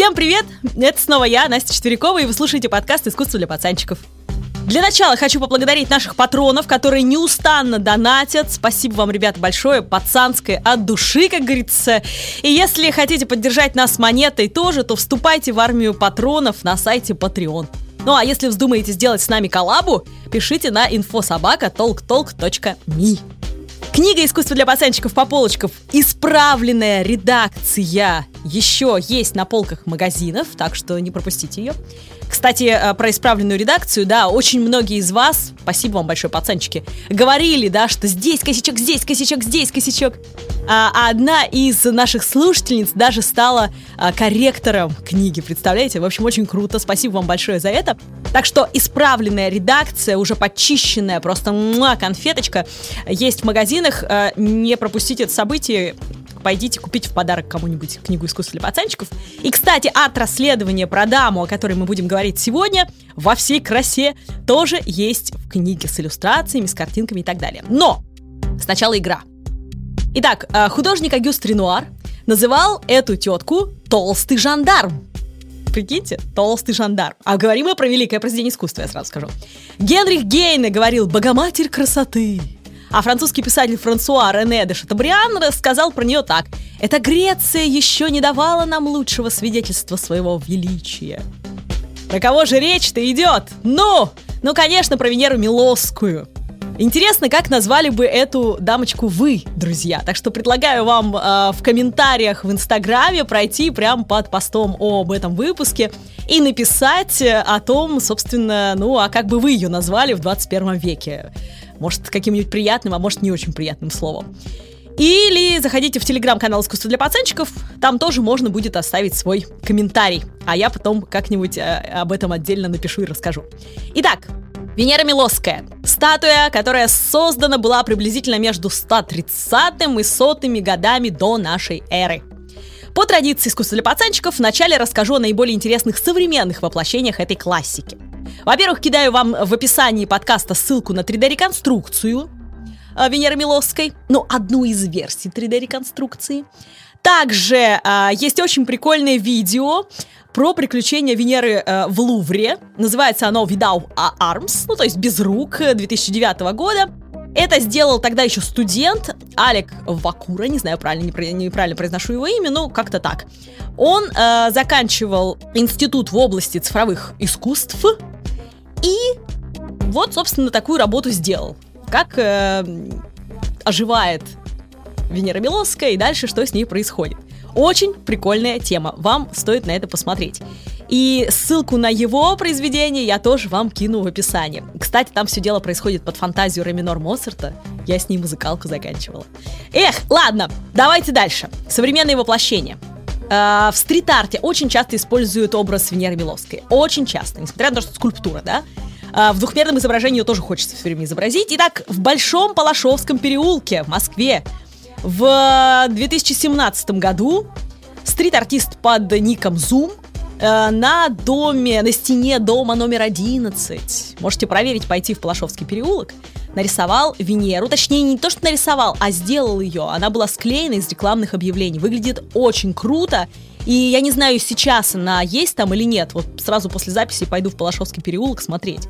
Всем 0.00 0.14
привет! 0.14 0.46
Это 0.80 0.98
снова 0.98 1.24
я, 1.24 1.46
Настя 1.46 1.74
Четверякова, 1.74 2.22
и 2.22 2.24
вы 2.24 2.32
слушаете 2.32 2.70
подкаст 2.70 3.06
«Искусство 3.06 3.36
для 3.36 3.46
пацанчиков». 3.46 3.98
Для 4.64 4.80
начала 4.80 5.14
хочу 5.14 5.38
поблагодарить 5.38 5.90
наших 5.90 6.16
патронов, 6.16 6.66
которые 6.66 7.02
неустанно 7.02 7.78
донатят. 7.78 8.50
Спасибо 8.50 8.94
вам, 8.94 9.10
ребята, 9.10 9.40
большое, 9.40 9.82
пацанское, 9.82 10.62
от 10.64 10.86
души, 10.86 11.28
как 11.28 11.42
говорится. 11.42 12.02
И 12.40 12.50
если 12.50 12.90
хотите 12.90 13.26
поддержать 13.26 13.74
нас 13.74 13.98
монетой 13.98 14.48
тоже, 14.48 14.84
то 14.84 14.96
вступайте 14.96 15.52
в 15.52 15.60
армию 15.60 15.92
патронов 15.92 16.64
на 16.64 16.78
сайте 16.78 17.12
Patreon. 17.12 17.66
Ну 18.06 18.14
а 18.14 18.24
если 18.24 18.48
вздумаете 18.48 18.92
сделать 18.92 19.20
с 19.20 19.28
нами 19.28 19.48
коллабу, 19.48 20.06
пишите 20.32 20.70
на 20.70 20.90
infosobaka.talktalk.me. 20.90 23.18
Книга 23.92 24.24
«Искусство 24.24 24.54
для 24.54 24.66
пацанчиков 24.66 25.12
по 25.12 25.26
полочкам» 25.26 25.70
исправленная 25.92 27.02
редакция 27.02 28.26
еще 28.44 28.98
есть 29.00 29.34
на 29.34 29.44
полках 29.44 29.84
магазинов, 29.86 30.48
так 30.56 30.76
что 30.76 30.98
не 31.00 31.10
пропустите 31.10 31.60
ее. 31.60 31.74
Кстати, 32.30 32.64
э, 32.64 32.94
про 32.94 33.10
исправленную 33.10 33.58
редакцию, 33.58 34.06
да, 34.06 34.28
очень 34.28 34.60
многие 34.60 34.98
из 34.98 35.10
вас, 35.10 35.52
спасибо 35.60 35.96
вам 35.96 36.06
большое, 36.06 36.30
пацанчики, 36.30 36.84
говорили, 37.08 37.68
да, 37.68 37.88
что 37.88 38.06
здесь 38.06 38.40
косячок, 38.40 38.78
здесь 38.78 39.04
косячок, 39.04 39.42
здесь 39.42 39.72
косячок. 39.72 40.14
А, 40.68 40.92
а 40.94 41.10
одна 41.10 41.44
из 41.44 41.84
наших 41.84 42.22
слушательниц 42.22 42.90
даже 42.94 43.22
стала 43.22 43.70
а, 43.96 44.12
корректором 44.12 44.94
книги, 45.04 45.40
представляете? 45.40 45.98
В 45.98 46.04
общем, 46.04 46.24
очень 46.24 46.46
круто, 46.46 46.78
спасибо 46.78 47.14
вам 47.14 47.26
большое 47.26 47.58
за 47.58 47.70
это. 47.70 47.98
Так 48.32 48.44
что 48.44 48.68
исправленная 48.72 49.48
редакция, 49.48 50.16
уже 50.16 50.36
почищенная, 50.36 51.18
просто 51.18 51.50
муа, 51.50 51.96
конфеточка, 51.96 52.66
есть 53.08 53.40
в 53.40 53.44
магазинах. 53.44 54.04
А, 54.08 54.32
не 54.36 54.76
пропустите 54.76 55.24
это 55.24 55.32
событие, 55.32 55.96
пойдите 56.40 56.80
купить 56.80 57.06
в 57.06 57.14
подарок 57.14 57.48
кому-нибудь 57.48 58.00
книгу 58.02 58.26
искусства 58.26 58.58
для 58.58 58.66
пацанчиков. 58.68 59.08
И, 59.42 59.50
кстати, 59.50 59.90
от 59.92 60.16
расследования 60.16 60.86
про 60.86 61.06
даму, 61.06 61.42
о 61.42 61.46
которой 61.46 61.74
мы 61.74 61.84
будем 61.84 62.06
говорить 62.06 62.38
сегодня, 62.38 62.88
во 63.16 63.34
всей 63.34 63.60
красе, 63.60 64.14
тоже 64.46 64.80
есть 64.84 65.32
в 65.34 65.48
книге 65.48 65.88
с 65.88 66.00
иллюстрациями, 66.00 66.66
с 66.66 66.74
картинками 66.74 67.20
и 67.20 67.24
так 67.24 67.38
далее. 67.38 67.64
Но 67.68 68.02
сначала 68.60 68.96
игра. 68.98 69.22
Итак, 70.14 70.46
э, 70.52 70.68
художник 70.68 71.12
Агюст 71.12 71.44
Ренуар 71.46 71.86
называл 72.26 72.82
эту 72.88 73.16
тетку 73.16 73.68
«толстый 73.88 74.36
жандарм». 74.38 75.06
Прикиньте, 75.72 76.18
толстый 76.34 76.72
жандарм. 76.72 77.14
А 77.24 77.36
говорим 77.36 77.66
мы 77.66 77.76
про 77.76 77.86
великое 77.86 78.18
произведение 78.18 78.50
искусства, 78.50 78.82
я 78.82 78.88
сразу 78.88 79.06
скажу. 79.08 79.28
Генрих 79.78 80.24
Гейне 80.24 80.70
говорил 80.70 81.06
«богоматерь 81.06 81.68
красоты». 81.68 82.40
А 82.90 83.02
французский 83.02 83.42
писатель 83.42 83.76
Франсуа 83.76 84.32
Рене 84.32 84.66
де 84.66 84.74
Шатабриан 84.74 85.36
рассказал 85.38 85.92
про 85.92 86.04
нее 86.04 86.22
так. 86.22 86.46
«Эта 86.80 86.98
Греция 86.98 87.64
еще 87.64 88.10
не 88.10 88.20
давала 88.20 88.64
нам 88.64 88.86
лучшего 88.86 89.28
свидетельства 89.28 89.96
своего 89.96 90.40
величия». 90.46 91.22
Про 92.08 92.18
кого 92.18 92.44
же 92.44 92.58
речь-то 92.58 93.00
идет? 93.08 93.44
Ну, 93.62 94.10
ну, 94.42 94.52
конечно, 94.52 94.98
про 94.98 95.08
Венеру 95.08 95.38
Милосскую. 95.38 96.26
Интересно, 96.76 97.28
как 97.28 97.50
назвали 97.50 97.90
бы 97.90 98.06
эту 98.06 98.56
дамочку 98.58 99.06
вы, 99.06 99.44
друзья. 99.54 100.00
Так 100.04 100.16
что 100.16 100.30
предлагаю 100.30 100.84
вам 100.84 101.14
э, 101.14 101.52
в 101.52 101.62
комментариях 101.62 102.42
в 102.42 102.50
Инстаграме 102.50 103.24
пройти 103.24 103.70
прямо 103.70 104.02
под 104.02 104.30
постом 104.30 104.76
об 104.80 105.12
этом 105.12 105.34
выпуске 105.34 105.92
и 106.26 106.40
написать 106.40 107.22
о 107.22 107.60
том, 107.60 108.00
собственно, 108.00 108.74
ну, 108.76 108.98
а 108.98 109.08
как 109.10 109.26
бы 109.26 109.38
вы 109.38 109.52
ее 109.52 109.68
назвали 109.68 110.14
в 110.14 110.20
21 110.20 110.72
веке. 110.78 111.32
Может, 111.80 112.08
каким-нибудь 112.08 112.50
приятным, 112.50 112.94
а 112.94 112.98
может, 112.98 113.22
не 113.22 113.32
очень 113.32 113.52
приятным 113.52 113.90
словом. 113.90 114.36
Или 114.98 115.58
заходите 115.60 115.98
в 115.98 116.04
телеграм-канал 116.04 116.60
«Искусство 116.60 116.88
для 116.88 116.98
пацанчиков», 116.98 117.50
там 117.80 117.98
тоже 117.98 118.20
можно 118.20 118.50
будет 118.50 118.76
оставить 118.76 119.14
свой 119.14 119.46
комментарий, 119.64 120.22
а 120.46 120.56
я 120.56 120.68
потом 120.68 121.02
как-нибудь 121.02 121.56
э, 121.56 121.76
об 121.94 122.12
этом 122.12 122.32
отдельно 122.32 122.68
напишу 122.68 123.02
и 123.02 123.06
расскажу. 123.06 123.44
Итак, 123.94 124.28
Венера 124.76 125.04
Милосская. 125.04 125.64
Статуя, 125.84 126.50
которая 126.50 126.86
создана 126.86 127.58
была 127.58 127.82
приблизительно 127.82 128.38
между 128.38 128.68
130 128.68 129.98
и 129.98 130.02
100 130.02 130.38
годами 130.60 131.08
до 131.08 131.38
нашей 131.38 131.82
эры. 131.90 132.22
По 132.94 133.04
традиции 133.06 133.48
искусства 133.48 133.76
для 133.76 133.82
пацанчиков 133.82 134.38
вначале 134.38 134.76
расскажу 134.76 135.14
о 135.14 135.18
наиболее 135.18 135.54
интересных 135.54 135.98
современных 135.98 136.62
воплощениях 136.62 137.20
этой 137.20 137.36
классики. 137.36 137.98
Во-первых, 138.44 138.80
кидаю 138.80 139.12
вам 139.12 139.32
в 139.32 139.54
описании 139.54 140.04
подкаста 140.04 140.54
ссылку 140.54 140.92
на 140.92 141.00
3D-реконструкцию 141.00 142.28
э, 142.96 143.08
Венеры 143.08 143.36
Милосской, 143.36 143.92
ну, 144.08 144.26
одну 144.28 144.64
из 144.64 144.86
версий 144.86 145.28
3D-реконструкции. 145.28 146.44
Также 147.02 147.80
э, 147.82 148.10
есть 148.12 148.40
очень 148.40 148.66
прикольное 148.66 149.18
видео 149.18 149.86
про 150.32 150.52
приключения 150.52 151.14
Венеры 151.14 151.62
э, 151.64 151.86
в 151.86 152.00
Лувре. 152.00 152.58
Называется 152.76 153.28
оно 153.28 153.44
«Without 153.44 153.88
Arms», 154.18 154.64
ну, 154.68 154.76
то 154.76 154.84
есть 154.84 154.96
«Без 154.96 155.20
рук» 155.20 155.60
2009 155.74 156.40
года. 156.54 156.90
Это 157.34 157.60
сделал 157.60 158.00
тогда 158.00 158.22
еще 158.22 158.40
студент 158.40 159.14
Алек 159.36 159.72
Вакура, 159.86 160.44
не 160.44 160.58
знаю, 160.58 160.78
правильно, 160.78 161.06
неправильно 161.32 161.76
произношу 161.76 162.14
его 162.14 162.26
имя, 162.26 162.50
но 162.50 162.68
как-то 162.68 162.98
так. 162.98 163.26
Он 163.76 164.04
э, 164.10 164.50
заканчивал 164.50 165.38
институт 165.54 166.10
в 166.10 166.16
области 166.16 166.58
цифровых 166.58 167.14
искусств 167.18 167.84
и 168.82 168.96
вот, 169.90 170.14
собственно, 170.14 170.50
такую 170.50 170.78
работу 170.78 171.10
сделал. 171.10 171.56
Как 171.88 172.18
э, 172.18 172.64
оживает 173.64 174.22
Венера 175.10 175.38
Милосская 175.38 175.90
и 175.90 175.96
дальше 175.96 176.26
что 176.26 176.44
с 176.44 176.52
ней 176.52 176.64
происходит. 176.64 177.18
Очень 177.54 177.94
прикольная 177.94 178.58
тема, 178.58 178.94
вам 178.96 179.28
стоит 179.32 179.66
на 179.66 179.72
это 179.72 179.88
посмотреть. 179.88 180.40
И 180.90 181.28
ссылку 181.30 181.76
на 181.76 181.88
его 181.88 182.36
произведение 182.36 183.04
я 183.04 183.20
тоже 183.20 183.48
вам 183.48 183.70
кину 183.70 184.02
в 184.02 184.08
описании. 184.08 184.64
Кстати, 184.78 185.12
там 185.14 185.28
все 185.28 185.40
дело 185.40 185.60
происходит 185.60 186.02
под 186.02 186.16
фантазию 186.16 186.64
Реминор 186.64 186.98
Моцарта. 186.98 187.54
Я 187.86 188.00
с 188.00 188.08
ней 188.08 188.18
музыкалку 188.18 188.66
заканчивала. 188.66 189.24
Эх, 189.72 189.94
ладно, 190.10 190.50
давайте 190.74 191.12
дальше. 191.12 191.48
Современные 191.68 192.16
воплощения. 192.16 192.76
Э, 193.30 193.70
в 193.72 193.76
стрит-арте 193.76 194.40
очень 194.40 194.68
часто 194.68 194.96
используют 194.96 195.54
образ 195.54 195.92
Венеры 195.92 196.16
Миловской. 196.16 196.64
Очень 196.70 197.06
часто, 197.06 197.40
несмотря 197.40 197.70
на 197.70 197.76
то, 197.76 197.82
что 197.82 197.94
скульптура, 197.94 198.42
да? 198.44 198.64
Э, 199.14 199.30
в 199.32 199.38
двухмерном 199.38 199.78
изображении 199.78 200.18
ее 200.18 200.24
тоже 200.24 200.42
хочется 200.42 200.74
все 200.74 200.84
время 200.84 201.04
изобразить. 201.04 201.46
Итак, 201.50 201.84
в 201.86 202.00
Большом 202.00 202.52
Палашовском 202.52 203.18
переулке 203.18 203.84
в 203.84 203.88
Москве 203.88 204.42
в 205.04 205.86
2017 205.88 206.90
году 206.92 207.46
стрит-артист 208.04 208.78
под 208.78 209.12
ником 209.12 209.54
Zoom 209.54 209.92
э, 210.40 210.70
на 210.70 211.08
доме, 211.08 211.82
на 211.82 211.92
стене 211.92 212.38
дома 212.38 212.74
номер 212.74 213.02
11, 213.02 214.16
можете 214.20 214.46
проверить, 214.46 214.86
пойти 214.86 215.14
в 215.14 215.20
Палашовский 215.20 215.66
переулок, 215.66 216.12
нарисовал 216.54 217.14
Венеру, 217.18 217.68
точнее 217.68 218.02
не 218.02 218.18
то, 218.18 218.30
что 218.30 218.44
нарисовал, 218.44 218.96
а 219.00 219.10
сделал 219.10 219.60
ее. 219.60 219.88
Она 219.88 220.10
была 220.10 220.26
склеена 220.26 220.74
из 220.74 220.88
рекламных 220.88 221.34
объявлений. 221.34 221.78
Выглядит 221.78 222.22
очень 222.34 222.74
круто. 222.74 223.28
И 223.66 223.72
я 223.72 224.00
не 224.00 224.10
знаю, 224.10 224.38
сейчас 224.38 224.94
она 224.94 225.22
есть 225.22 225.54
там 225.56 225.74
или 225.74 225.84
нет. 225.84 226.14
Вот 226.14 226.26
сразу 226.38 226.68
после 226.68 226.92
записи 226.92 227.26
пойду 227.26 227.50
в 227.50 227.56
Палашовский 227.56 228.02
переулок 228.02 228.40
смотреть. 228.40 228.88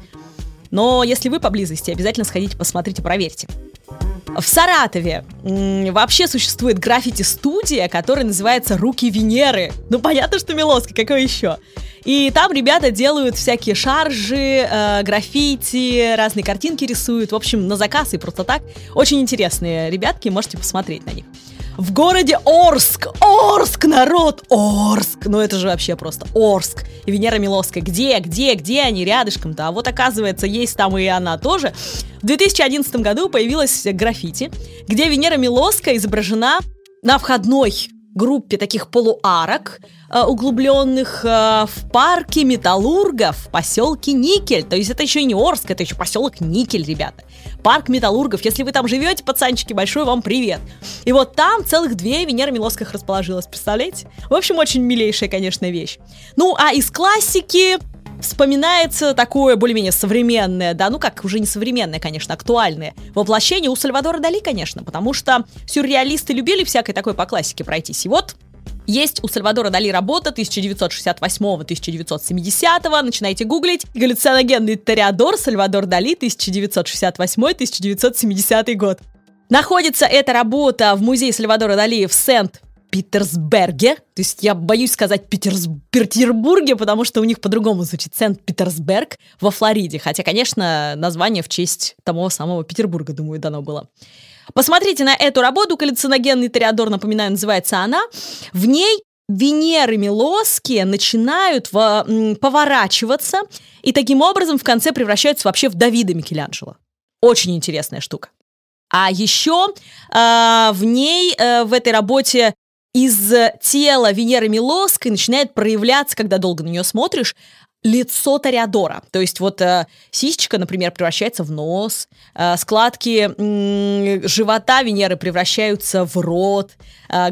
Но 0.71 1.03
если 1.03 1.29
вы 1.29 1.41
поблизости, 1.41 1.91
обязательно 1.91 2.25
сходите, 2.25 2.57
посмотрите, 2.57 3.03
проверьте. 3.03 3.49
В 4.27 4.43
Саратове 4.43 5.25
вообще 5.43 6.29
существует 6.29 6.79
граффити-студия, 6.79 7.89
которая 7.89 8.25
называется 8.25 8.79
«Руки 8.79 9.11
Венеры». 9.11 9.73
Ну, 9.89 9.99
понятно, 9.99 10.39
что 10.39 10.55
Милоска, 10.55 10.95
какой 10.95 11.25
еще? 11.25 11.59
И 12.05 12.31
там 12.33 12.53
ребята 12.53 12.91
делают 12.91 13.37
всякие 13.37 13.75
шаржи, 13.75 14.67
э, 14.71 15.03
граффити, 15.03 16.15
разные 16.17 16.45
картинки 16.45 16.85
рисуют. 16.85 17.33
В 17.33 17.37
общем, 17.37 17.67
на 17.67 17.77
заказ 17.77 18.15
и 18.15 18.19
просто 18.19 18.45
так. 18.45 18.63
Очень 18.95 19.21
интересные 19.21 19.91
ребятки, 19.91 20.29
можете 20.29 20.57
посмотреть 20.57 21.05
на 21.05 21.11
них 21.11 21.25
в 21.81 21.93
городе 21.95 22.39
Орск. 22.45 23.09
Орск, 23.21 23.87
народ, 23.87 24.45
Орск. 24.51 25.25
Ну 25.25 25.39
это 25.39 25.57
же 25.57 25.67
вообще 25.67 25.97
просто 25.97 26.27
Орск. 26.35 26.85
И 27.07 27.11
Венера 27.11 27.39
Миловская. 27.39 27.83
Где, 27.83 28.19
где, 28.19 28.55
где 28.55 28.83
они 28.83 29.05
рядышком-то? 29.05 29.69
А 29.69 29.73
вот 29.73 29.89
оказывается, 29.89 30.47
есть 30.47 30.77
там 30.77 30.97
и 30.99 31.07
она 31.07 31.39
тоже. 31.39 31.73
В 32.21 32.27
2011 32.27 32.97
году 32.97 33.31
появилась 33.31 33.87
граффити, 33.87 34.51
где 34.87 35.09
Венера 35.09 35.37
Миловская 35.37 35.97
изображена 35.97 36.59
на 37.03 37.19
входной 37.19 37.89
группе 38.15 38.57
таких 38.57 38.89
полуарок, 38.89 39.81
э, 40.13 40.23
углубленных 40.23 41.25
э, 41.25 41.67
в 41.67 41.91
парке 41.93 42.45
Металлургов 42.45 43.37
в 43.37 43.51
поселке 43.51 44.13
Никель. 44.13 44.65
То 44.65 44.77
есть 44.77 44.91
это 44.91 45.03
еще 45.03 45.23
не 45.25 45.35
Орск, 45.35 45.71
это 45.71 45.83
еще 45.83 45.95
поселок 45.95 46.41
Никель, 46.41 46.85
ребята. 46.85 47.25
Парк 47.63 47.89
Металлургов. 47.89 48.45
Если 48.45 48.63
вы 48.63 48.73
там 48.73 48.89
живете, 48.89 49.23
пацанчики, 49.23 49.73
большой 49.73 50.05
вам 50.05 50.23
привет. 50.23 50.61
И 51.05 51.13
вот 51.13 51.37
там 51.37 51.65
целых 51.65 51.95
две 51.95 52.25
Венера 52.25 52.51
Милоских 52.51 52.93
расположилась, 52.93 53.47
представляете? 53.47 54.11
В 54.29 54.35
общем, 54.35 54.59
очень 54.59 54.83
милейшая, 54.83 55.29
конечно, 55.29 55.71
вещь. 55.71 55.99
Ну, 56.37 56.57
а 56.59 56.73
из 56.73 56.91
классики 56.91 57.79
вспоминается 58.21 59.15
такое 59.15 59.57
более-менее 59.57 59.93
современное, 59.93 60.75
да, 60.75 60.91
ну 60.91 60.99
как, 60.99 61.25
уже 61.25 61.41
не 61.41 61.47
современное, 61.47 62.01
конечно, 62.01 62.35
актуальное 62.35 62.95
воплощение 63.15 63.71
у 63.71 63.77
Сальвадора 63.77 64.19
Дали, 64.19 64.41
конечно, 64.41 64.83
потому 64.85 65.13
что 65.13 65.45
сюрреалисты 65.67 66.33
любили 66.33 66.65
всякой 66.65 66.93
такой 66.93 67.15
по 67.15 67.27
классике 67.27 67.65
пройтись. 67.65 68.07
И 68.07 68.09
вот 68.09 68.35
Есть 68.87 69.23
у 69.23 69.29
Сальвадора 69.29 69.69
Дали 69.71 69.91
работа 69.91 70.35
1968-1970, 70.37 73.03
начинайте 73.03 73.45
гуглить. 73.45 73.87
Галлюциногенный 73.95 74.75
Тореадор 74.77 75.37
Сальвадор 75.37 75.87
Дали 75.87 76.17
1968-1970 76.17 78.75
год. 78.75 78.99
Находится 79.49 80.07
эта 80.07 80.33
работа 80.33 80.97
в 80.97 81.03
музее 81.03 81.33
Сальвадора 81.33 81.77
Дали 81.77 82.07
в 82.07 82.15
Сент 82.15 82.61
Питерсберге. 82.91 83.97
То 83.97 84.03
есть 84.19 84.43
я 84.43 84.55
боюсь 84.55 84.93
сказать 84.93 85.29
Питерс... 85.29 85.69
Петербурге, 85.91 86.77
потому 86.77 87.05
что 87.05 87.21
у 87.21 87.25
них 87.25 87.41
по-другому 87.41 87.85
звучит 87.85 88.15
Сент-Питерсберг 88.15 89.17
во 89.41 89.51
Флориде. 89.51 89.99
Хотя, 89.99 90.23
конечно, 90.23 90.95
название 90.97 91.43
в 91.43 91.49
честь 91.49 91.97
того 92.05 92.29
самого 92.31 92.65
Петербурга, 92.65 93.13
думаю, 93.13 93.41
дано 93.41 93.63
было. 93.63 93.89
Посмотрите 94.55 95.05
на 95.05 95.15
эту 95.15 95.41
работу. 95.41 95.77
Галлюциногенный 95.77 96.49
Тореадор, 96.49 96.91
напоминаю, 96.91 97.31
называется 97.31 97.79
она. 97.79 98.03
В 98.53 98.67
ней 98.67 99.03
Венеры 99.29 99.97
Милоские 99.97 100.85
начинают 100.85 101.73
в, 101.73 102.37
поворачиваться 102.41 103.43
и 103.83 103.93
таким 103.93 104.23
образом 104.23 104.59
в 104.59 104.65
конце 104.65 104.93
превращаются 104.93 105.47
вообще 105.47 105.69
в 105.69 105.75
Давида 105.75 106.15
Микеланджело. 106.15 106.77
Очень 107.21 107.57
интересная 107.57 108.01
штука. 108.01 108.31
А 108.93 109.09
еще 109.11 109.69
э, 110.13 110.71
в 110.73 110.85
ней, 110.85 111.33
э, 111.39 111.63
в 111.63 111.73
этой 111.73 111.93
работе, 111.93 112.55
из 112.93 113.33
тела 113.61 114.13
Венеры 114.13 114.49
Милоской 114.49 115.11
начинает 115.11 115.55
проявляться, 115.55 116.17
когда 116.17 116.39
долго 116.39 116.65
на 116.65 116.69
нее 116.69 116.85
смотришь, 116.85 117.37
лицо 117.83 118.39
Тореадора. 118.39 119.03
То 119.11 119.21
есть 119.21 119.41
вот 119.41 119.61
э, 119.63 119.87
сисечка, 120.11 120.59
например, 120.59 120.91
превращается 120.93 121.45
в 121.45 121.51
нос, 121.51 122.09
э, 122.35 122.57
складки 122.59 123.31
э, 123.35 124.29
живота 124.29 124.83
Венеры 124.83 125.17
превращаются 125.17 126.05
в 126.05 126.17
рот, 126.17 126.73
э, 127.09 127.31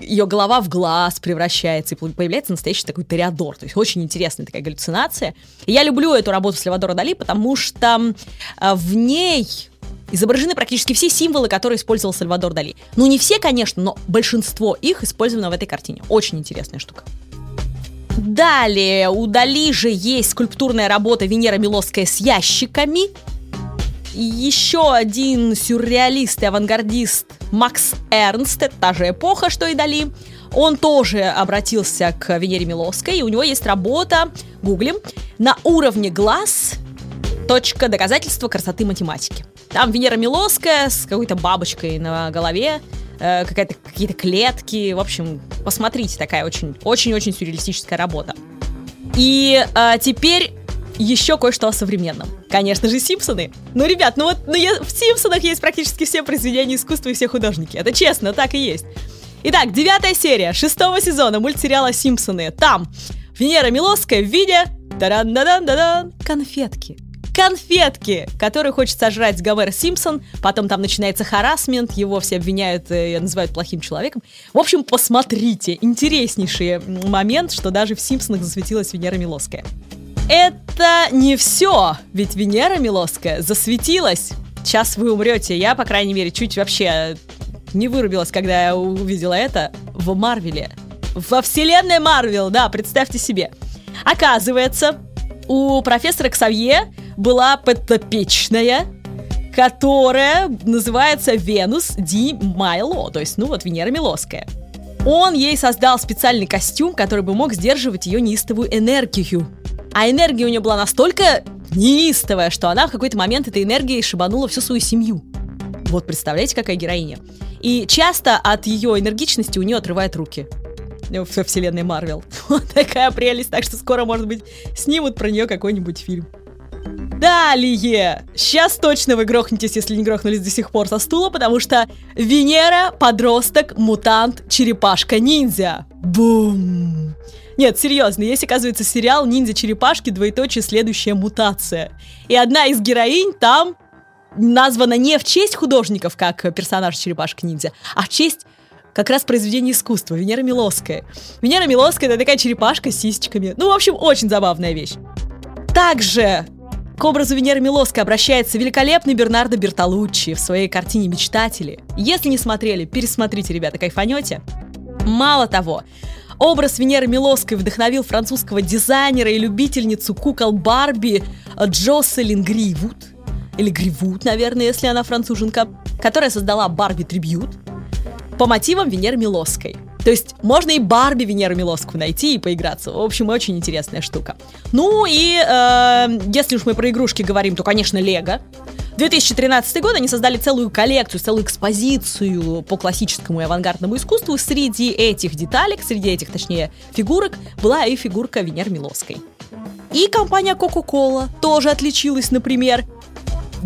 ее 0.00 0.26
голова 0.26 0.60
в 0.60 0.68
глаз 0.68 1.18
превращается, 1.18 1.94
и 1.94 1.98
появляется 1.98 2.52
настоящий 2.52 2.84
такой 2.84 3.04
Тореадор. 3.04 3.56
То 3.56 3.64
есть 3.64 3.76
очень 3.76 4.02
интересная 4.02 4.44
такая 4.44 4.60
галлюцинация. 4.60 5.34
И 5.64 5.72
я 5.72 5.82
люблю 5.82 6.12
эту 6.12 6.30
работу 6.30 6.58
Сальвадора 6.58 6.92
Дали, 6.92 7.14
потому 7.14 7.56
что 7.56 8.12
э, 8.60 8.74
в 8.74 8.94
ней 8.94 9.70
изображены 10.16 10.54
практически 10.54 10.92
все 10.92 11.08
символы, 11.08 11.48
которые 11.48 11.76
использовал 11.76 12.12
Сальвадор 12.12 12.52
Дали. 12.52 12.74
Ну, 12.96 13.06
не 13.06 13.18
все, 13.18 13.38
конечно, 13.38 13.82
но 13.82 13.96
большинство 14.08 14.74
их 14.74 15.04
использовано 15.04 15.50
в 15.50 15.52
этой 15.52 15.66
картине. 15.66 16.02
Очень 16.08 16.38
интересная 16.38 16.80
штука. 16.80 17.04
Далее, 18.16 19.10
у 19.10 19.26
Дали 19.26 19.72
же 19.72 19.90
есть 19.90 20.30
скульптурная 20.30 20.88
работа 20.88 21.26
Венера 21.26 21.58
Милосская 21.58 22.06
с 22.06 22.16
ящиками. 22.16 23.10
Еще 24.14 24.90
один 24.90 25.54
сюрреалист 25.54 26.42
и 26.42 26.46
авангардист 26.46 27.26
Макс 27.52 27.92
Эрнст, 28.10 28.62
это 28.62 28.74
та 28.80 28.94
же 28.94 29.10
эпоха, 29.10 29.50
что 29.50 29.66
и 29.66 29.74
Дали. 29.74 30.10
Он 30.54 30.78
тоже 30.78 31.24
обратился 31.24 32.14
к 32.18 32.38
Венере 32.38 32.64
Милосской, 32.64 33.18
и 33.18 33.22
у 33.22 33.28
него 33.28 33.42
есть 33.42 33.66
работа, 33.66 34.30
гуглим, 34.62 34.96
на 35.36 35.58
уровне 35.64 36.08
глаз, 36.08 36.76
точка 37.46 37.88
доказательства 37.88 38.48
красоты 38.48 38.84
математики. 38.84 39.44
Там 39.68 39.90
Венера 39.90 40.16
Милоская 40.16 40.90
с 40.90 41.06
какой-то 41.06 41.36
бабочкой 41.36 41.98
на 41.98 42.30
голове, 42.30 42.80
э, 43.20 43.44
какая-то, 43.44 43.74
какие-то 43.74 44.14
клетки. 44.14 44.92
В 44.92 45.00
общем, 45.00 45.40
посмотрите, 45.64 46.18
такая 46.18 46.44
очень-очень-очень 46.44 47.32
сюрреалистическая 47.32 47.96
работа. 47.96 48.34
И 49.16 49.64
э, 49.74 49.92
теперь 50.00 50.52
еще 50.98 51.36
кое-что 51.38 51.68
о 51.68 51.72
современном. 51.72 52.28
Конечно 52.50 52.88
же, 52.88 52.98
Симпсоны. 52.98 53.52
Ну, 53.74 53.86
ребят, 53.86 54.16
ну 54.16 54.24
вот 54.24 54.38
ну, 54.46 54.54
я, 54.54 54.82
в 54.82 54.90
Симпсонах 54.90 55.42
есть 55.42 55.60
практически 55.60 56.04
все 56.04 56.22
произведения 56.22 56.76
искусства 56.76 57.10
и 57.10 57.14
все 57.14 57.28
художники. 57.28 57.76
Это 57.76 57.92
честно, 57.92 58.32
так 58.32 58.54
и 58.54 58.58
есть. 58.58 58.86
Итак, 59.44 59.72
девятая 59.72 60.14
серия 60.14 60.52
шестого 60.52 61.00
сезона 61.00 61.38
мультсериала 61.38 61.92
«Симпсоны». 61.92 62.50
Там 62.50 62.90
Венера 63.38 63.70
Милоская 63.70 64.22
в 64.22 64.26
виде... 64.26 64.64
Таран-дан-дан-дан, 64.98 66.14
конфетки 66.24 66.96
конфетки, 67.36 68.26
которые 68.38 68.72
хочет 68.72 68.98
сожрать 68.98 69.42
Гомер 69.42 69.70
Симпсон. 69.70 70.24
Потом 70.40 70.68
там 70.68 70.80
начинается 70.80 71.22
харасмент, 71.22 71.92
его 71.92 72.18
все 72.20 72.36
обвиняют 72.36 72.90
и 72.90 72.94
э, 72.94 73.20
называют 73.20 73.52
плохим 73.52 73.80
человеком. 73.80 74.22
В 74.54 74.58
общем, 74.58 74.82
посмотрите. 74.84 75.76
Интереснейший 75.82 76.78
момент, 76.78 77.52
что 77.52 77.70
даже 77.70 77.94
в 77.94 78.00
Симпсонах 78.00 78.42
засветилась 78.42 78.94
Венера 78.94 79.16
Милоская. 79.16 79.64
Это 80.30 81.08
не 81.12 81.36
все, 81.36 81.98
ведь 82.14 82.34
Венера 82.36 82.78
Милоская 82.78 83.42
засветилась. 83.42 84.30
Сейчас 84.64 84.96
вы 84.96 85.12
умрете. 85.12 85.58
Я, 85.58 85.74
по 85.74 85.84
крайней 85.84 86.14
мере, 86.14 86.30
чуть 86.30 86.56
вообще 86.56 87.18
не 87.74 87.88
вырубилась, 87.88 88.30
когда 88.30 88.68
я 88.68 88.76
увидела 88.76 89.34
это 89.34 89.72
в 89.92 90.14
Марвеле. 90.14 90.70
Во 91.14 91.42
вселенной 91.42 91.98
Марвел, 91.98 92.48
да, 92.48 92.70
представьте 92.70 93.18
себе. 93.18 93.50
Оказывается, 94.04 95.00
у 95.48 95.80
профессора 95.82 96.28
Ксавье 96.28 96.92
была 97.16 97.56
подопечная, 97.56 98.86
которая 99.54 100.48
называется 100.64 101.34
Венус 101.34 101.92
Ди 101.96 102.34
Майло, 102.34 103.10
то 103.10 103.20
есть, 103.20 103.38
ну 103.38 103.46
вот, 103.46 103.64
Венера 103.64 103.90
Милоская. 103.90 104.46
Он 105.06 105.34
ей 105.34 105.56
создал 105.56 105.98
специальный 105.98 106.46
костюм, 106.46 106.92
который 106.92 107.22
бы 107.22 107.34
мог 107.34 107.54
сдерживать 107.54 108.06
ее 108.06 108.20
неистовую 108.20 108.68
энергию. 108.76 109.46
А 109.92 110.10
энергия 110.10 110.44
у 110.44 110.48
нее 110.48 110.60
была 110.60 110.76
настолько 110.76 111.44
неистовая, 111.70 112.50
что 112.50 112.68
она 112.68 112.86
в 112.86 112.90
какой-то 112.90 113.16
момент 113.16 113.48
этой 113.48 113.62
энергией 113.62 114.02
шибанула 114.02 114.48
всю 114.48 114.60
свою 114.60 114.80
семью. 114.80 115.24
Вот 115.86 116.06
представляете, 116.06 116.56
какая 116.56 116.76
героиня. 116.76 117.18
И 117.60 117.86
часто 117.86 118.36
от 118.36 118.66
ее 118.66 118.98
энергичности 118.98 119.58
у 119.58 119.62
нее 119.62 119.76
отрывают 119.76 120.16
руки 120.16 120.46
во 121.10 121.44
вселенной 121.44 121.82
Марвел. 121.82 122.24
Вот 122.48 122.64
такая 122.72 123.10
прелесть, 123.10 123.50
так 123.50 123.64
что 123.64 123.76
скоро, 123.76 124.04
может 124.04 124.26
быть, 124.26 124.44
снимут 124.76 125.16
про 125.16 125.30
нее 125.30 125.46
какой-нибудь 125.46 125.98
фильм. 125.98 126.26
Далее! 127.18 128.26
Сейчас 128.34 128.76
точно 128.76 129.16
вы 129.16 129.24
грохнетесь, 129.24 129.74
если 129.74 129.96
не 129.96 130.04
грохнулись 130.04 130.40
до 130.40 130.50
сих 130.50 130.70
пор 130.70 130.86
со 130.86 130.98
стула, 130.98 131.30
потому 131.30 131.60
что 131.60 131.86
Венера, 132.14 132.92
подросток, 132.92 133.76
мутант, 133.78 134.44
черепашка-ниндзя. 134.48 135.86
Бум! 135.94 137.14
Нет, 137.56 137.78
серьезно, 137.78 138.22
есть, 138.22 138.44
оказывается, 138.44 138.84
сериал 138.84 139.24
«Ниндзя-черепашки. 139.24 140.10
Двоеточие. 140.10 140.60
Следующая 140.60 141.14
мутация». 141.14 141.90
И 142.28 142.36
одна 142.36 142.66
из 142.66 142.80
героинь 142.80 143.32
там 143.32 143.76
названа 144.36 144.98
не 144.98 145.18
в 145.18 145.24
честь 145.24 145.56
художников, 145.56 146.16
как 146.16 146.54
персонаж 146.54 146.96
черепашка-ниндзя, 146.96 147.72
а 147.94 148.02
в 148.02 148.10
честь 148.10 148.46
как 148.96 149.10
раз 149.10 149.24
произведение 149.24 149.72
искусства, 149.72 150.14
Венера 150.14 150.40
Милоская. 150.40 151.04
Венера 151.42 151.66
Милоская— 151.66 152.08
это 152.08 152.18
такая 152.18 152.38
черепашка 152.38 152.90
с 152.90 152.96
сисечками. 152.96 153.52
Ну, 153.58 153.68
в 153.70 153.74
общем, 153.74 153.94
очень 153.94 154.30
забавная 154.30 154.72
вещь. 154.72 154.94
Также 155.74 156.46
к 156.96 157.04
образу 157.04 157.36
Венеры 157.36 157.60
Милоской 157.60 158.02
обращается 158.02 158.56
великолепный 158.56 159.12
Бернардо 159.12 159.58
Бертолуччи 159.58 160.32
в 160.32 160.40
своей 160.40 160.66
картине 160.68 161.08
«Мечтатели». 161.08 161.78
Если 161.98 162.30
не 162.30 162.38
смотрели, 162.38 162.86
пересмотрите, 162.86 163.52
ребята, 163.52 163.76
кайфанете. 163.76 164.40
Мало 165.04 165.46
того, 165.46 165.82
Образ 166.38 166.78
Венеры 166.78 167.06
Милоской 167.06 167.58
вдохновил 167.58 168.02
французского 168.02 168.62
дизайнера 168.62 169.30
и 169.30 169.38
любительницу 169.38 170.14
кукол 170.14 170.52
Барби 170.52 171.22
Джоселин 171.62 172.42
Гривуд, 172.42 172.96
или 173.58 173.68
Гривуд, 173.68 174.24
наверное, 174.24 174.64
если 174.64 174.86
она 174.86 175.02
француженка, 175.02 175.68
которая 176.00 176.30
создала 176.30 176.66
Барби 176.70 177.02
Трибьют 177.02 177.50
по 178.38 178.46
мотивам 178.46 178.88
Венеры 178.88 179.16
Милоской. 179.16 179.76
То 180.04 180.10
есть 180.10 180.36
можно 180.42 180.70
и 180.70 180.78
Барби 180.78 181.24
Венеру 181.24 181.56
Милоску 181.56 181.98
найти 181.98 182.36
и 182.36 182.38
поиграться. 182.38 182.92
В 182.92 183.00
общем, 183.00 183.28
очень 183.28 183.56
интересная 183.56 184.00
штука. 184.00 184.36
Ну 184.70 185.04
и 185.04 185.36
э, 185.36 186.18
если 186.32 186.56
уж 186.56 186.64
мы 186.64 186.74
про 186.74 186.90
игрушки 186.90 187.22
говорим, 187.22 187.56
то, 187.56 187.64
конечно, 187.64 187.98
Лего. 187.98 188.40
2013 188.98 189.82
год 189.82 189.96
они 189.96 190.08
создали 190.08 190.36
целую 190.36 190.70
коллекцию, 190.70 191.20
целую 191.20 191.44
экспозицию 191.44 192.62
по 192.62 192.76
классическому 192.76 193.40
и 193.40 193.44
авангардному 193.44 193.96
искусству. 193.96 194.38
Среди 194.38 194.90
этих 194.90 195.34
деталек, 195.34 195.82
среди 195.82 196.10
этих, 196.10 196.30
точнее, 196.30 196.70
фигурок, 196.92 197.32
была 197.60 197.84
и 197.84 197.96
фигурка 197.96 198.42
Венеры 198.42 198.70
Милоской. 198.70 199.16
И 199.92 200.08
компания 200.08 200.54
Coca-Cola 200.54 201.28
тоже 201.40 201.70
отличилась, 201.70 202.30
например. 202.30 202.84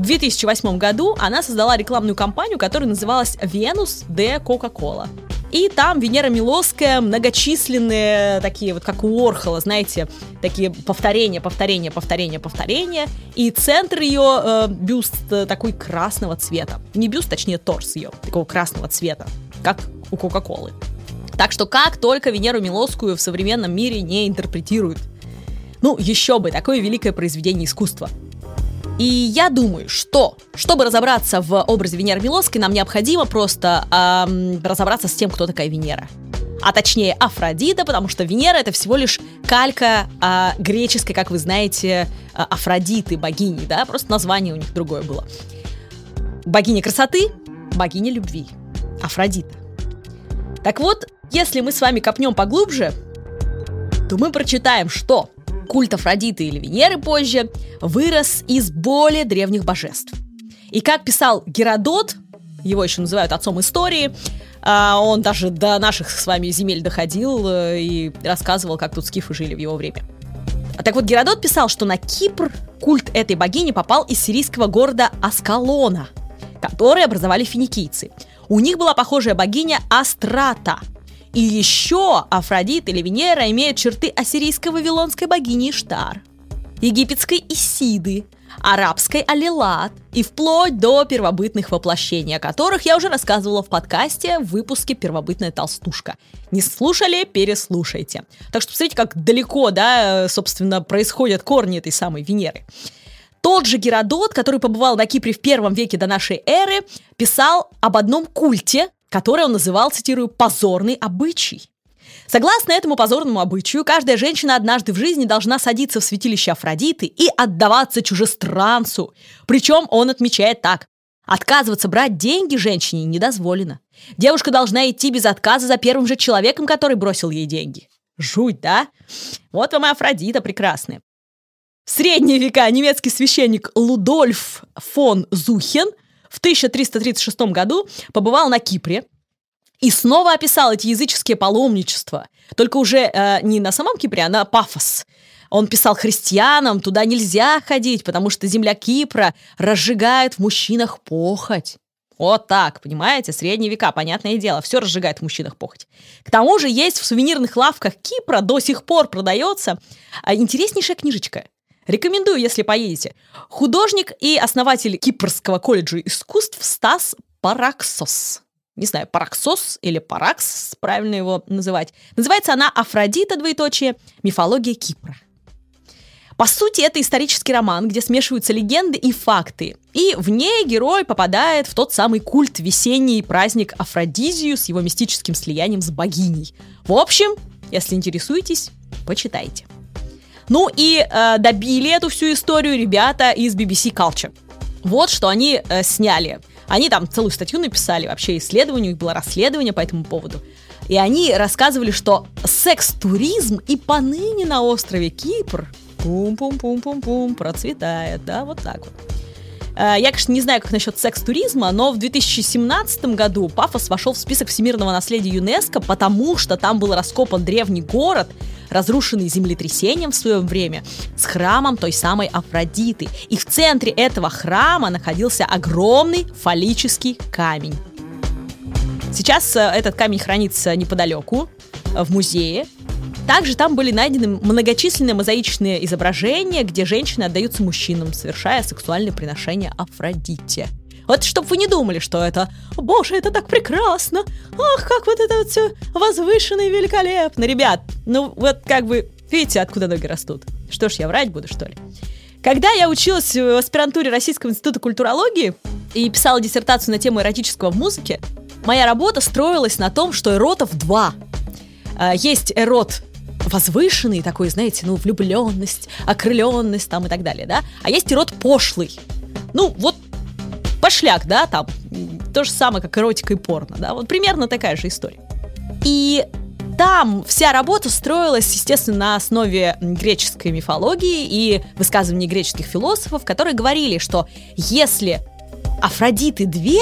В 0.00 0.02
2008 0.04 0.78
году 0.78 1.14
она 1.19 1.42
создала 1.42 1.76
рекламную 1.76 2.16
кампанию, 2.16 2.57
которая 2.57 2.88
называлась 2.88 3.37
«Venus 3.37 4.07
de 4.09 4.42
Coca-Cola». 4.42 5.07
И 5.52 5.69
там 5.69 6.00
Венера 6.00 6.30
Милоская, 6.30 7.02
многочисленные 7.02 8.40
такие, 8.40 8.73
вот 8.73 8.83
как 8.83 9.04
у 9.04 9.09
Уорхола, 9.09 9.61
знаете, 9.61 10.09
такие 10.40 10.71
повторения, 10.71 11.42
повторения, 11.42 11.90
повторения, 11.90 12.40
повторения. 12.40 13.09
И 13.35 13.50
центр 13.50 14.00
ее 14.00 14.40
э, 14.42 14.69
бюст 14.71 15.16
такой 15.28 15.75
красного 15.75 16.35
цвета. 16.35 16.80
Не 16.95 17.09
бюст, 17.09 17.28
точнее 17.28 17.59
торс 17.59 17.95
ее, 17.95 18.11
такого 18.23 18.47
красного 18.47 18.88
цвета, 18.88 19.26
как 19.62 19.80
у 20.11 20.16
Кока-Колы. 20.16 20.73
Так 21.37 21.52
что 21.52 21.66
как 21.66 21.99
только 21.99 22.30
Венеру 22.30 22.62
Милоскую 22.62 23.19
в 23.19 23.21
современном 23.21 23.76
мире 23.76 24.00
не 24.00 24.26
интерпретируют. 24.26 24.99
Ну, 25.83 25.99
еще 25.99 26.38
бы, 26.38 26.50
такое 26.50 26.80
великое 26.80 27.12
произведение 27.12 27.66
искусства. 27.66 28.09
И 28.99 29.04
я 29.04 29.49
думаю, 29.49 29.88
что, 29.88 30.37
чтобы 30.54 30.85
разобраться 30.85 31.40
в 31.40 31.62
образе 31.62 31.97
Венеры 31.97 32.20
Милоской, 32.20 32.61
нам 32.61 32.73
необходимо 32.73 33.25
просто 33.25 33.87
эм, 33.90 34.62
разобраться 34.62 35.09
с 35.09 35.14
тем, 35.14 35.30
кто 35.30 35.47
такая 35.47 35.68
Венера. 35.68 36.09
а 36.62 36.73
точнее 36.73 37.14
Афродита, 37.14 37.85
потому 37.87 38.09
что 38.09 38.25
Венера 38.25 38.56
это 38.56 38.73
всего 38.73 38.97
лишь 38.97 39.18
калька 39.47 40.06
а, 40.20 40.52
греческой, 40.59 41.14
как 41.14 41.30
вы 41.30 41.38
знаете, 41.38 42.06
а, 42.35 42.44
Афродиты, 42.44 43.16
богини, 43.16 43.64
да, 43.66 43.87
просто 43.87 44.11
название 44.11 44.52
у 44.52 44.56
них 44.59 44.73
другое 44.75 45.02
было. 45.02 45.26
Богиня 46.44 46.82
красоты, 46.82 47.28
богиня 47.75 48.12
любви, 48.12 48.47
Афродита. 49.02 49.54
Так 50.62 50.80
вот, 50.80 51.06
если 51.32 51.61
мы 51.61 51.73
с 51.73 51.80
вами 51.80 52.00
копнем 52.00 52.35
поглубже, 52.35 52.92
то 54.11 54.18
мы 54.18 54.30
прочитаем, 54.30 54.88
что 54.88 55.30
культ 55.71 55.95
Афродиты 55.95 56.45
или 56.45 56.59
Венеры 56.59 56.99
позже 56.99 57.49
вырос 57.81 58.43
из 58.49 58.73
более 58.73 59.25
древних 59.25 59.65
божеств. 59.65 60.12
И 60.73 60.81
как 60.81 61.05
писал 61.05 61.45
Геродот, 61.47 62.17
его 62.65 62.83
еще 62.83 63.03
называют 63.03 63.31
отцом 63.31 63.61
истории, 63.61 64.11
а, 64.62 64.99
он 65.00 65.23
даже 65.23 65.50
до 65.50 65.79
наших 65.79 66.11
с 66.11 66.27
вами 66.27 66.49
земель 66.49 66.83
доходил 66.83 67.47
э, 67.49 67.81
и 67.81 68.12
рассказывал, 68.25 68.79
как 68.79 68.97
тут 68.97 69.07
скифы 69.07 69.33
жили 69.33 69.55
в 69.55 69.59
его 69.59 69.77
время. 69.77 70.03
Так 70.85 70.97
вот, 70.97 71.05
Геродот 71.05 71.41
писал, 71.41 71.69
что 71.69 71.85
на 71.85 71.97
Кипр 71.97 72.53
культ 72.81 73.09
этой 73.15 73.37
богини 73.37 73.71
попал 73.71 74.03
из 74.03 74.21
сирийского 74.21 74.67
города 74.67 75.11
Аскалона, 75.23 76.09
который 76.61 77.05
образовали 77.05 77.45
финикийцы. 77.45 78.11
У 78.49 78.59
них 78.59 78.77
была 78.77 78.93
похожая 78.93 79.37
богиня 79.37 79.79
Астрата. 79.89 80.81
И 81.33 81.41
еще 81.41 82.25
Афродит 82.31 82.89
или 82.89 83.03
Венера 83.03 83.49
имеют 83.51 83.77
черты 83.77 84.09
ассирийско-вавилонской 84.09 85.29
богини 85.29 85.71
Иштар, 85.71 86.23
египетской 86.81 87.45
Исиды, 87.49 88.27
арабской 88.61 89.21
алилат 89.23 89.93
и 90.13 90.25
вплоть 90.25 90.79
до 90.79 91.05
первобытных 91.05 91.71
воплощений, 91.71 92.37
о 92.37 92.41
которых 92.41 92.83
я 92.83 92.97
уже 92.97 93.09
рассказывала 93.09 93.63
в 93.63 93.69
подкасте 93.69 94.41
в 94.41 94.47
выпуске 94.47 94.95
«Первобытная 94.95 95.53
толстушка». 95.53 96.17
Не 96.51 96.61
слушали? 96.61 97.25
Переслушайте. 97.25 98.25
Так 98.53 98.63
что 98.63 98.73
посмотрите, 98.73 98.97
как 98.97 99.17
далеко, 99.17 99.71
да, 99.71 100.29
собственно, 100.29 100.83
происходят 100.83 101.45
корни 101.45 101.79
этой 101.79 101.93
самой 101.93 102.25
Венеры. 102.25 102.65
Тот 103.41 103.67
же 103.67 103.79
Геродот, 103.79 104.35
который 104.35 104.61
побывал 104.61 104.97
на 104.97 105.07
Кипре 105.07 105.33
в 105.33 105.41
первом 105.41 105.73
веке 105.75 105.97
до 105.97 106.07
нашей 106.07 106.43
эры, 106.45 106.85
писал 107.17 107.71
об 107.81 107.97
одном 107.97 108.27
культе, 108.27 108.89
который 109.11 109.45
он 109.45 109.52
называл, 109.52 109.90
цитирую, 109.90 110.29
«позорный 110.29 110.95
обычай». 110.95 111.71
Согласно 112.26 112.73
этому 112.73 112.97
позорному 112.97 113.40
обычаю, 113.40 113.85
каждая 113.85 114.17
женщина 114.17 114.57
однажды 114.57 114.93
в 114.93 114.97
жизни 114.97 115.25
должна 115.25 115.59
садиться 115.59 116.00
в 116.00 116.05
святилище 116.05 116.52
Афродиты 116.52 117.07
и 117.07 117.29
отдаваться 117.37 118.02
чужестранцу. 118.02 119.12
Причем 119.47 119.87
он 119.90 120.11
отмечает 120.11 120.62
так. 120.62 120.87
Отказываться 121.26 121.88
брать 121.88 122.17
деньги 122.17 122.57
женщине 122.57 123.05
не 123.05 123.19
дозволено. 123.19 123.81
Девушка 124.17 124.50
должна 124.50 124.88
идти 124.90 125.11
без 125.11 125.26
отказа 125.26 125.67
за 125.67 125.76
первым 125.76 126.07
же 126.07 126.17
человеком, 126.17 126.67
который 126.67 126.97
бросил 126.97 127.31
ей 127.31 127.47
деньги. 127.47 127.88
Жуть, 128.17 128.61
да? 128.61 128.88
Вот 129.50 129.73
вам 129.73 129.87
и 129.87 129.88
Афродита 129.88 130.40
прекрасная. 130.40 131.00
В 131.85 131.90
средние 131.90 132.38
века 132.38 132.71
немецкий 132.71 133.11
священник 133.11 133.71
Лудольф 133.75 134.64
фон 134.76 135.26
Зухен 135.31 135.88
в 136.31 136.39
1336 136.39 137.39
году 137.53 137.87
побывал 138.15 138.49
на 138.49 138.59
Кипре, 138.59 139.05
и 139.81 139.91
снова 139.91 140.33
описал 140.33 140.73
эти 140.73 140.87
языческие 140.89 141.37
паломничества. 141.37 142.29
Только 142.55 142.77
уже 142.77 142.99
э, 142.99 143.41
не 143.43 143.61
на 143.61 143.73
самом 143.73 143.97
Кипре, 143.97 144.23
а 144.25 144.29
на 144.29 144.45
Пафос. 144.45 145.07
Он 145.49 145.67
писал 145.67 145.95
христианам, 145.95 146.81
туда 146.81 147.05
нельзя 147.05 147.61
ходить, 147.61 148.05
потому 148.05 148.31
что 148.31 148.47
земля 148.47 148.75
Кипра 148.75 149.35
разжигает 149.59 150.35
в 150.35 150.39
мужчинах 150.39 151.01
похоть. 151.01 151.77
Вот 152.19 152.47
так, 152.47 152.83
понимаете, 152.83 153.33
средние 153.33 153.71
века, 153.71 153.91
понятное 153.93 154.37
дело, 154.37 154.61
все 154.61 154.79
разжигает 154.79 155.19
в 155.19 155.23
мужчинах 155.23 155.57
похоть. 155.57 155.89
К 156.23 156.31
тому 156.31 156.59
же 156.59 156.69
есть 156.69 156.99
в 156.99 157.07
сувенирных 157.07 157.57
лавках 157.57 157.95
Кипра 157.97 158.43
до 158.43 158.61
сих 158.61 158.85
пор 158.85 159.09
продается 159.09 159.79
а, 160.23 160.35
интереснейшая 160.35 160.97
книжечка. 160.97 161.47
Рекомендую, 161.87 162.39
если 162.39 162.63
поедете. 162.63 163.15
Художник 163.49 164.13
и 164.21 164.37
основатель 164.37 164.97
Кипрского 164.97 165.59
колледжа 165.59 165.99
искусств 165.99 166.59
Стас 166.63 167.17
Параксос 167.41 168.43
не 168.81 168.87
знаю, 168.87 169.07
параксос 169.07 169.79
или 169.83 169.99
паракс, 169.99 170.75
правильно 170.81 171.15
его 171.15 171.45
называть. 171.47 171.93
Называется 172.17 172.55
она 172.55 172.71
«Афродита, 172.71 173.37
двоеточие, 173.37 173.95
мифология 174.23 174.75
Кипра». 174.75 175.17
По 176.39 176.47
сути, 176.47 176.81
это 176.81 176.99
исторический 176.99 177.53
роман, 177.53 177.89
где 177.89 178.01
смешиваются 178.01 178.55
легенды 178.55 178.97
и 178.97 179.13
факты. 179.13 179.77
И 179.93 180.15
в 180.17 180.31
ней 180.31 180.65
герой 180.65 181.05
попадает 181.05 181.67
в 181.67 181.75
тот 181.75 181.93
самый 181.93 182.21
культ 182.21 182.61
весенний 182.61 183.23
праздник 183.23 183.75
Афродизию 183.77 184.57
с 184.57 184.71
его 184.71 184.81
мистическим 184.81 185.35
слиянием 185.35 185.83
с 185.83 185.91
богиней. 185.91 186.55
В 186.85 186.95
общем, 186.95 187.37
если 187.71 187.95
интересуетесь, 187.95 188.71
почитайте. 189.07 189.67
Ну 190.50 190.69
и 190.76 190.99
э, 191.09 191.38
добили 191.38 191.90
эту 191.90 192.09
всю 192.09 192.33
историю 192.33 192.76
ребята 192.76 193.30
из 193.30 193.54
BBC 193.54 193.95
Culture. 193.95 194.33
Вот 194.83 195.09
что 195.09 195.28
они 195.28 195.62
э, 195.69 195.83
сняли. 195.85 196.40
Они 196.66 196.88
там 196.88 197.09
целую 197.09 197.30
статью 197.30 197.61
написали, 197.61 198.09
вообще 198.09 198.37
исследование, 198.37 198.88
у 198.88 198.92
них 198.92 198.99
было 198.99 199.14
расследование 199.14 199.73
по 199.73 199.78
этому 199.78 200.04
поводу. 200.04 200.42
И 200.88 200.97
они 200.97 201.33
рассказывали, 201.33 201.92
что 201.92 202.26
секс-туризм 202.45 203.61
и 203.69 203.76
поныне 203.76 204.45
на 204.45 204.62
острове 204.62 205.11
Кипр 205.11 205.69
пум-пум-пум-пум-пум 205.99 207.37
процветает, 207.37 208.25
да, 208.25 208.45
вот 208.45 208.61
так 208.61 208.78
вот. 208.78 208.92
Э, 209.77 209.95
я, 209.99 210.11
конечно, 210.11 210.33
не 210.33 210.41
знаю, 210.41 210.61
как 210.61 210.73
насчет 210.73 210.99
секс-туризма, 210.99 211.71
но 211.73 211.93
в 211.93 211.99
2017 211.99 213.05
году 213.15 213.49
Пафос 213.49 213.89
вошел 213.89 214.12
в 214.12 214.19
список 214.19 214.49
всемирного 214.49 214.93
наследия 214.93 215.31
ЮНЕСКО, 215.31 215.81
потому 215.81 216.37
что 216.37 216.57
там 216.57 216.79
был 216.79 216.95
раскопан 216.95 217.45
древний 217.45 217.83
город, 217.83 218.29
разрушенный 218.71 219.29
землетрясением 219.29 220.12
в 220.12 220.15
свое 220.15 220.39
время, 220.39 220.85
с 221.17 221.25
храмом 221.25 221.77
той 221.77 221.93
самой 221.93 222.29
Афродиты. 222.29 223.09
И 223.29 223.37
в 223.37 223.45
центре 223.45 223.93
этого 223.93 224.31
храма 224.31 224.91
находился 224.91 225.45
огромный 225.45 226.27
фаллический 226.41 227.19
камень. 227.33 227.75
Сейчас 229.13 229.57
э, 229.57 229.61
этот 229.61 229.95
камень 229.95 230.19
хранится 230.19 230.75
неподалеку, 230.77 231.49
э, 231.95 232.03
в 232.03 232.11
музее. 232.11 232.67
Также 233.27 233.55
там 233.57 233.77
были 233.77 233.93
найдены 233.93 234.29
многочисленные 234.29 235.15
мозаичные 235.15 235.85
изображения, 235.85 236.65
где 236.65 236.85
женщины 236.85 237.25
отдаются 237.25 237.63
мужчинам, 237.63 238.13
совершая 238.13 238.63
сексуальные 238.63 239.13
приношения 239.13 239.73
Афродите. 239.77 240.69
Вот 241.07 241.25
чтобы 241.25 241.49
вы 241.49 241.57
не 241.57 241.67
думали, 241.67 241.99
что 241.99 242.23
это 242.23 242.49
«Боже, 242.77 243.17
это 243.17 243.31
так 243.31 243.49
прекрасно! 243.49 244.25
Ах, 244.53 244.89
как 244.89 245.07
вот 245.07 245.19
это 245.19 245.39
вот 245.39 245.49
все 245.49 245.73
возвышенно 245.93 246.61
и 246.61 246.71
великолепно!» 246.71 247.45
Ребят, 247.45 247.83
ну 248.07 248.33
вот 248.37 248.61
как 248.65 248.87
бы, 248.87 249.11
видите, 249.31 249.61
откуда 249.61 249.89
ноги 249.89 250.07
растут? 250.07 250.45
Что 250.71 250.89
ж, 250.89 250.95
я 250.95 251.09
врать 251.09 251.31
буду, 251.31 251.49
что 251.49 251.67
ли? 251.67 251.75
Когда 252.43 252.71
я 252.71 252.89
училась 252.89 253.35
в 253.35 253.59
аспирантуре 253.59 254.11
Российского 254.11 254.51
института 254.51 254.81
культурологии 254.81 255.53
и 255.95 256.09
писала 256.09 256.41
диссертацию 256.41 256.95
на 256.95 256.99
тему 256.99 257.21
эротического 257.21 257.71
в 257.71 257.77
музыке, 257.77 258.21
моя 258.64 258.87
работа 258.87 259.21
строилась 259.21 259.79
на 259.79 259.90
том, 259.90 260.12
что 260.12 260.35
эротов 260.35 260.76
два. 260.76 261.14
А, 261.97 262.14
есть 262.14 262.52
эрот 262.57 263.02
возвышенный 263.47 264.23
такой, 264.23 264.50
знаете, 264.50 264.87
ну, 264.87 264.97
влюбленность, 264.97 265.88
окрыленность 266.07 266.90
там 266.90 267.07
и 267.07 267.09
так 267.09 267.23
далее, 267.23 267.47
да? 267.47 267.62
А 267.83 267.90
есть 267.90 268.12
эрот 268.12 268.33
пошлый. 268.35 268.99
Ну, 269.55 269.75
вот 269.79 269.97
пошляк, 270.81 271.26
да, 271.26 271.47
там, 271.47 271.67
то 272.33 272.45
же 272.45 272.50
самое, 272.50 272.83
как 272.83 272.97
эротика 272.97 273.33
и 273.35 273.37
порно, 273.37 273.76
да, 273.79 273.95
вот 273.95 274.09
примерно 274.09 274.47
такая 274.47 274.76
же 274.76 274.88
история. 274.88 275.21
И 275.85 276.25
там 276.79 277.25
вся 277.25 277.52
работа 277.52 277.90
строилась, 277.90 278.52
естественно, 278.55 278.99
на 278.99 279.17
основе 279.17 279.76
греческой 279.81 280.52
мифологии 280.52 281.26
и 281.26 281.62
высказываний 281.76 282.26
греческих 282.26 282.67
философов, 282.67 283.25
которые 283.25 283.55
говорили, 283.55 283.99
что 283.99 284.29
если 284.57 285.21
Афродиты 285.81 286.47
две, 286.47 286.81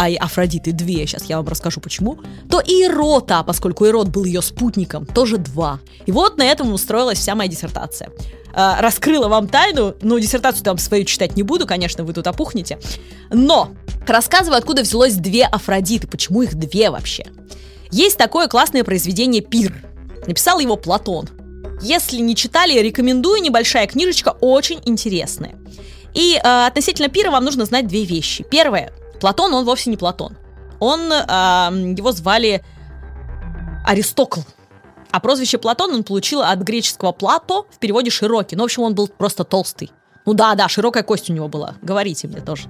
а 0.00 0.08
и 0.08 0.16
Афродиты 0.16 0.72
две, 0.72 1.06
сейчас 1.06 1.24
я 1.24 1.36
вам 1.36 1.46
расскажу 1.46 1.78
почему, 1.78 2.18
то 2.48 2.58
и 2.58 2.84
Ирота, 2.84 3.42
поскольку 3.42 3.84
Ирод 3.84 4.08
был 4.08 4.24
ее 4.24 4.40
спутником, 4.40 5.04
тоже 5.04 5.36
два. 5.36 5.78
И 6.06 6.10
вот 6.10 6.38
на 6.38 6.42
этом 6.42 6.72
устроилась 6.72 7.18
вся 7.18 7.34
моя 7.34 7.50
диссертация. 7.50 8.08
А, 8.54 8.80
раскрыла 8.80 9.28
вам 9.28 9.46
тайну, 9.46 9.94
ну, 10.00 10.18
диссертацию 10.18 10.64
там 10.64 10.78
свою 10.78 11.04
читать 11.04 11.36
не 11.36 11.42
буду, 11.42 11.66
конечно, 11.66 12.02
вы 12.02 12.14
тут 12.14 12.26
опухнете, 12.26 12.78
но 13.30 13.72
рассказываю, 14.06 14.56
откуда 14.56 14.80
взялось 14.80 15.16
две 15.16 15.44
Афродиты, 15.44 16.06
почему 16.06 16.40
их 16.40 16.54
две 16.54 16.88
вообще. 16.88 17.26
Есть 17.90 18.16
такое 18.16 18.48
классное 18.48 18.84
произведение 18.84 19.42
«Пир». 19.42 19.84
Написал 20.26 20.60
его 20.60 20.76
Платон. 20.76 21.28
Если 21.82 22.16
не 22.20 22.34
читали, 22.34 22.80
рекомендую, 22.80 23.42
небольшая 23.42 23.86
книжечка, 23.86 24.34
очень 24.40 24.80
интересная. 24.86 25.56
И 26.14 26.40
э, 26.42 26.66
относительно 26.66 27.10
пира 27.10 27.30
вам 27.30 27.44
нужно 27.44 27.66
знать 27.66 27.86
две 27.86 28.04
вещи. 28.04 28.46
Первое, 28.50 28.92
Платон, 29.20 29.52
он 29.54 29.64
вовсе 29.64 29.90
не 29.90 29.96
Платон. 29.96 30.36
Он, 30.80 31.12
э, 31.12 31.94
его 31.96 32.12
звали 32.12 32.64
Аристокл. 33.86 34.40
А 35.10 35.20
прозвище 35.20 35.58
Платон 35.58 35.94
он 35.94 36.04
получил 36.04 36.42
от 36.42 36.60
греческого 36.60 37.12
«плато», 37.12 37.66
в 37.70 37.78
переводе 37.78 38.10
«широкий». 38.10 38.56
Ну, 38.56 38.62
в 38.62 38.66
общем, 38.66 38.82
он 38.82 38.94
был 38.94 39.08
просто 39.08 39.44
толстый. 39.44 39.90
Ну 40.26 40.34
да, 40.34 40.54
да, 40.54 40.68
широкая 40.68 41.02
кость 41.02 41.30
у 41.30 41.32
него 41.32 41.48
была. 41.48 41.74
Говорите 41.82 42.28
мне 42.28 42.40
тоже. 42.40 42.68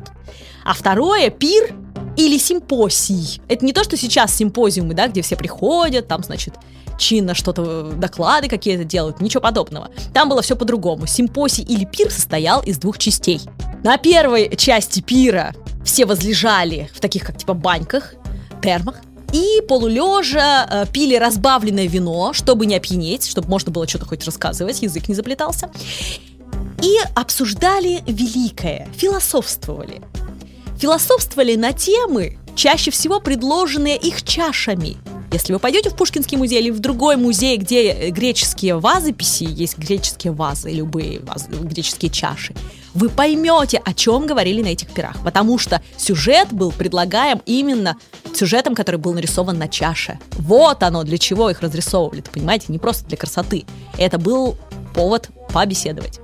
А 0.64 0.72
второе, 0.72 1.30
пир 1.30 1.74
или 2.16 2.38
симпосий. 2.38 3.42
Это 3.48 3.64
не 3.64 3.72
то, 3.72 3.84
что 3.84 3.96
сейчас 3.96 4.34
симпозиумы, 4.34 4.94
да, 4.94 5.08
где 5.08 5.22
все 5.22 5.36
приходят, 5.36 6.08
там, 6.08 6.22
значит, 6.22 6.54
чинно 7.00 7.34
что-то, 7.34 7.92
доклады 7.92 8.48
какие-то 8.48 8.84
делают, 8.84 9.20
ничего 9.20 9.40
подобного. 9.40 9.90
Там 10.14 10.28
было 10.28 10.42
все 10.42 10.54
по-другому. 10.54 11.06
Симпосий 11.06 11.64
или 11.64 11.84
пир 11.84 12.10
состоял 12.10 12.62
из 12.62 12.78
двух 12.78 12.98
частей. 12.98 13.40
На 13.82 13.96
первой 13.96 14.54
части 14.56 15.00
пира 15.00 15.54
все 15.84 16.04
возлежали 16.06 16.90
в 16.94 17.00
таких, 17.00 17.24
как 17.24 17.38
типа 17.38 17.54
баньках, 17.54 18.14
термах, 18.62 18.96
и 19.32 19.62
полулежа 19.68 20.66
э, 20.68 20.86
пили 20.92 21.14
разбавленное 21.14 21.86
вино, 21.86 22.32
чтобы 22.32 22.66
не 22.66 22.76
опьянеть, 22.76 23.26
чтобы 23.26 23.48
можно 23.48 23.72
было 23.72 23.88
что-то 23.88 24.06
хоть 24.06 24.24
рассказывать, 24.24 24.82
язык 24.82 25.08
не 25.08 25.14
заплетался. 25.14 25.70
И 26.82 26.96
обсуждали 27.14 28.02
великое, 28.06 28.88
философствовали. 28.96 30.02
Философствовали 30.78 31.56
на 31.56 31.72
темы, 31.72 32.38
чаще 32.60 32.90
всего 32.90 33.20
предложенные 33.20 33.96
их 33.96 34.22
чашами– 34.22 34.98
если 35.32 35.52
вы 35.52 35.60
пойдете 35.60 35.90
в 35.90 35.94
Пушкинский 35.94 36.36
музей 36.36 36.60
или 36.60 36.70
в 36.70 36.80
другой 36.80 37.14
музей, 37.16 37.56
где 37.56 38.10
греческие 38.10 38.76
вазописи, 38.76 39.44
есть 39.44 39.78
греческие 39.78 40.32
вазы, 40.32 40.72
любые 40.72 41.20
вазы, 41.20 41.46
греческие 41.52 42.10
чаши, 42.10 42.52
вы 42.94 43.08
поймете, 43.08 43.80
о 43.84 43.94
чем 43.94 44.26
говорили 44.26 44.60
на 44.60 44.66
этих 44.66 44.88
пирах. 44.88 45.22
Потому 45.22 45.56
что 45.56 45.80
сюжет 45.96 46.52
был 46.52 46.72
предлагаем 46.72 47.42
именно 47.46 47.96
сюжетом, 48.34 48.74
который 48.74 48.96
был 48.96 49.14
нарисован 49.14 49.56
на 49.56 49.68
чаше. 49.68 50.18
Вот 50.32 50.82
оно, 50.82 51.04
для 51.04 51.16
чего 51.16 51.48
их 51.48 51.60
разрисовывали, 51.60 52.22
понимаете, 52.22 52.66
не 52.66 52.80
просто 52.80 53.06
для 53.06 53.16
красоты. 53.16 53.66
Это 53.98 54.18
был 54.18 54.56
повод 54.94 55.30
побеседовать. 55.52 56.18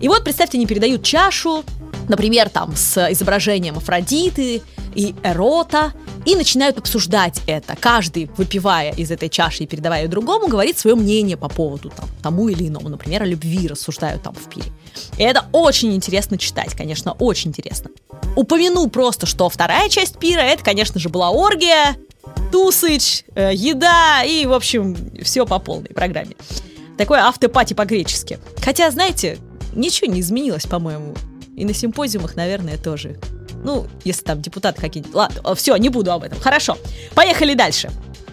И 0.00 0.06
вот, 0.06 0.22
представьте, 0.22 0.58
они 0.58 0.66
передают 0.66 1.02
чашу, 1.02 1.64
например, 2.08 2.50
там 2.50 2.76
с 2.76 3.10
изображением 3.10 3.78
Афродиты 3.78 4.62
и 4.94 5.14
Эрота, 5.22 5.92
и 6.24 6.34
начинают 6.34 6.78
обсуждать 6.78 7.40
это. 7.46 7.76
Каждый, 7.76 8.30
выпивая 8.36 8.92
из 8.92 9.10
этой 9.10 9.28
чаши 9.28 9.64
и 9.64 9.66
передавая 9.66 10.02
ее 10.02 10.08
другому, 10.08 10.48
говорит 10.48 10.78
свое 10.78 10.96
мнение 10.96 11.36
по 11.36 11.48
поводу 11.48 11.90
там, 11.90 12.08
тому 12.22 12.48
или 12.48 12.68
иному. 12.68 12.88
Например, 12.88 13.22
о 13.22 13.26
любви 13.26 13.68
рассуждают 13.68 14.22
там 14.22 14.34
в 14.34 14.48
пире. 14.48 14.70
И 15.16 15.22
это 15.22 15.46
очень 15.52 15.94
интересно 15.94 16.38
читать, 16.38 16.74
конечно, 16.74 17.12
очень 17.12 17.50
интересно. 17.50 17.90
Упомяну 18.36 18.88
просто, 18.88 19.26
что 19.26 19.48
вторая 19.48 19.88
часть 19.88 20.18
пира, 20.18 20.40
это, 20.40 20.62
конечно 20.64 21.00
же, 21.00 21.08
была 21.08 21.30
оргия, 21.30 21.96
тусыч, 22.52 23.24
э, 23.34 23.52
еда 23.54 24.22
и, 24.24 24.46
в 24.46 24.52
общем, 24.52 24.96
все 25.22 25.46
по 25.46 25.58
полной 25.58 25.90
программе. 25.90 26.36
Такое 26.96 27.20
автопати 27.20 27.74
по-гречески. 27.74 28.38
Хотя, 28.60 28.90
знаете, 28.90 29.38
ничего 29.74 30.12
не 30.12 30.20
изменилось, 30.20 30.66
по-моему. 30.66 31.14
И 31.58 31.64
на 31.64 31.74
симпозиумах, 31.74 32.36
наверное, 32.36 32.78
тоже. 32.78 33.18
Ну, 33.64 33.86
если 34.04 34.22
там 34.22 34.40
депутаты 34.40 34.80
какие-нибудь. 34.80 35.14
Ладно, 35.14 35.54
все, 35.56 35.76
не 35.76 35.88
буду 35.88 36.12
об 36.12 36.22
этом. 36.22 36.38
Хорошо. 36.38 36.78
Поехали 37.14 37.54
дальше. 37.54 37.90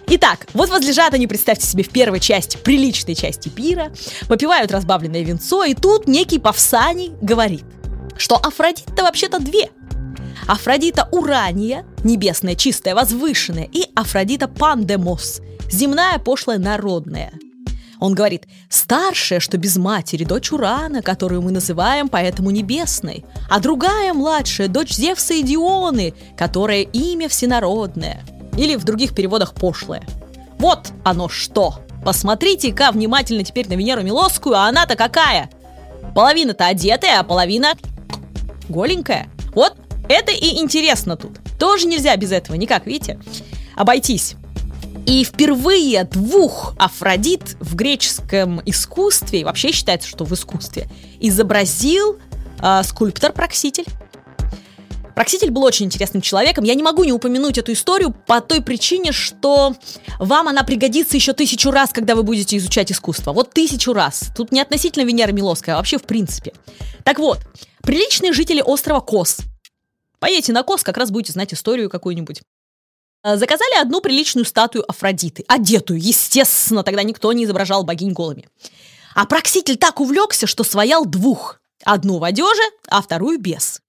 Итак, 0.08 0.46
вот 0.54 0.70
возлежат 0.70 1.14
они, 1.14 1.26
представьте 1.26 1.66
себе, 1.66 1.82
в 1.82 1.88
первой 1.88 2.20
части, 2.20 2.56
приличной 2.56 3.16
части 3.16 3.48
пира, 3.48 3.92
попивают 4.28 4.70
разбавленное 4.70 5.22
венцо, 5.22 5.64
и 5.64 5.74
тут 5.74 6.06
некий 6.06 6.38
Павсаний 6.38 7.10
говорит, 7.20 7.64
что 8.16 8.36
Афродита 8.36 9.02
вообще-то 9.02 9.40
две. 9.40 9.68
Афродита 10.46 11.08
Урания, 11.10 11.84
небесная, 12.04 12.54
чистая, 12.54 12.94
возвышенная, 12.94 13.68
и 13.72 13.86
Афродита 13.96 14.46
Пандемос, 14.46 15.40
земная, 15.68 16.20
пошлая, 16.20 16.58
народная– 16.58 17.32
он 17.98 18.14
говорит, 18.14 18.46
старшая, 18.68 19.40
что 19.40 19.56
без 19.58 19.76
матери, 19.76 20.24
дочь 20.24 20.52
Урана, 20.52 21.02
которую 21.02 21.42
мы 21.42 21.50
называем 21.50 22.08
поэтому 22.08 22.50
небесной, 22.50 23.24
а 23.48 23.60
другая, 23.60 24.12
младшая, 24.12 24.68
дочь 24.68 24.92
Зевса 24.92 25.34
и 25.34 25.42
Дионы, 25.42 26.14
которая 26.36 26.82
имя 26.82 27.28
всенародное. 27.28 28.22
Или 28.56 28.76
в 28.76 28.84
других 28.84 29.14
переводах 29.14 29.54
пошлое. 29.54 30.02
Вот 30.58 30.92
оно 31.04 31.28
что! 31.28 31.80
Посмотрите-ка 32.04 32.92
внимательно 32.92 33.42
теперь 33.42 33.68
на 33.68 33.74
Венеру 33.74 34.02
Милосскую, 34.02 34.54
а 34.54 34.68
она-то 34.68 34.94
какая? 34.94 35.50
Половина-то 36.14 36.66
одетая, 36.66 37.18
а 37.18 37.24
половина 37.24 37.74
голенькая. 38.68 39.28
Вот 39.54 39.76
это 40.08 40.30
и 40.32 40.60
интересно 40.60 41.16
тут. 41.16 41.38
Тоже 41.58 41.86
нельзя 41.86 42.14
без 42.16 42.32
этого 42.32 42.56
никак, 42.56 42.86
видите? 42.86 43.18
Обойтись. 43.74 44.36
И 45.06 45.22
впервые 45.22 46.04
двух 46.04 46.74
Афродит 46.78 47.56
в 47.60 47.76
греческом 47.76 48.60
искусстве, 48.66 49.44
вообще 49.44 49.70
считается, 49.70 50.08
что 50.08 50.24
в 50.24 50.32
искусстве, 50.34 50.88
изобразил 51.20 52.18
э, 52.60 52.82
скульптор 52.82 53.32
Прокситель. 53.32 53.86
Прокситель 55.14 55.50
был 55.50 55.64
очень 55.64 55.86
интересным 55.86 56.20
человеком. 56.20 56.64
Я 56.64 56.74
не 56.74 56.82
могу 56.82 57.04
не 57.04 57.12
упомянуть 57.12 57.56
эту 57.56 57.72
историю 57.72 58.14
по 58.26 58.42
той 58.42 58.60
причине, 58.60 59.12
что 59.12 59.74
вам 60.18 60.48
она 60.48 60.62
пригодится 60.62 61.16
еще 61.16 61.32
тысячу 61.32 61.70
раз, 61.70 61.90
когда 61.90 62.14
вы 62.14 62.22
будете 62.22 62.56
изучать 62.58 62.92
искусство. 62.92 63.32
Вот 63.32 63.54
тысячу 63.54 63.94
раз. 63.94 64.30
Тут 64.36 64.52
не 64.52 64.60
относительно 64.60 65.04
Венеры 65.04 65.32
Милоской, 65.32 65.72
а 65.72 65.78
вообще 65.78 65.96
в 65.96 66.02
принципе. 66.02 66.52
Так 67.04 67.18
вот, 67.18 67.38
приличные 67.82 68.34
жители 68.34 68.60
острова 68.60 69.00
Кос. 69.00 69.38
Поедете 70.18 70.52
на 70.52 70.62
Кос, 70.64 70.82
как 70.82 70.98
раз 70.98 71.10
будете 71.10 71.32
знать 71.32 71.54
историю 71.54 71.88
какую-нибудь. 71.88 72.42
Э, 73.26 73.36
заказали 73.36 73.80
одну 73.80 74.00
приличную 74.00 74.44
статую 74.44 74.88
Афродиты, 74.88 75.44
одетую, 75.48 76.00
естественно, 76.00 76.84
тогда 76.84 77.02
никто 77.02 77.32
не 77.32 77.44
изображал 77.44 77.82
богинь 77.82 78.12
голыми. 78.12 78.48
А 79.16 79.26
Пракситель 79.26 79.76
так 79.76 79.98
увлекся, 79.98 80.46
что 80.46 80.62
сваял 80.62 81.04
двух. 81.04 81.58
Одну 81.84 82.18
в 82.18 82.24
одежде, 82.24 82.62
а 82.88 83.02
вторую 83.02 83.40
без. 83.40 83.80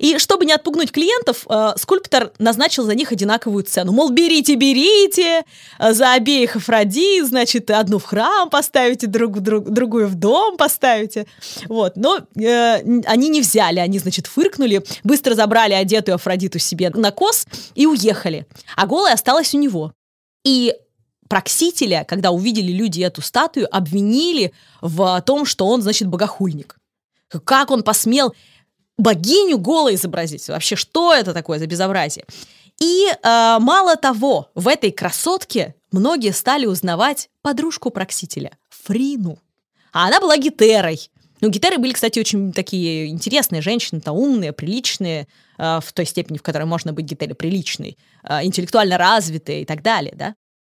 И 0.00 0.18
чтобы 0.18 0.46
не 0.46 0.52
отпугнуть 0.52 0.92
клиентов, 0.92 1.46
э, 1.50 1.72
скульптор 1.76 2.32
назначил 2.38 2.84
за 2.84 2.94
них 2.94 3.12
одинаковую 3.12 3.64
цену. 3.64 3.92
Мол, 3.92 4.08
берите, 4.08 4.54
берите, 4.54 5.42
э, 5.78 5.92
за 5.92 6.14
обеих 6.14 6.56
Афродит, 6.56 7.26
значит, 7.26 7.70
одну 7.70 7.98
в 7.98 8.04
храм 8.04 8.48
поставите, 8.48 9.06
друг, 9.06 9.40
друг, 9.40 9.68
другую 9.68 10.08
в 10.08 10.14
дом 10.14 10.56
поставите. 10.56 11.26
Вот. 11.68 11.96
Но 11.96 12.20
э, 12.34 13.00
они 13.04 13.28
не 13.28 13.42
взяли, 13.42 13.78
они, 13.78 13.98
значит, 13.98 14.26
фыркнули, 14.26 14.82
быстро 15.04 15.34
забрали 15.34 15.74
одетую 15.74 16.14
Афродиту 16.14 16.58
себе 16.58 16.88
на 16.88 17.10
кос 17.10 17.46
и 17.74 17.86
уехали. 17.86 18.46
А 18.76 18.86
голая 18.86 19.12
осталась 19.12 19.54
у 19.54 19.58
него. 19.58 19.92
И 20.44 20.74
Проксителя, 21.28 22.04
когда 22.08 22.32
увидели 22.32 22.72
люди 22.72 23.02
эту 23.02 23.22
статую, 23.22 23.68
обвинили 23.70 24.52
в 24.80 25.22
том, 25.24 25.44
что 25.44 25.68
он, 25.68 25.80
значит, 25.80 26.08
богохульник. 26.08 26.76
Как 27.44 27.70
он 27.70 27.84
посмел 27.84 28.34
богиню 29.00 29.58
голой 29.58 29.94
изобразить. 29.94 30.48
Вообще, 30.48 30.76
что 30.76 31.12
это 31.12 31.34
такое 31.34 31.58
за 31.58 31.66
безобразие? 31.66 32.24
И 32.80 33.08
э, 33.10 33.56
мало 33.60 33.96
того, 33.96 34.50
в 34.54 34.66
этой 34.68 34.90
красотке 34.90 35.74
многие 35.92 36.32
стали 36.32 36.66
узнавать 36.66 37.28
подружку 37.42 37.90
Проксителя, 37.90 38.52
Фрину. 38.70 39.38
А 39.92 40.06
она 40.06 40.20
была 40.20 40.36
гитерой. 40.36 41.10
Ну, 41.40 41.48
гитеры 41.48 41.78
были, 41.78 41.92
кстати, 41.92 42.18
очень 42.18 42.52
такие 42.52 43.08
интересные 43.08 43.62
женщины-то, 43.62 44.12
умные, 44.12 44.52
приличные, 44.52 45.26
э, 45.58 45.80
в 45.82 45.92
той 45.92 46.06
степени, 46.06 46.38
в 46.38 46.42
которой 46.42 46.64
можно 46.64 46.92
быть 46.92 47.06
гитерой 47.06 47.34
приличной, 47.34 47.98
э, 48.24 48.44
интеллектуально 48.44 48.98
развитые 48.98 49.62
и 49.62 49.64
так 49.64 49.82
далее, 49.82 50.14
да. 50.16 50.34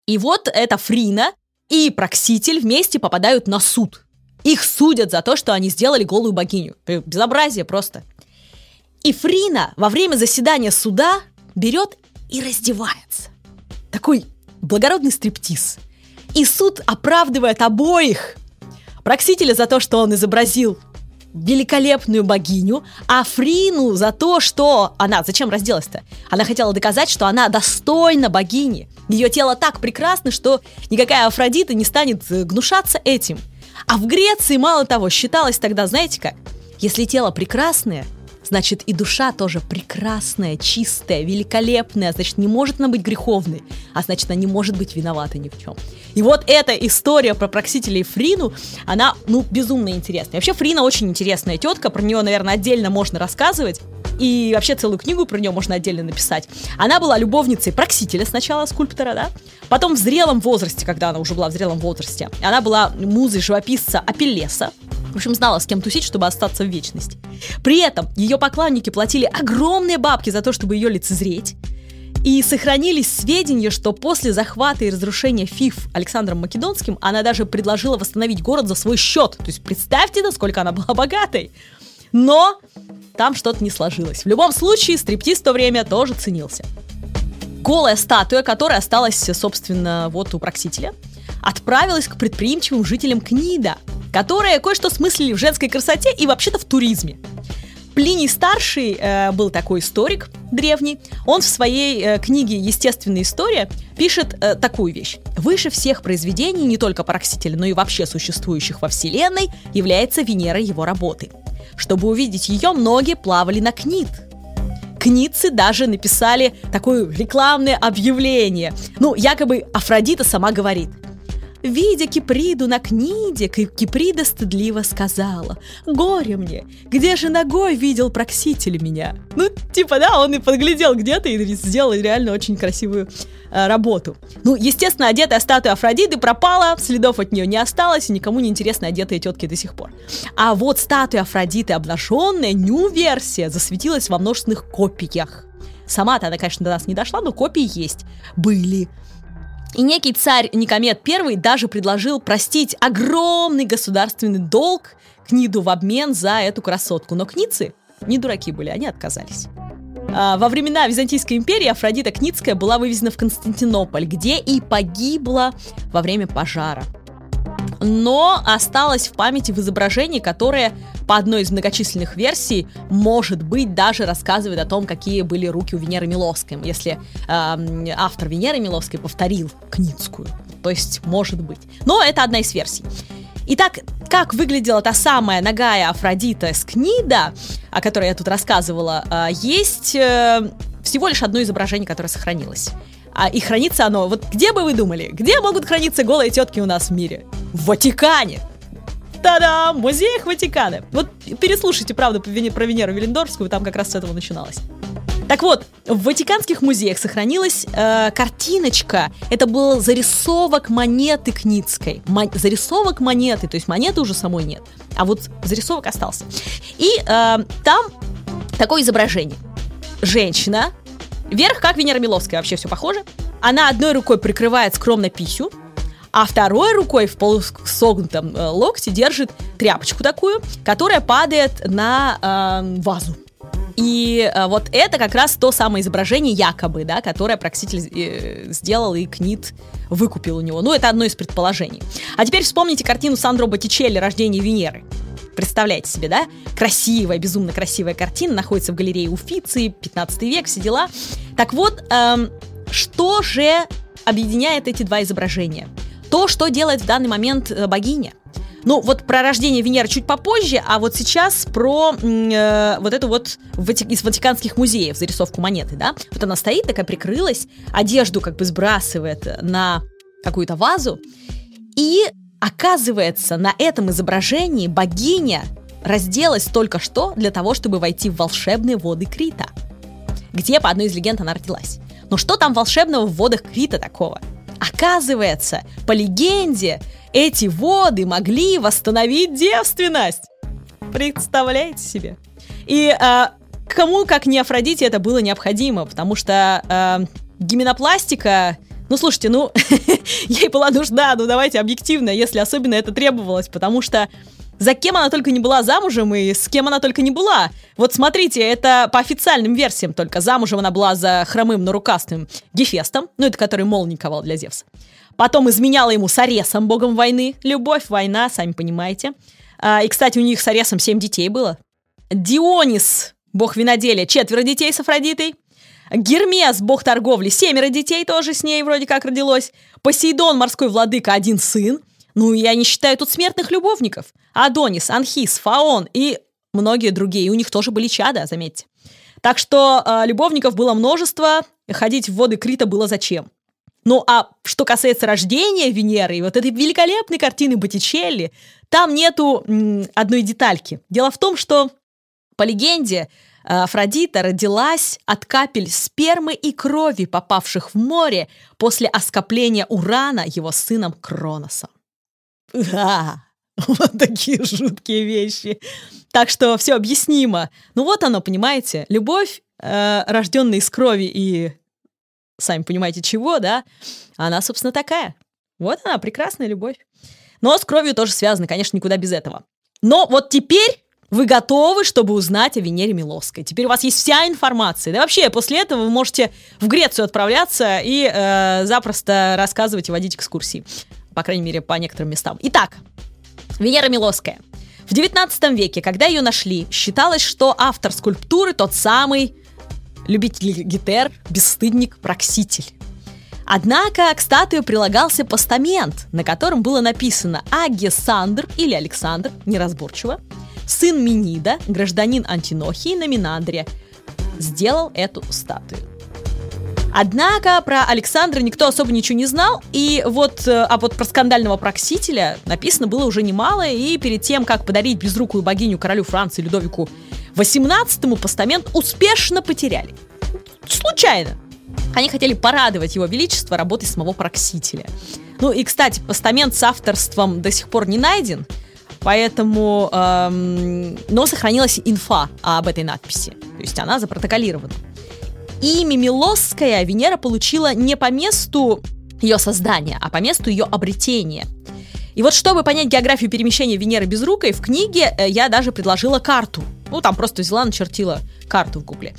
И 0.07 0.17
вот 0.17 0.49
эта 0.51 0.77
Фрина 0.77 1.33
и 1.69 1.89
Прокситель 1.89 2.59
вместе 2.59 2.99
попадают 2.99 3.47
на 3.47 3.59
суд. 3.59 4.05
Их 4.43 4.63
судят 4.63 5.11
за 5.11 5.21
то, 5.21 5.35
что 5.35 5.53
они 5.53 5.69
сделали 5.69 6.03
голую 6.03 6.33
богиню. 6.33 6.75
Безобразие 6.87 7.65
просто. 7.65 8.03
И 9.03 9.13
Фрина 9.13 9.73
во 9.77 9.89
время 9.89 10.15
заседания 10.15 10.71
суда 10.71 11.21
берет 11.55 11.97
и 12.29 12.41
раздевается. 12.41 13.29
Такой 13.91 14.25
благородный 14.61 15.11
стриптиз. 15.11 15.77
И 16.33 16.45
суд 16.45 16.81
оправдывает 16.85 17.61
обоих. 17.61 18.35
Проксителя 19.03 19.53
за 19.53 19.65
то, 19.65 19.79
что 19.79 19.97
он 19.99 20.13
изобразил 20.13 20.77
великолепную 21.33 22.23
богиню, 22.23 22.83
а 23.07 23.23
Фрину 23.23 23.93
за 23.93 24.11
то, 24.11 24.39
что 24.39 24.93
она... 24.97 25.23
Зачем 25.23 25.49
разделась-то? 25.49 26.03
Она 26.29 26.43
хотела 26.43 26.73
доказать, 26.73 27.09
что 27.09 27.25
она 27.25 27.47
достойна 27.49 28.29
богини. 28.29 28.89
Ее 29.07 29.29
тело 29.29 29.55
так 29.55 29.79
прекрасно, 29.79 30.31
что 30.31 30.61
никакая 30.89 31.27
Афродита 31.27 31.73
не 31.73 31.85
станет 31.85 32.29
э, 32.29 32.43
гнушаться 32.43 32.99
этим. 33.03 33.39
А 33.87 33.97
в 33.97 34.05
Греции, 34.05 34.57
мало 34.57 34.85
того, 34.85 35.09
считалось 35.09 35.59
тогда, 35.59 35.87
знаете 35.87 36.21
как, 36.21 36.35
если 36.79 37.05
тело 37.05 37.31
прекрасное, 37.31 38.05
значит 38.43 38.83
и 38.83 38.93
душа 38.93 39.31
тоже 39.31 39.61
прекрасная, 39.61 40.57
чистая, 40.57 41.23
великолепная, 41.23 42.11
значит 42.11 42.37
не 42.37 42.47
может 42.47 42.79
она 42.79 42.89
быть 42.89 43.01
греховной, 43.01 43.63
а 43.93 44.01
значит 44.01 44.29
она 44.29 44.39
не 44.39 44.47
может 44.47 44.77
быть 44.77 44.95
виновата 44.95 45.37
ни 45.37 45.49
в 45.49 45.57
чем. 45.61 45.75
И 46.15 46.21
вот 46.21 46.43
эта 46.47 46.73
история 46.73 47.33
про 47.33 47.47
Проксителя 47.47 47.99
и 47.99 48.03
Фрину, 48.03 48.53
она, 48.85 49.15
ну, 49.27 49.45
безумно 49.49 49.89
интересная. 49.89 50.35
Вообще 50.35 50.53
Фрина 50.53 50.83
очень 50.83 51.07
интересная 51.07 51.57
тетка, 51.57 51.89
про 51.89 52.01
нее, 52.01 52.21
наверное, 52.21 52.55
отдельно 52.55 52.89
можно 52.89 53.19
рассказывать. 53.19 53.79
И 54.19 54.51
вообще 54.53 54.75
целую 54.75 54.99
книгу 54.99 55.25
про 55.25 55.39
нее 55.39 55.51
можно 55.51 55.75
отдельно 55.75 56.03
написать. 56.03 56.47
Она 56.77 56.99
была 56.99 57.17
любовницей 57.17 57.73
Проксителя 57.73 58.25
сначала, 58.25 58.65
скульптора, 58.65 59.13
да? 59.13 59.29
Потом 59.71 59.95
в 59.95 59.97
зрелом 59.97 60.41
возрасте, 60.41 60.85
когда 60.85 61.11
она 61.11 61.19
уже 61.19 61.33
была 61.33 61.47
в 61.47 61.53
зрелом 61.53 61.79
возрасте, 61.79 62.29
она 62.43 62.59
была 62.59 62.89
музой 62.89 63.39
живописца 63.39 63.99
Апеллеса. 63.99 64.71
В 65.13 65.15
общем, 65.15 65.33
знала, 65.33 65.59
с 65.59 65.65
кем 65.65 65.81
тусить, 65.81 66.03
чтобы 66.03 66.27
остаться 66.27 66.65
в 66.65 66.67
вечности. 66.67 67.17
При 67.63 67.79
этом 67.79 68.09
ее 68.17 68.37
поклонники 68.37 68.89
платили 68.89 69.23
огромные 69.23 69.97
бабки 69.97 70.29
за 70.29 70.41
то, 70.41 70.51
чтобы 70.51 70.75
ее 70.75 70.89
лицезреть. 70.89 71.55
И 72.25 72.43
сохранились 72.43 73.09
сведения, 73.09 73.69
что 73.69 73.93
после 73.93 74.33
захвата 74.33 74.83
и 74.83 74.89
разрушения 74.89 75.45
ФИФ 75.45 75.87
Александром 75.93 76.39
Македонским 76.39 76.97
она 76.99 77.23
даже 77.23 77.45
предложила 77.45 77.97
восстановить 77.97 78.41
город 78.41 78.67
за 78.67 78.75
свой 78.75 78.97
счет. 78.97 79.37
То 79.37 79.47
есть 79.47 79.63
представьте, 79.63 80.21
насколько 80.21 80.59
она 80.59 80.73
была 80.73 80.93
богатой. 80.93 81.49
Но 82.11 82.59
там 83.15 83.35
что-то 83.35 83.63
не 83.63 83.69
сложилось. 83.69 84.23
В 84.23 84.27
любом 84.27 84.51
случае, 84.51 84.97
стриптиз 84.97 85.39
в 85.39 85.43
то 85.43 85.53
время 85.53 85.85
тоже 85.85 86.13
ценился. 86.13 86.65
Голая 87.61 87.95
статуя, 87.95 88.41
которая 88.41 88.79
осталась, 88.79 89.29
собственно, 89.33 90.09
вот 90.11 90.33
у 90.33 90.39
Проксителя, 90.39 90.93
отправилась 91.43 92.07
к 92.07 92.17
предприимчивым 92.17 92.83
жителям 92.83 93.21
Книда, 93.21 93.75
которые 94.11 94.59
кое-что 94.59 94.89
смыслили 94.89 95.33
в 95.33 95.37
женской 95.37 95.69
красоте 95.69 96.11
и 96.11 96.25
вообще-то 96.25 96.57
в 96.57 96.65
туризме. 96.65 97.19
Плиний 97.93 98.27
старший 98.27 98.97
э, 98.99 99.31
был 99.33 99.51
такой 99.51 99.81
историк 99.81 100.31
древний. 100.51 100.97
Он 101.27 101.41
в 101.41 101.45
своей 101.45 102.01
э, 102.01 102.19
книге 102.19 102.57
"Естественная 102.57 103.21
история" 103.21 103.69
пишет 103.95 104.37
э, 104.41 104.55
такую 104.55 104.93
вещь: 104.93 105.19
выше 105.37 105.69
всех 105.69 106.01
произведений 106.01 106.65
не 106.65 106.77
только 106.77 107.03
Параксителя, 107.03 107.57
но 107.57 107.65
и 107.65 107.73
вообще 107.73 108.07
существующих 108.07 108.81
во 108.81 108.87
Вселенной 108.87 109.49
является 109.73 110.21
Венера 110.21 110.59
его 110.59 110.85
работы. 110.85 111.29
Чтобы 111.75 112.07
увидеть 112.07 112.49
ее, 112.49 112.71
многие 112.71 113.15
плавали 113.15 113.59
на 113.59 113.71
Книт. 113.71 114.07
Кницы 115.01 115.49
даже 115.49 115.87
написали 115.87 116.53
такое 116.71 117.09
рекламное 117.09 117.75
объявление. 117.75 118.71
Ну, 118.99 119.15
якобы 119.15 119.65
Афродита 119.73 120.23
сама 120.23 120.51
говорит– 120.51 120.89
Видя 121.63 122.07
Киприду 122.07 122.67
на 122.67 122.79
книде, 122.79 123.47
Киприда 123.47 124.25
стыдливо 124.25 124.81
сказала, 124.81 125.57
«Горе 125.85 126.37
мне, 126.37 126.65
где 126.85 127.15
же 127.15 127.29
ногой 127.29 127.75
видел 127.75 128.09
прокситель 128.09 128.81
меня?» 128.81 129.15
Ну, 129.35 129.49
типа, 129.71 129.99
да, 129.99 130.19
он 130.19 130.33
и 130.33 130.39
подглядел 130.39 130.95
где-то 130.95 131.29
и 131.29 131.55
сделал 131.55 131.93
реально 131.93 132.33
очень 132.33 132.57
красивую 132.57 133.09
э, 133.51 133.67
работу. 133.67 134.17
Ну, 134.43 134.55
естественно, 134.55 135.07
одетая 135.07 135.39
статуя 135.39 135.73
Афродиты 135.73 136.17
пропала, 136.17 136.75
следов 136.79 137.19
от 137.19 137.31
нее 137.31 137.45
не 137.45 137.57
осталось, 137.57 138.09
и 138.09 138.13
никому 138.13 138.39
не 138.39 138.49
интересны 138.49 138.85
одетые 138.85 139.19
тетки 139.19 139.45
до 139.45 139.55
сих 139.55 139.75
пор. 139.75 139.91
А 140.35 140.55
вот 140.55 140.79
статуя 140.79 141.21
Афродиты 141.21 141.73
обнаженная, 141.73 142.53
нью-версия, 142.53 143.49
засветилась 143.49 144.09
во 144.09 144.17
множественных 144.17 144.65
копиях. 144.69 145.45
Сама-то 145.85 146.27
она, 146.27 146.37
конечно, 146.37 146.63
до 146.63 146.71
нас 146.71 146.87
не 146.87 146.93
дошла, 146.93 147.21
но 147.21 147.33
копии 147.33 147.69
есть. 147.77 148.05
Были. 148.37 148.87
И 149.75 149.81
некий 149.83 150.13
царь 150.13 150.49
Никомед 150.53 151.01
I 151.07 151.35
даже 151.35 151.67
предложил 151.67 152.19
простить 152.19 152.75
огромный 152.79 153.65
государственный 153.65 154.39
долг 154.39 154.95
Книду 155.27 155.61
в 155.61 155.69
обмен 155.69 156.13
за 156.13 156.41
эту 156.41 156.61
красотку. 156.61 157.15
Но 157.15 157.25
кницы 157.25 157.73
не 158.05 158.17
дураки 158.17 158.51
были, 158.51 158.69
они 158.69 158.87
отказались. 158.87 159.47
А, 160.13 160.37
во 160.37 160.49
времена 160.49 160.87
Византийской 160.87 161.37
империи 161.37 161.67
Афродита 161.67 162.11
Кницкая 162.11 162.55
была 162.55 162.77
вывезена 162.77 163.11
в 163.11 163.17
Константинополь, 163.17 164.05
где 164.05 164.39
и 164.39 164.59
погибла 164.59 165.51
во 165.93 166.01
время 166.01 166.27
пожара 166.27 166.83
но 167.81 168.41
осталось 168.45 169.07
в 169.07 169.13
памяти 169.13 169.51
в 169.51 169.59
изображении, 169.59 170.19
которое 170.19 170.71
по 171.07 171.17
одной 171.17 171.41
из 171.41 171.51
многочисленных 171.51 172.15
версий, 172.15 172.67
может 172.89 173.43
быть, 173.43 173.73
даже 173.73 174.05
рассказывает 174.05 174.59
о 174.59 174.65
том, 174.65 174.85
какие 174.85 175.23
были 175.23 175.47
руки 175.47 175.75
у 175.75 175.79
Венеры 175.79 176.07
Миловской, 176.07 176.57
если 176.63 176.99
э, 177.27 177.93
автор 177.97 178.29
Венеры 178.29 178.59
Миловской 178.59 178.99
повторил 178.99 179.51
Кницкую. 179.69 180.27
То 180.63 180.69
есть, 180.69 181.05
может 181.05 181.41
быть. 181.41 181.59
Но 181.85 182.01
это 182.03 182.23
одна 182.23 182.39
из 182.39 182.53
версий. 182.53 182.85
Итак, 183.47 183.79
как 184.09 184.33
выглядела 184.33 184.81
та 184.81 184.93
самая 184.93 185.41
ногая 185.41 185.89
Афродита 185.89 186.53
с 186.53 186.63
Книда, 186.63 187.33
о 187.71 187.81
которой 187.81 188.07
я 188.07 188.13
тут 188.13 188.27
рассказывала, 188.27 189.03
э, 189.09 189.27
есть 189.41 189.95
э, 189.95 190.49
всего 190.83 191.07
лишь 191.07 191.23
одно 191.23 191.41
изображение, 191.41 191.87
которое 191.87 192.09
сохранилось. 192.09 192.69
А, 193.13 193.27
и 193.27 193.39
хранится 193.39 193.85
оно, 193.85 194.07
вот 194.07 194.23
где 194.31 194.53
бы 194.53 194.63
вы 194.63 194.73
думали, 194.73 195.09
где 195.11 195.39
могут 195.41 195.65
храниться 195.65 196.03
голые 196.03 196.29
тетки 196.29 196.59
у 196.59 196.65
нас 196.65 196.89
в 196.89 196.91
мире? 196.91 197.25
В 197.53 197.65
Ватикане! 197.65 198.39
Та-дам! 199.21 199.79
Музеях 199.79 200.25
Ватикана. 200.25 200.83
Вот 200.91 201.09
переслушайте 201.39 201.93
правду 201.93 202.21
про 202.21 202.65
Венеру 202.65 202.93
Велендорфскую, 202.93 203.49
там 203.49 203.63
как 203.63 203.75
раз 203.75 203.91
с 203.91 203.95
этого 203.95 204.13
начиналось. 204.13 204.57
Так 205.27 205.43
вот, 205.43 205.65
в 205.87 206.03
Ватиканских 206.03 206.61
музеях 206.61 206.97
сохранилась 206.97 207.65
э, 207.71 208.11
картиночка. 208.11 209.13
Это 209.29 209.45
был 209.45 209.79
зарисовок 209.79 210.69
монеты 210.69 211.31
Кницкой. 211.31 212.01
Мо- 212.07 212.29
зарисовок 212.33 212.99
монеты, 212.99 213.47
то 213.47 213.55
есть 213.55 213.69
монеты 213.69 214.01
уже 214.01 214.13
самой 214.13 214.43
нет. 214.43 214.61
А 214.97 215.05
вот 215.05 215.29
зарисовок 215.43 215.87
остался. 215.87 216.25
И 216.77 216.89
э, 216.99 217.37
там 217.63 217.85
такое 218.57 218.81
изображение. 218.81 219.37
Женщина 220.01 220.73
Вверх, 221.31 221.61
как 221.61 221.77
Венера 221.77 221.97
Миловская, 221.97 222.39
вообще 222.41 222.57
все 222.57 222.67
похоже. 222.67 223.03
Она 223.39 223.69
одной 223.69 223.93
рукой 223.93 224.17
прикрывает 224.17 224.75
скромно 224.75 225.09
писю, 225.09 225.49
а 226.11 226.25
второй 226.25 226.73
рукой 226.73 227.07
в 227.07 227.17
полусогнутом 227.17 228.35
э, 228.35 228.47
локте 228.47 228.91
держит 228.91 229.31
тряпочку 229.57 230.03
такую, 230.03 230.41
которая 230.63 231.01
падает 231.01 231.67
на 231.67 232.17
э, 232.21 232.81
вазу. 232.81 233.15
И 233.77 234.31
э, 234.33 234.47
вот 234.47 234.69
это 234.71 234.97
как 234.97 235.15
раз 235.15 235.35
то 235.35 235.51
самое 235.51 235.81
изображение 235.81 236.33
якобы, 236.33 236.83
да, 236.83 237.01
которое 237.01 237.37
Прокситель 237.37 237.89
э, 237.93 238.51
сделал 238.51 238.95
и 238.95 239.05
Книт 239.05 239.53
выкупил 239.89 240.37
у 240.37 240.41
него. 240.41 240.61
Ну, 240.61 240.73
это 240.73 240.89
одно 240.89 241.05
из 241.05 241.15
предположений. 241.15 241.81
А 242.17 242.25
теперь 242.25 242.43
вспомните 242.43 242.83
картину 242.83 243.15
Сандро 243.15 243.45
Боттичелли 243.45 243.97
«Рождение 243.97 244.41
Венеры». 244.41 244.83
Представляете 245.35 245.89
себе, 245.89 246.09
да? 246.09 246.25
Красивая, 246.57 247.17
безумно 247.17 247.53
красивая 247.53 247.93
картина 247.93 248.33
находится 248.33 248.73
в 248.73 248.75
галерее 248.75 249.09
Уфиции, 249.09 249.69
15 249.69 250.21
век, 250.23 250.45
все 250.45 250.59
дела. 250.59 250.87
Так 251.37 251.53
вот, 251.53 251.83
эм, 251.89 252.29
что 252.69 253.21
же 253.21 253.51
объединяет 254.03 254.67
эти 254.67 254.83
два 254.83 255.01
изображения? 255.03 255.69
То, 256.11 256.27
что 256.27 256.49
делает 256.49 256.81
в 256.81 256.85
данный 256.85 257.07
момент 257.07 257.49
э, 257.49 257.65
богиня. 257.67 258.13
Ну, 258.63 258.79
вот 258.79 259.07
про 259.07 259.23
рождение 259.23 259.63
Венеры 259.63 259.87
чуть 259.87 260.05
попозже, 260.05 260.61
а 260.67 260.77
вот 260.77 260.95
сейчас 260.95 261.45
про 261.45 261.95
э, 261.99 262.77
вот 262.79 262.93
эту 262.93 263.07
вот 263.07 263.39
из 263.57 264.03
Ватиканских 264.03 264.57
музеев 264.57 264.95
зарисовку 264.95 265.41
монеты, 265.41 265.75
да? 265.75 265.95
Вот 266.11 266.23
она 266.23 266.35
стоит, 266.35 266.67
такая 266.67 266.85
прикрылась, 266.85 267.47
одежду 267.73 268.21
как 268.21 268.35
бы 268.35 268.45
сбрасывает 268.45 269.41
на 269.41 269.81
какую-то 270.23 270.55
вазу, 270.55 270.99
и 271.75 272.03
Оказывается, 272.41 273.37
на 273.37 273.53
этом 273.59 273.91
изображении 273.91 274.65
богиня 274.67 275.43
разделась 275.83 276.45
только 276.45 276.79
что 276.79 277.13
для 277.15 277.29
того, 277.29 277.53
чтобы 277.53 277.77
войти 277.77 278.09
в 278.09 278.15
волшебные 278.15 278.77
воды 278.77 279.05
Крита, 279.05 279.45
где, 280.33 280.59
по 280.59 280.71
одной 280.71 280.87
из 280.87 280.95
легенд, 280.95 281.21
она 281.21 281.35
родилась. 281.35 281.79
Но 282.09 282.17
что 282.17 282.37
там 282.37 282.53
волшебного 282.53 283.05
в 283.05 283.13
водах 283.13 283.43
Крита 283.43 283.77
такого? 283.77 284.19
Оказывается, 284.61 285.63
по 285.87 285.91
легенде, 285.91 286.79
эти 287.13 287.47
воды 287.47 288.05
могли 288.05 288.59
восстановить 288.59 289.33
девственность. 289.33 290.23
Представляете 290.93 291.79
себе? 291.83 292.17
И 292.67 292.95
э, 292.95 293.25
кому, 293.67 294.05
как 294.05 294.27
не 294.27 294.37
Афродите, 294.37 294.85
это 294.85 294.99
было 294.99 295.17
необходимо, 295.17 295.85
потому 295.85 296.13
что 296.13 296.61
э, 296.69 297.05
гименопластика 297.39 298.57
ну, 298.87 298.97
слушайте, 298.97 299.29
ну, 299.29 299.51
ей 300.27 300.49
была 300.49 300.69
нужда, 300.69 301.15
ну, 301.17 301.25
давайте 301.25 301.61
объективно, 301.61 302.09
если 302.09 302.39
особенно 302.39 302.73
это 302.73 302.91
требовалось, 302.91 303.47
потому 303.47 303.81
что 303.81 304.09
за 304.61 304.75
кем 304.75 304.95
она 304.95 305.09
только 305.09 305.31
не 305.31 305.39
была 305.39 305.63
замужем 305.63 306.13
и 306.13 306.35
с 306.35 306.47
кем 306.47 306.67
она 306.67 306.79
только 306.79 307.01
не 307.01 307.09
была. 307.09 307.49
Вот 307.77 307.95
смотрите, 307.95 308.41
это 308.41 308.87
по 308.93 308.99
официальным 308.99 309.55
версиям 309.55 309.91
только. 309.91 310.21
Замужем 310.21 310.59
она 310.59 310.69
была 310.69 310.93
за 310.93 311.25
хромым, 311.27 311.65
но 311.65 311.71
рукастым 311.71 312.27
Гефестом, 312.53 313.09
ну, 313.17 313.25
это 313.25 313.39
который 313.39 313.65
молний 313.65 313.97
ковал 313.97 314.21
для 314.21 314.35
Зевса. 314.35 314.65
Потом 315.15 315.49
изменяла 315.49 315.89
ему 315.89 316.07
с 316.07 316.17
Аресом, 316.19 316.67
богом 316.67 316.95
войны. 316.95 317.33
Любовь, 317.41 317.85
война, 317.89 318.29
сами 318.29 318.51
понимаете. 318.51 319.13
А, 319.57 319.81
и, 319.81 319.87
кстати, 319.87 320.19
у 320.19 320.21
них 320.21 320.39
с 320.39 320.47
Аресом 320.47 320.77
семь 320.77 320.99
детей 320.99 321.29
было. 321.29 321.57
Дионис, 322.11 323.15
бог 323.33 323.57
виноделия, 323.57 324.05
четверо 324.05 324.43
детей 324.43 324.71
с 324.71 324.79
Афродитой. 324.79 325.33
Гермес, 325.89 326.61
бог 326.61 326.83
торговли, 326.83 327.29
семеро 327.29 327.69
детей 327.69 328.05
тоже 328.05 328.35
с 328.35 328.43
ней 328.43 328.61
вроде 328.61 328.85
как 328.85 329.05
родилось. 329.05 329.53
Посейдон, 329.81 330.37
морской 330.37 330.69
владыка, 330.69 331.13
один 331.13 331.39
сын. 331.39 331.81
Ну, 332.15 332.33
я 332.33 332.55
не 332.55 332.63
считаю 332.63 332.97
тут 332.97 333.09
смертных 333.09 333.51
любовников. 333.51 334.13
Адонис, 334.33 334.89
Анхис, 334.89 335.39
Фаон 335.39 335.87
и 335.93 336.19
многие 336.53 336.91
другие. 336.91 337.29
У 337.31 337.33
них 337.33 337.49
тоже 337.49 337.71
были 337.71 337.87
чада, 337.87 338.25
заметьте. 338.25 338.65
Так 339.21 339.37
что 339.37 339.83
э, 339.85 340.07
любовников 340.07 340.55
было 340.55 340.73
множество, 340.73 341.41
ходить 341.71 342.09
в 342.09 342.15
воды 342.15 342.37
Крита 342.37 342.65
было 342.65 342.87
зачем. 342.87 343.29
Ну 343.83 344.03
а 344.07 344.29
что 344.43 344.65
касается 344.65 345.05
рождения 345.05 345.71
Венеры 345.71 346.17
и 346.17 346.21
вот 346.21 346.37
этой 346.37 346.51
великолепной 346.51 347.17
картины 347.17 347.57
Боттичелли, 347.57 348.31
там 348.69 348.93
нету 348.93 349.43
м, 349.47 349.87
одной 349.95 350.21
детальки. 350.21 350.81
Дело 350.89 351.11
в 351.11 351.17
том, 351.17 351.37
что 351.37 351.71
по 352.35 352.43
легенде 352.43 353.09
Э, 353.43 353.63
Афродита 353.63 354.21
родилась 354.21 354.99
от 355.05 355.25
капель 355.25 355.69
спермы 355.69 356.33
и 356.33 356.51
крови, 356.51 357.05
попавших 357.05 357.73
в 357.73 357.77
море 357.77 358.27
после 358.57 358.87
оскопления 358.87 359.65
Урана 359.65 360.23
его 360.25 360.51
сыном 360.51 360.93
Кроносом. 360.93 361.69
Вот 363.67 363.91
такие 363.99 364.43
жуткие 364.43 365.03
вещи. 365.03 365.59
Так 366.11 366.29
что 366.29 366.57
все 366.57 366.73
объяснимо. 366.73 367.49
Ну 367.75 367.83
вот 367.83 368.03
оно, 368.03 368.21
понимаете, 368.21 368.85
любовь, 368.89 369.41
э, 369.61 370.03
рожденная 370.07 370.59
из 370.59 370.69
крови 370.69 371.03
и 371.03 371.51
сами 372.39 372.63
понимаете 372.63 373.01
чего, 373.01 373.39
да, 373.39 373.63
она, 374.17 374.41
собственно, 374.41 374.71
такая. 374.71 375.15
Вот 375.59 375.79
она, 375.85 375.97
прекрасная 375.99 376.47
любовь. 376.47 376.77
Но 377.41 377.57
с 377.57 377.65
кровью 377.65 377.93
тоже 377.93 378.13
связано, 378.13 378.47
конечно, 378.47 378.75
никуда 378.77 378.97
без 378.97 379.11
этого. 379.11 379.43
Но 379.81 380.07
вот 380.07 380.29
теперь 380.29 380.83
вы 381.11 381.25
готовы, 381.25 381.83
чтобы 381.83 382.13
узнать 382.13 382.57
о 382.57 382.61
Венере 382.61 382.93
Миловской. 382.93 383.43
Теперь 383.43 383.65
у 383.65 383.69
вас 383.69 383.83
есть 383.83 383.97
вся 383.97 384.27
информация. 384.27 384.93
Да 384.93 385.01
вообще, 385.01 385.29
после 385.29 385.59
этого 385.59 385.83
вы 385.83 385.89
можете 385.89 386.31
в 386.59 386.67
Грецию 386.67 387.05
отправляться 387.05 387.79
и 387.83 388.09
э, 388.11 388.65
запросто 388.65 389.35
рассказывать 389.37 389.89
и 389.89 389.91
водить 389.91 390.15
экскурсии. 390.15 390.63
По 391.13 391.23
крайней 391.23 391.43
мере, 391.43 391.61
по 391.61 391.73
некоторым 391.73 392.09
местам. 392.09 392.37
Итак, 392.41 392.77
Венера 393.59 393.89
Миловская. 393.89 394.39
В 394.85 394.93
19 394.93 395.51
веке, 395.51 395.81
когда 395.81 396.05
ее 396.05 396.21
нашли, 396.21 396.67
считалось, 396.69 397.21
что 397.21 397.55
автор 397.57 397.91
скульптуры 397.91 398.53
тот 398.53 398.73
самый 398.73 399.35
любитель 400.07 400.63
гитер, 400.63 401.11
бесстыдник, 401.29 401.97
прокситель. 401.99 402.73
Однако 403.45 404.13
к 404.15 404.21
статуе 404.21 404.61
прилагался 404.61 405.25
постамент, 405.25 406.07
на 406.11 406.23
котором 406.23 406.61
было 406.61 406.79
написано 406.79 407.43
«Агесандр» 407.51 408.47
или 408.57 408.73
«Александр», 408.73 409.31
неразборчиво, 409.45 410.21
сын 410.67 411.03
Минида, 411.03 411.57
гражданин 411.67 412.25
Антинохии 412.27 412.95
на 412.95 413.07
Минандре, 413.07 413.65
сделал 414.39 414.91
эту 414.93 415.23
статую. 415.29 415.90
Однако 416.93 417.61
про 417.61 417.85
Александра 417.85 418.41
никто 418.41 418.67
особо 418.67 418.91
ничего 418.91 419.17
не 419.17 419.25
знал, 419.25 419.63
и 419.71 420.03
вот, 420.05 420.47
э, 420.47 420.63
а 420.63 420.77
вот 420.77 420.95
про 420.95 421.05
скандального 421.05 421.55
проксителя 421.57 422.37
написано 422.45 422.87
было 422.87 423.05
уже 423.05 423.23
немало, 423.23 423.67
и 423.67 423.97
перед 423.97 424.21
тем, 424.21 424.43
как 424.43 424.65
подарить 424.65 424.97
безрукую 424.97 425.41
богиню 425.41 425.77
королю 425.77 426.03
Франции 426.03 426.41
Людовику 426.41 426.89
XVIII, 427.35 428.19
постамент 428.19 428.69
успешно 428.73 429.41
потеряли. 429.41 429.95
Случайно. 430.67 431.31
Они 431.95 432.09
хотели 432.09 432.33
порадовать 432.33 432.95
его 432.95 433.05
величество 433.05 433.57
работой 433.57 433.85
самого 433.85 434.11
проксителя. 434.11 434.85
Ну 435.39 435.51
и, 435.51 435.63
кстати, 435.63 436.01
постамент 436.01 436.53
с 436.53 436.63
авторством 436.63 437.41
до 437.41 437.51
сих 437.51 437.69
пор 437.69 437.87
не 437.87 437.97
найден, 437.97 438.45
поэтому... 438.99 439.89
Эм, 439.91 440.99
но 441.09 441.25
сохранилась 441.25 441.79
инфа 441.83 442.29
об 442.41 442.67
этой 442.67 442.83
надписи. 442.83 443.31
То 443.31 443.61
есть 443.61 443.79
она 443.79 443.99
запротоколирована. 443.99 444.73
Имя 445.61 445.95
Милосская 445.95 446.83
Венера 446.83 447.17
получила 447.17 447.75
не 447.75 447.95
по 447.95 448.09
месту 448.09 448.81
ее 449.21 449.37
создания, 449.37 449.99
а 450.01 450.09
по 450.09 450.17
месту 450.17 450.49
ее 450.49 450.63
обретения. 450.63 451.45
И 452.15 452.23
вот 452.23 452.33
чтобы 452.33 452.63
понять 452.63 452.87
географию 452.87 453.29
перемещения 453.29 453.77
Венеры 453.77 454.05
безрукой, 454.05 454.53
в 454.53 454.61
книге 454.61 455.13
э, 455.17 455.29
я 455.29 455.49
даже 455.49 455.71
предложила 455.71 456.19
карту. 456.19 456.63
Ну, 456.89 456.99
там 456.99 457.15
просто 457.15 457.43
взяла, 457.43 457.63
начертила 457.63 458.21
карту 458.49 458.79
в 458.79 458.85
гугле. 458.85 459.13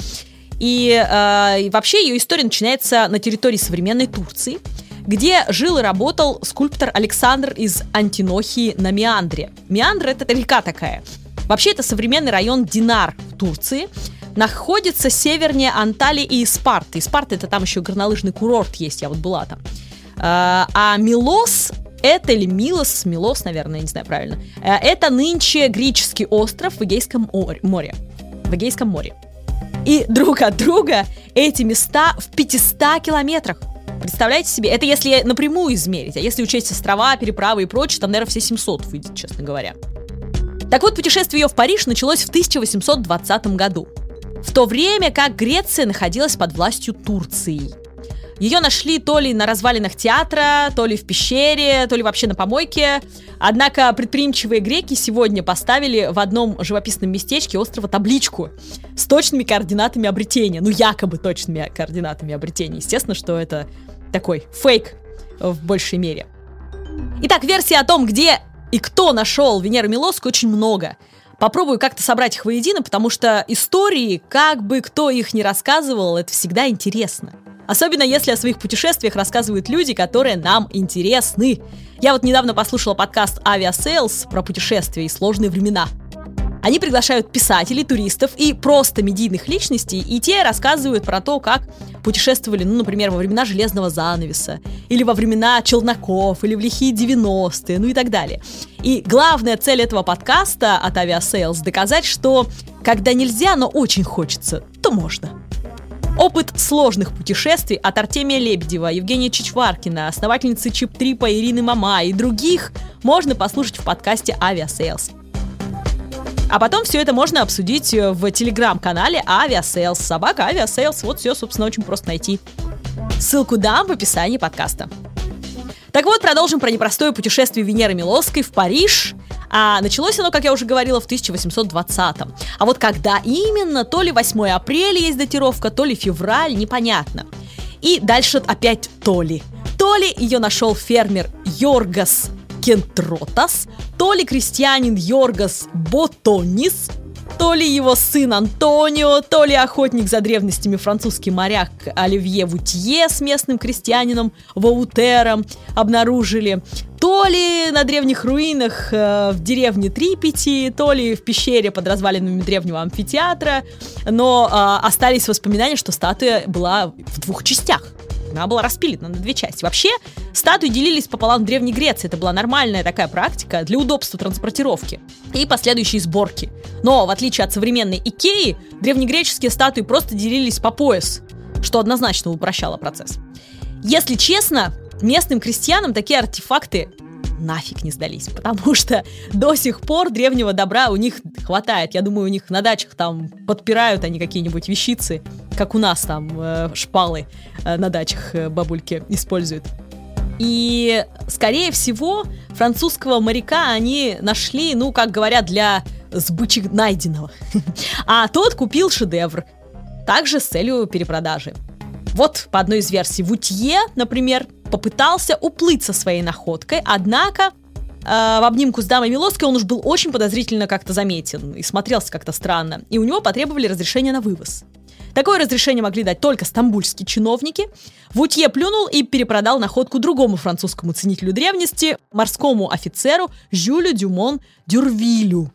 И, 0.59 0.91
э, 0.91 1.63
и 1.63 1.71
вообще 1.71 2.07
ее 2.07 2.19
история 2.19 2.43
начинается 2.45 3.07
на 3.09 3.21
территории 3.21 3.57
современной 3.57 4.09
Турции, 4.09 4.59
где 5.07 5.45
жил 5.49 5.79
и 5.79 5.83
работал 5.83 6.41
скульптор 6.43 6.91
Александр 6.93 7.53
из 7.53 7.83
Антинохии 7.93 8.75
на 8.77 8.91
Меандре. 8.91 9.53
Меандр 9.69 10.09
это 10.09 10.33
река 10.35 10.61
такая. 10.61 11.03
Вообще 11.47 11.71
это 11.71 11.83
современный 11.83 12.33
район 12.33 12.65
Динар 12.65 13.15
в 13.31 13.37
Турции 13.37 13.89
находится 14.37 15.11
севернее 15.11 15.71
Анталии 15.71 16.25
и 16.25 16.45
Спарты. 16.47 16.99
И 16.99 17.01
Спарта 17.01 17.35
это 17.35 17.47
там 17.47 17.63
еще 17.63 17.81
горнолыжный 17.81 18.33
курорт 18.33 18.75
есть, 18.77 19.03
я 19.03 19.09
вот 19.09 19.19
была 19.19 19.45
там. 19.47 19.59
А, 20.19 20.69
а 20.75 20.97
Милос 20.99 21.73
это 22.03 22.33
или 22.33 22.47
Милос, 22.47 23.05
Милос, 23.05 23.45
наверное, 23.45 23.81
не 23.81 23.87
знаю 23.87 24.05
правильно. 24.05 24.39
Э, 24.63 24.75
это 24.75 25.09
нынче 25.11 25.69
греческий 25.69 26.27
остров 26.27 26.75
в 26.75 26.83
Эгейском 26.83 27.31
море. 27.33 27.95
В 28.45 28.55
Эгейском 28.55 28.89
море. 28.89 29.15
И 29.87 30.05
друг 30.09 30.43
от 30.43 30.57
друга 30.57 31.07
эти 31.35 31.63
места 31.63 32.15
в 32.19 32.29
500 32.35 33.03
километрах. 33.03 33.61
Представляете 34.01 34.49
себе? 34.49 34.71
Это 34.71 34.85
если 34.85 35.23
напрямую 35.23 35.75
измерить. 35.75 36.17
А 36.17 36.21
если 36.21 36.43
учесть 36.43 36.73
острова, 36.73 37.17
переправы 37.17 37.63
и 37.63 37.67
прочее, 37.67 38.01
там, 38.01 38.11
наверное, 38.11 38.31
все 38.31 38.41
700 38.41 38.87
выйдет, 38.87 39.15
честно 39.15 39.45
говоря. 39.45 39.75
Так 40.71 40.83
вот, 40.83 40.97
путешествие 40.97 41.43
ее 41.43 41.49
в 41.49 41.55
Париж 41.55 41.87
началось 41.87 42.25
в 42.25 42.31
1820 42.31 43.47
году 43.49 43.87
в 44.43 44.53
то 44.53 44.67
время 44.67 45.11
как 45.11 45.37
Греция 45.37 45.87
находилась 45.87 46.37
под 46.37 46.53
властью 46.53 46.95
Турции. 46.95 47.71
Ее 48.39 48.59
нашли 48.59 48.99
то 48.99 49.21
ли 49.21 49.33
на 49.35 49.47
развалинах 49.47 49.95
театра, 49.95 50.71
то 50.75 50.85
ли 50.85 50.97
в 50.97 51.07
пещере, 51.07 51.87
то 51.87 51.95
ли 51.95 52.03
вообще 52.03 52.27
на 52.27 52.35
помойке. 52.35 53.01
Однако 53.39 53.93
предприимчивые 53.93 54.61
греки 54.61 54.95
сегодня 54.95 55.45
поставили 55.45 56.09
в 56.11 56.19
одном 56.19 56.57
живописном 56.63 57.11
местечке 57.13 57.57
острова 57.57 57.87
табличку 57.89 58.51
с 58.97 59.07
точными 59.07 59.45
координатами 59.45 60.09
обретения. 60.09 60.61
Ну, 60.61 60.71
якобы 60.71 61.19
точными 61.19 61.71
координатами 61.73 62.35
обретения. 62.35 62.79
Естественно, 62.79 63.15
что 63.15 63.39
это 63.39 63.69
такой 64.13 64.43
фейк 64.53 64.95
в 65.39 65.65
большей 65.65 65.99
мере. 65.99 66.27
Итак, 67.23 67.45
версии 67.45 67.75
о 67.75 67.85
том, 67.85 68.07
где 68.07 68.41
и 68.73 68.81
кто 68.81 69.13
нашел 69.13 69.61
Венеру 69.61 69.89
Милоску, 69.89 70.29
очень 70.29 70.49
много– 70.49 70.97
попробую 71.43 71.81
как-то 71.81 72.05
собрать 72.05 72.37
их 72.37 72.45
воедино, 72.45 72.83
потому 72.83 73.11
что 73.11 73.45
истории, 73.49 74.23
как 74.29 74.63
бы 74.63 74.81
кто 74.81 75.11
их 75.11 75.35
ни 75.35 75.43
рассказывал, 75.43 76.17
это 76.17 76.33
всегда 76.33 76.69
интересно. 76.69 77.33
Особенно 77.67 78.05
если 78.05 78.31
о 78.31 78.37
своих 78.37 78.61
путешествиях 78.61 79.17
рассказывают 79.17 79.69
люди, 79.69 79.93
которые 79.93 80.37
нам 80.37 80.69
интересны. 80.73 81.61
Я 82.01 82.13
вот 82.13 82.23
недавно 82.23 82.55
послушала 82.55 82.95
подкаст 82.95 83.41
Aviasales 83.41 84.31
про 84.31 84.45
путешествия 84.45 85.05
и 85.05 85.09
сложные 85.09 85.51
времена. 85.51 85.89
Они 86.63 86.79
приглашают 86.79 87.33
писателей, 87.33 87.83
туристов 87.83 88.31
и 88.37 88.53
просто 88.55 89.03
медийных 89.03 89.49
личностей, 89.49 89.99
и 89.99 90.21
те 90.21 90.45
рассказывают 90.45 91.05
про 91.05 91.21
то, 91.21 91.41
как 91.41 91.63
путешествовали, 92.05 92.63
ну, 92.63 92.75
например, 92.77 93.11
во 93.11 93.19
времена 93.19 93.45
железного 93.45 93.91
занавеса, 93.91 94.61
или 94.89 95.03
во 95.03 95.15
времена 95.15 95.61
челноков, 95.63 96.45
или 96.45 96.55
в 96.55 96.61
лихие 96.61 96.93
90-е, 96.93 97.79
ну 97.81 97.89
и 97.89 97.95
так 97.95 98.11
далее. 98.11 98.41
И 98.83 99.03
главная 99.05 99.57
цель 99.57 99.83
этого 99.83 100.03
подкаста 100.03 100.79
от 100.79 100.97
Aviasales 100.97 101.63
доказать, 101.65 102.05
что 102.05 102.47
когда 102.85 103.13
нельзя, 103.13 103.57
но 103.57 103.67
очень 103.67 104.05
хочется, 104.05 104.63
то 104.83 104.93
можно. 104.93 105.31
Опыт 106.19 106.53
сложных 106.57 107.13
путешествий 107.13 107.77
от 107.77 107.97
Артемия 107.99 108.39
Лебедева, 108.39 108.89
Евгения 108.89 109.31
Чичваркина, 109.31 110.09
основательницы 110.09 110.69
Чип-Трипа 110.69 111.33
Ирины 111.33 111.63
Мама 111.63 112.05
и 112.05 112.13
других 112.13 112.73
можно 113.03 113.35
послушать 113.35 113.79
в 113.79 113.85
подкасте 113.85 114.37
Aviasales. 114.41 115.22
А 116.53 116.59
потом 116.59 116.85
все 116.85 117.01
это 117.01 117.15
можно 117.15 117.41
обсудить 117.41 117.95
э, 117.95 118.13
в 118.13 118.31
телеграм-канале 118.31 119.25
Aviasales. 119.27 119.95
Собака 119.95 120.43
Aviasales. 120.43 120.99
Вот 121.03 121.19
все, 121.19 121.35
собственно, 121.35 121.67
очень 121.67 121.83
просто 121.83 122.09
найти. 122.09 122.41
Ссылку 123.19 123.57
дам 123.57 123.87
в 123.87 123.91
описании 123.91 124.37
подкаста. 124.37 124.91
Так 125.93 126.05
вот, 126.05 126.21
продолжим 126.21 126.61
про 126.61 126.71
непростое 126.71 127.13
путешествие 127.13 127.65
Венеры 127.65 127.95
Милосской 127.95 128.43
в 128.43 128.53
Париж. 128.53 129.15
А 129.49 129.81
началось 129.81 130.21
оно, 130.21 130.31
как 130.31 130.45
я 130.45 130.53
уже 130.53 130.67
говорила, 130.67 131.01
в 131.01 131.07
1820-м. 131.07 132.35
А 132.59 132.67
вот 132.67 132.77
когда 132.77 133.19
именно, 133.25 133.87
то 133.87 134.03
ли 134.03 134.13
8 134.13 134.49
апреля 134.51 134.99
есть 134.99 135.17
датировка, 135.17 135.71
то 135.71 135.87
ли 135.87 135.95
февраль, 135.95 136.55
непонятно. 136.55 137.25
И 137.81 137.99
дальше 137.99 138.43
опять 138.47 138.91
то 139.03 139.23
ли. 139.23 139.43
То 139.79 139.97
ли 139.97 140.13
ее 140.19 140.39
нашел 140.39 140.75
фермер 140.75 141.31
Йоргас 141.47 142.29
Кентротас, 142.63 143.67
то 143.99 144.15
ли 144.15 144.25
крестьянин 144.25 144.95
Йоргас 144.95 145.69
Ботонис, 145.75 146.91
то 147.39 147.55
ли 147.55 147.69
его 147.69 147.95
сын 147.95 148.33
Антонио, 148.33 149.21
то 149.21 149.45
ли 149.45 149.55
охотник 149.55 150.09
за 150.09 150.21
древностями 150.21 150.77
французский 150.77 151.31
моряк 151.31 151.71
Оливье 151.97 152.47
Вутье 152.47 153.09
с 153.09 153.21
местным 153.21 153.59
крестьянином 153.59 154.33
Ваутером 154.55 155.45
обнаружили, 155.75 156.63
то 157.01 157.25
ли 157.25 157.71
на 157.73 157.83
древних 157.83 158.25
руинах 158.25 158.93
э, 158.93 159.33
в 159.33 159.43
деревне 159.43 159.91
Трипити, 159.91 160.73
то 160.77 160.93
ли 160.93 161.17
в 161.17 161.25
пещере 161.25 161.73
под 161.73 161.89
развалинами 161.89 162.41
древнего 162.43 162.81
амфитеатра, 162.81 163.65
но 164.09 164.49
э, 164.49 164.87
остались 164.87 165.27
воспоминания, 165.27 165.75
что 165.75 165.91
статуя 165.91 166.45
была 166.47 166.93
в 166.97 167.21
двух 167.21 167.43
частях. 167.43 167.83
Она 168.39 168.47
была 168.47 168.63
распилена 168.63 169.09
на 169.09 169.17
две 169.17 169.35
части. 169.35 169.65
Вообще, 169.65 169.91
статуи 170.33 170.69
делились 170.69 171.09
пополам 171.09 171.43
в 171.43 171.45
Древней 171.45 171.73
Греции. 171.73 172.09
Это 172.09 172.17
была 172.17 172.33
нормальная 172.33 172.83
такая 172.83 173.09
практика 173.09 173.63
для 173.65 173.79
удобства 173.79 174.19
транспортировки 174.19 175.01
и 175.35 175.47
последующей 175.47 175.99
сборки. 175.99 176.51
Но, 176.83 177.07
в 177.07 177.11
отличие 177.11 177.45
от 177.45 177.53
современной 177.53 178.01
Икеи, 178.05 178.57
древнегреческие 178.81 179.51
статуи 179.51 179.83
просто 179.83 180.15
делились 180.15 180.59
по 180.59 180.71
пояс, 180.71 181.23
что 181.63 181.79
однозначно 181.79 182.31
упрощало 182.31 182.77
процесс. 182.77 183.19
Если 183.83 184.15
честно, 184.15 184.73
местным 185.01 185.41
крестьянам 185.41 185.95
такие 185.95 186.19
артефакты 186.19 186.89
нафиг 187.43 187.83
не 187.85 187.91
сдались, 187.91 188.29
потому 188.29 188.75
что 188.75 189.05
до 189.33 189.55
сих 189.55 189.81
пор 189.81 190.11
древнего 190.11 190.53
добра 190.53 190.89
у 190.89 190.97
них 190.97 191.21
хватает. 191.45 191.95
Я 191.95 192.03
думаю, 192.03 192.27
у 192.27 192.29
них 192.29 192.49
на 192.51 192.63
дачах 192.63 192.95
там 192.95 193.29
подпирают 193.47 194.05
они 194.05 194.19
какие-нибудь 194.19 194.69
вещицы, 194.69 195.23
как 195.57 195.75
у 195.75 195.79
нас 195.79 196.03
там 196.03 196.31
э, 196.41 196.71
шпалы 196.75 197.27
э, 197.65 197.77
на 197.77 197.91
дачах 197.91 198.35
э, 198.35 198.49
бабульки 198.49 199.03
используют. 199.09 199.65
И, 200.39 201.05
скорее 201.29 201.71
всего, 201.71 202.25
французского 202.51 203.21
моряка 203.21 203.71
они 203.71 204.17
нашли, 204.21 204.75
ну, 204.75 204.93
как 204.93 205.11
говорят, 205.11 205.45
для 205.47 205.85
сбычи 206.11 206.61
найденного. 206.71 207.31
А 208.07 208.29
тот 208.29 208.55
купил 208.55 208.91
шедевр, 208.91 209.45
также 210.07 210.41
с 210.41 210.45
целью 210.45 210.87
перепродажи. 210.87 211.55
Вот 212.15 212.49
по 212.51 212.61
одной 212.61 212.79
из 212.79 212.91
версий, 212.91 213.23
Вутье, 213.23 213.79
например, 213.95 214.47
попытался 214.73 215.37
уплыть 215.41 215.85
со 215.85 215.93
своей 215.93 216.23
находкой, 216.23 216.81
однако 216.85 217.53
э, 218.05 218.07
в 218.07 218.45
обнимку 218.45 218.81
с 218.81 218.87
дамой 218.87 219.11
Милоской 219.11 219.47
он 219.47 219.55
уж 219.55 219.65
был 219.65 219.83
очень 219.85 220.11
подозрительно 220.11 220.67
как-то 220.67 220.95
заметен 220.95 221.53
и 221.53 221.63
смотрелся 221.63 222.11
как-то 222.11 222.33
странно, 222.33 222.83
и 222.89 222.99
у 222.99 223.05
него 223.05 223.21
потребовали 223.21 223.67
разрешения 223.67 224.13
на 224.13 224.23
вывоз. 224.23 224.65
Такое 225.15 225.39
разрешение 225.39 225.83
могли 225.83 226.05
дать 226.05 226.21
только 226.21 226.47
стамбульские 226.47 227.07
чиновники. 227.07 227.69
Вутье 228.15 228.49
плюнул 228.49 228.87
и 228.87 229.03
перепродал 229.03 229.59
находку 229.59 229.99
другому 229.99 230.37
французскому 230.37 230.95
ценителю 230.95 231.35
древности, 231.35 231.99
морскому 232.13 232.71
офицеру 232.71 233.31
Жюлю 233.51 233.93
Дюмон 233.93 234.41
Дюрвилю. 234.67 235.53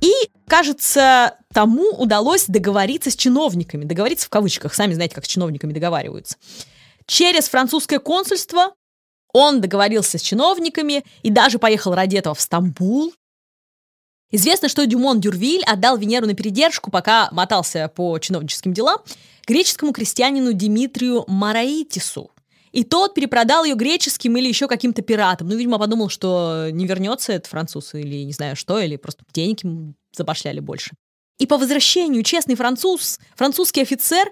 И, 0.00 0.12
кажется, 0.46 1.34
тому 1.52 1.90
удалось 1.98 2.44
договориться 2.46 3.10
с 3.10 3.16
чиновниками. 3.16 3.84
Договориться 3.84 4.26
в 4.26 4.30
кавычках, 4.30 4.72
сами 4.72 4.94
знаете, 4.94 5.16
как 5.16 5.24
с 5.24 5.28
чиновниками 5.28 5.72
договариваются. 5.72 6.36
Через 7.10 7.48
французское 7.48 7.98
консульство 7.98 8.72
он 9.32 9.60
договорился 9.60 10.16
с 10.16 10.22
чиновниками 10.22 11.04
и 11.24 11.30
даже 11.30 11.58
поехал 11.58 11.92
ради 11.92 12.14
этого 12.14 12.36
в 12.36 12.40
Стамбул. 12.40 13.12
Известно, 14.30 14.68
что 14.68 14.86
Дюмон 14.86 15.20
Дюрвиль 15.20 15.64
отдал 15.64 15.98
Венеру 15.98 16.26
на 16.28 16.34
передержку, 16.34 16.92
пока 16.92 17.28
мотался 17.32 17.88
по 17.88 18.16
чиновническим 18.20 18.72
делам, 18.72 18.98
греческому 19.44 19.92
крестьянину 19.92 20.52
Димитрию 20.52 21.24
Мараитису. 21.26 22.30
И 22.70 22.84
тот 22.84 23.14
перепродал 23.14 23.64
ее 23.64 23.74
греческим 23.74 24.36
или 24.36 24.46
еще 24.46 24.68
каким-то 24.68 25.02
пиратам. 25.02 25.48
Ну, 25.48 25.56
видимо, 25.56 25.80
подумал, 25.80 26.10
что 26.10 26.68
не 26.70 26.86
вернется 26.86 27.32
этот 27.32 27.50
француз 27.50 27.92
или 27.94 28.22
не 28.22 28.32
знаю 28.32 28.54
что, 28.54 28.78
или 28.78 28.94
просто 28.94 29.24
денег 29.32 29.64
ему 29.64 29.94
забашляли 30.12 30.60
больше. 30.60 30.92
И 31.40 31.46
по 31.46 31.56
возвращению 31.56 32.22
честный 32.22 32.54
француз, 32.54 33.18
французский 33.34 33.80
офицер 33.80 34.30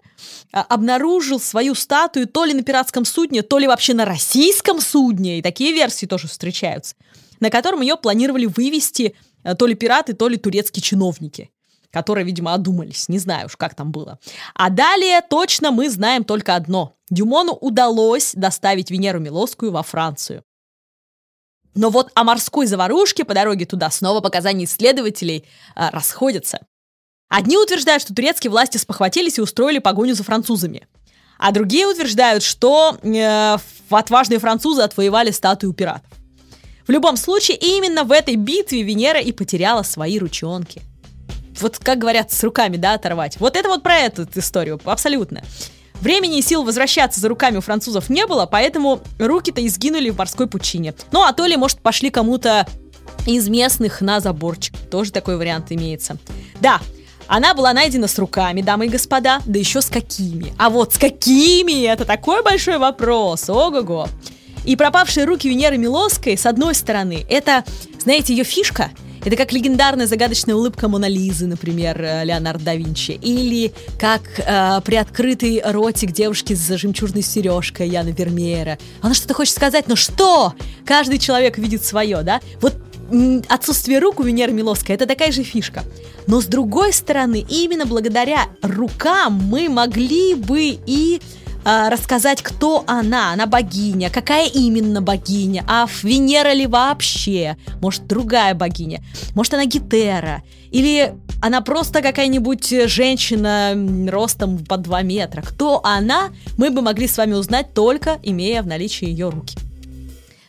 а, 0.53 0.61
обнаружил 0.61 1.41
свою 1.41 1.75
статую 1.75 2.29
то 2.29 2.45
ли 2.45 2.53
на 2.53 2.63
пиратском 2.63 3.07
судне, 3.07 3.41
то 3.41 3.57
ли 3.57 3.67
вообще 3.67 3.95
на 3.95 4.05
российском 4.05 4.79
судне, 4.79 5.39
и 5.39 5.43
такие 5.43 5.73
версии 5.73 6.05
тоже 6.05 6.29
встречаются, 6.29 6.97
на 7.41 7.49
котором 7.49 7.81
ее 7.81 7.97
планировали 7.97 8.45
вывести 8.45 9.17
а, 9.43 9.55
то 9.55 9.67
ли 9.67 9.75
пираты, 9.75 10.13
то 10.13 10.29
ли 10.29 10.37
турецкие 10.37 10.83
чиновники 10.83 11.51
которые, 11.91 12.27
видимо, 12.27 12.53
одумались. 12.53 13.09
Не 13.09 13.19
знаю 13.19 13.47
уж, 13.47 13.57
как 13.57 13.75
там 13.75 13.93
было. 13.93 14.19
А 14.55 14.69
далее 14.69 15.23
точно 15.23 15.71
мы 15.71 15.89
знаем 15.89 16.23
только 16.23 16.55
одно. 16.55 16.95
Дюмону 17.09 17.53
удалось 17.53 18.35
доставить 18.35 18.91
Венеру 18.91 19.21
Милосскую 19.21 19.73
во 19.73 19.83
Францию. 19.83 20.45
Но 21.75 21.89
вот 21.89 22.11
о 22.15 22.25
морской 22.25 22.67
заварушке 22.67 23.25
по 23.25 23.33
дороге 23.33 23.65
туда 23.65 23.91
снова 23.91 24.21
показания 24.21 24.67
исследователей 24.67 25.47
э, 25.77 25.89
расходятся. 25.89 26.61
Одни 27.29 27.57
утверждают, 27.57 28.03
что 28.03 28.15
турецкие 28.15 28.51
власти 28.51 28.79
спохватились 28.79 29.39
и 29.39 29.43
устроили 29.43 29.79
погоню 29.79 30.15
за 30.15 30.25
французами. 30.25 30.87
А 31.39 31.53
другие 31.53 31.87
утверждают, 31.87 32.43
что 32.43 32.99
э, 33.03 33.57
отважные 33.91 34.39
французы 34.39 34.83
отвоевали 34.83 35.31
статую 35.31 35.73
пиратов. 35.73 36.11
В 36.87 36.91
любом 36.91 37.17
случае, 37.17 37.59
именно 37.59 38.05
в 38.05 38.13
этой 38.13 38.37
битве 38.37 38.83
Венера 38.83 39.21
и 39.21 39.31
потеряла 39.33 39.83
свои 39.83 40.19
ручонки 40.19 40.83
вот 41.61 41.79
как 41.79 41.99
говорят, 41.99 42.33
с 42.33 42.43
руками, 42.43 42.77
да, 42.77 42.95
оторвать. 42.95 43.39
Вот 43.41 43.57
это 43.57 43.69
вот 43.69 43.83
про 43.83 43.97
эту 43.97 44.27
историю, 44.35 44.81
абсолютно. 44.85 45.43
Времени 46.01 46.39
и 46.39 46.43
сил 46.43 46.63
возвращаться 46.63 47.21
за 47.21 47.29
руками 47.29 47.57
у 47.57 47.61
французов 47.61 48.09
не 48.09 48.27
было, 48.27 48.47
поэтому 48.47 49.01
руки-то 49.19 49.67
изгинули 49.67 50.11
в 50.11 50.19
морской 50.19 50.47
пучине. 50.47 50.95
Ну, 51.11 51.23
а 51.23 51.33
то 51.33 51.45
ли, 51.45 51.57
может, 51.57 51.81
пошли 51.81 52.11
кому-то 52.11 52.67
из 53.27 53.49
местных 53.49 54.01
на 54.01 54.21
заборчик. 54.21 54.77
Тоже 54.91 55.11
такой 55.11 55.37
вариант 55.37 55.73
имеется. 55.73 56.19
Да, 56.61 56.81
она 57.29 57.55
была 57.55 57.73
найдена 57.73 58.09
с 58.09 58.19
руками, 58.19 58.63
дамы 58.63 58.87
и 58.87 58.89
господа, 58.89 59.41
да 59.47 59.59
еще 59.59 59.81
с 59.81 59.87
какими. 59.87 60.53
А 60.59 60.71
вот 60.71 60.95
с 60.95 60.99
какими, 60.99 61.85
это 61.85 62.05
такой 62.05 62.43
большой 62.43 62.79
вопрос, 62.79 63.49
ого-го. 63.49 64.09
И 64.65 64.77
пропавшие 64.77 65.25
руки 65.25 65.49
Венеры 65.49 65.79
Милоской, 65.79 66.37
с 66.37 66.45
одной 66.47 66.75
стороны, 66.75 67.25
это, 67.29 67.65
знаете, 68.01 68.35
ее 68.35 68.45
фишка– 68.45 68.91
это 69.25 69.37
как 69.37 69.53
легендарная 69.53 70.07
загадочная 70.07 70.55
улыбка 70.55 70.89
Монолизы, 70.89 71.47
например, 71.47 72.01
э, 72.01 72.25
Леонардо 72.25 72.65
да 72.65 72.75
Винчи. 72.75 73.13
Или 73.13 73.73
как 73.99 74.23
э, 74.39 74.81
приоткрытый 74.85 75.61
ротик 75.65 76.13
девушки 76.13 76.55
с 76.55 76.77
жемчужной 76.77 77.23
сережкой 77.23 77.89
Яна 77.89 78.11
Вермеера. 78.11 78.79
Она 79.01 79.15
что-то 79.15 79.35
хочет 79.35 79.55
сказать, 79.55 79.89
но 79.89 79.97
что? 79.97 80.55
Каждый 80.85 81.19
человек 81.19 81.59
видит 81.59 81.85
свое, 81.85 82.23
да? 82.23 82.41
Вот 82.61 82.75
отсутствие 83.49 83.99
рук 83.99 84.21
у 84.21 84.23
Венеры 84.23 84.53
Миловской 84.53 84.95
это 84.95 85.07
такая 85.07 85.33
же 85.33 85.43
фишка. 85.43 85.85
Но 86.27 86.41
с 86.41 86.47
другой 86.47 86.93
стороны, 86.93 87.45
именно 87.49 87.87
благодаря 87.87 88.47
рукам 88.63 89.35
мы 89.35 89.69
могли 89.69 90.35
бы 90.35 90.79
и 90.87 91.21
э, 91.65 91.89
рассказать, 91.89 92.43
кто 92.43 92.85
она. 92.87 93.33
Она 93.33 93.47
богиня, 93.47 94.11
какая 94.11 94.49
именно 94.49 95.01
богиня, 95.01 95.65
а 95.67 95.87
Венера 96.03 96.53
ли 96.53 96.67
вообще? 96.67 97.57
Может, 97.81 98.07
другая 98.07 98.55
богиня? 98.55 99.03
Может, 99.35 99.55
она 99.55 99.65
Гетера? 99.65 100.43
Или 100.71 101.15
она 101.41 101.63
просто 101.63 102.03
какая-нибудь 102.03 102.89
женщина 102.91 103.75
ростом 104.11 104.59
по 104.65 104.77
2 104.77 105.03
метра? 105.03 105.41
Кто 105.41 105.81
она, 105.85 106.31
мы 106.59 106.71
бы 106.71 106.83
могли 106.83 107.07
с 107.07 107.17
вами 107.17 107.33
узнать 107.33 107.73
только 107.73 108.19
имея 108.23 108.63
в 108.63 108.67
наличии 108.67 109.07
ее 109.07 109.31
руки. 109.31 109.57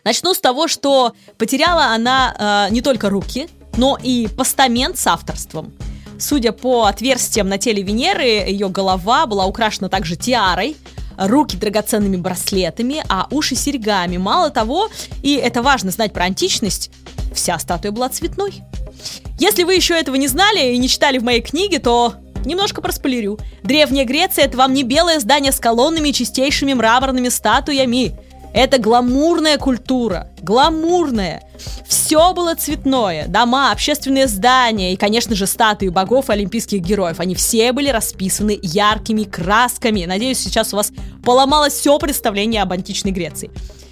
Начну 0.03 0.33
с 0.33 0.39
того, 0.39 0.67
что 0.67 1.13
потеряла 1.37 1.87
она 1.87 2.67
э, 2.69 2.73
не 2.73 2.81
только 2.81 3.09
руки, 3.09 3.47
но 3.77 3.97
и 4.01 4.27
постамент 4.27 4.97
с 4.97 5.07
авторством. 5.07 5.73
Судя 6.19 6.51
по 6.51 6.85
отверстиям 6.85 7.47
на 7.47 7.57
теле 7.57 7.81
Венеры, 7.81 8.23
ее 8.23 8.69
голова 8.69 9.25
была 9.25 9.45
украшена 9.45 9.87
также 9.87 10.15
тиарой, 10.15 10.75
руки 11.17 11.55
драгоценными 11.55 12.17
браслетами, 12.17 13.03
а 13.07 13.27
уши 13.31 13.55
серьгами. 13.55 14.17
Мало 14.17 14.49
того, 14.49 14.89
и 15.23 15.35
это 15.35 15.61
важно 15.61 15.91
знать 15.91 16.13
про 16.13 16.25
античность, 16.25 16.91
вся 17.33 17.57
статуя 17.59 17.91
была 17.91 18.09
цветной. 18.09 18.61
Если 19.39 19.63
вы 19.63 19.75
еще 19.75 19.93
этого 19.93 20.15
не 20.15 20.27
знали 20.27 20.73
и 20.73 20.77
не 20.77 20.89
читали 20.89 21.17
в 21.17 21.23
моей 21.23 21.41
книге, 21.41 21.79
то 21.79 22.15
Немножко 22.45 22.81
проспойлерю. 22.81 23.37
Древняя 23.63 24.05
Греция— 24.05 24.45
это 24.45 24.57
вам 24.57 24.73
не 24.73 24.83
белое 24.83 25.19
здание 25.19 25.51
с 25.51 25.59
колоннами 25.59 26.09
и 26.09 26.13
чистейшими 26.13 26.73
мраморными 26.73 27.29
статуями. 27.29 28.17
Это 28.53 28.79
гламурная 28.79 29.57
культура. 29.57 30.29
Гламурная. 30.41 31.43
Все 31.87 32.33
было 32.33 32.55
цветное. 32.55 33.27
Дома, 33.27 33.71
общественные 33.71 34.27
здания 34.27 34.93
и, 34.93 34.97
конечно 34.97 35.35
же, 35.35 35.45
статуи 35.45 35.89
богов 35.89 36.29
и 36.29 36.33
олимпийских 36.33 36.81
героев. 36.81 37.19
Они 37.19 37.35
все 37.35 37.71
были 37.73 37.89
расписаны 37.89 38.57
яркими 38.61 39.23
красками. 39.23 40.05
Надеюсь, 40.05 40.39
сейчас 40.39 40.73
у 40.73 40.77
вас 40.77 40.91
поломалось 41.23 41.73
все 41.73 41.97
представление 41.99 42.63
об 42.63 42.71
античной 42.71 43.11
Греции. 43.11 43.51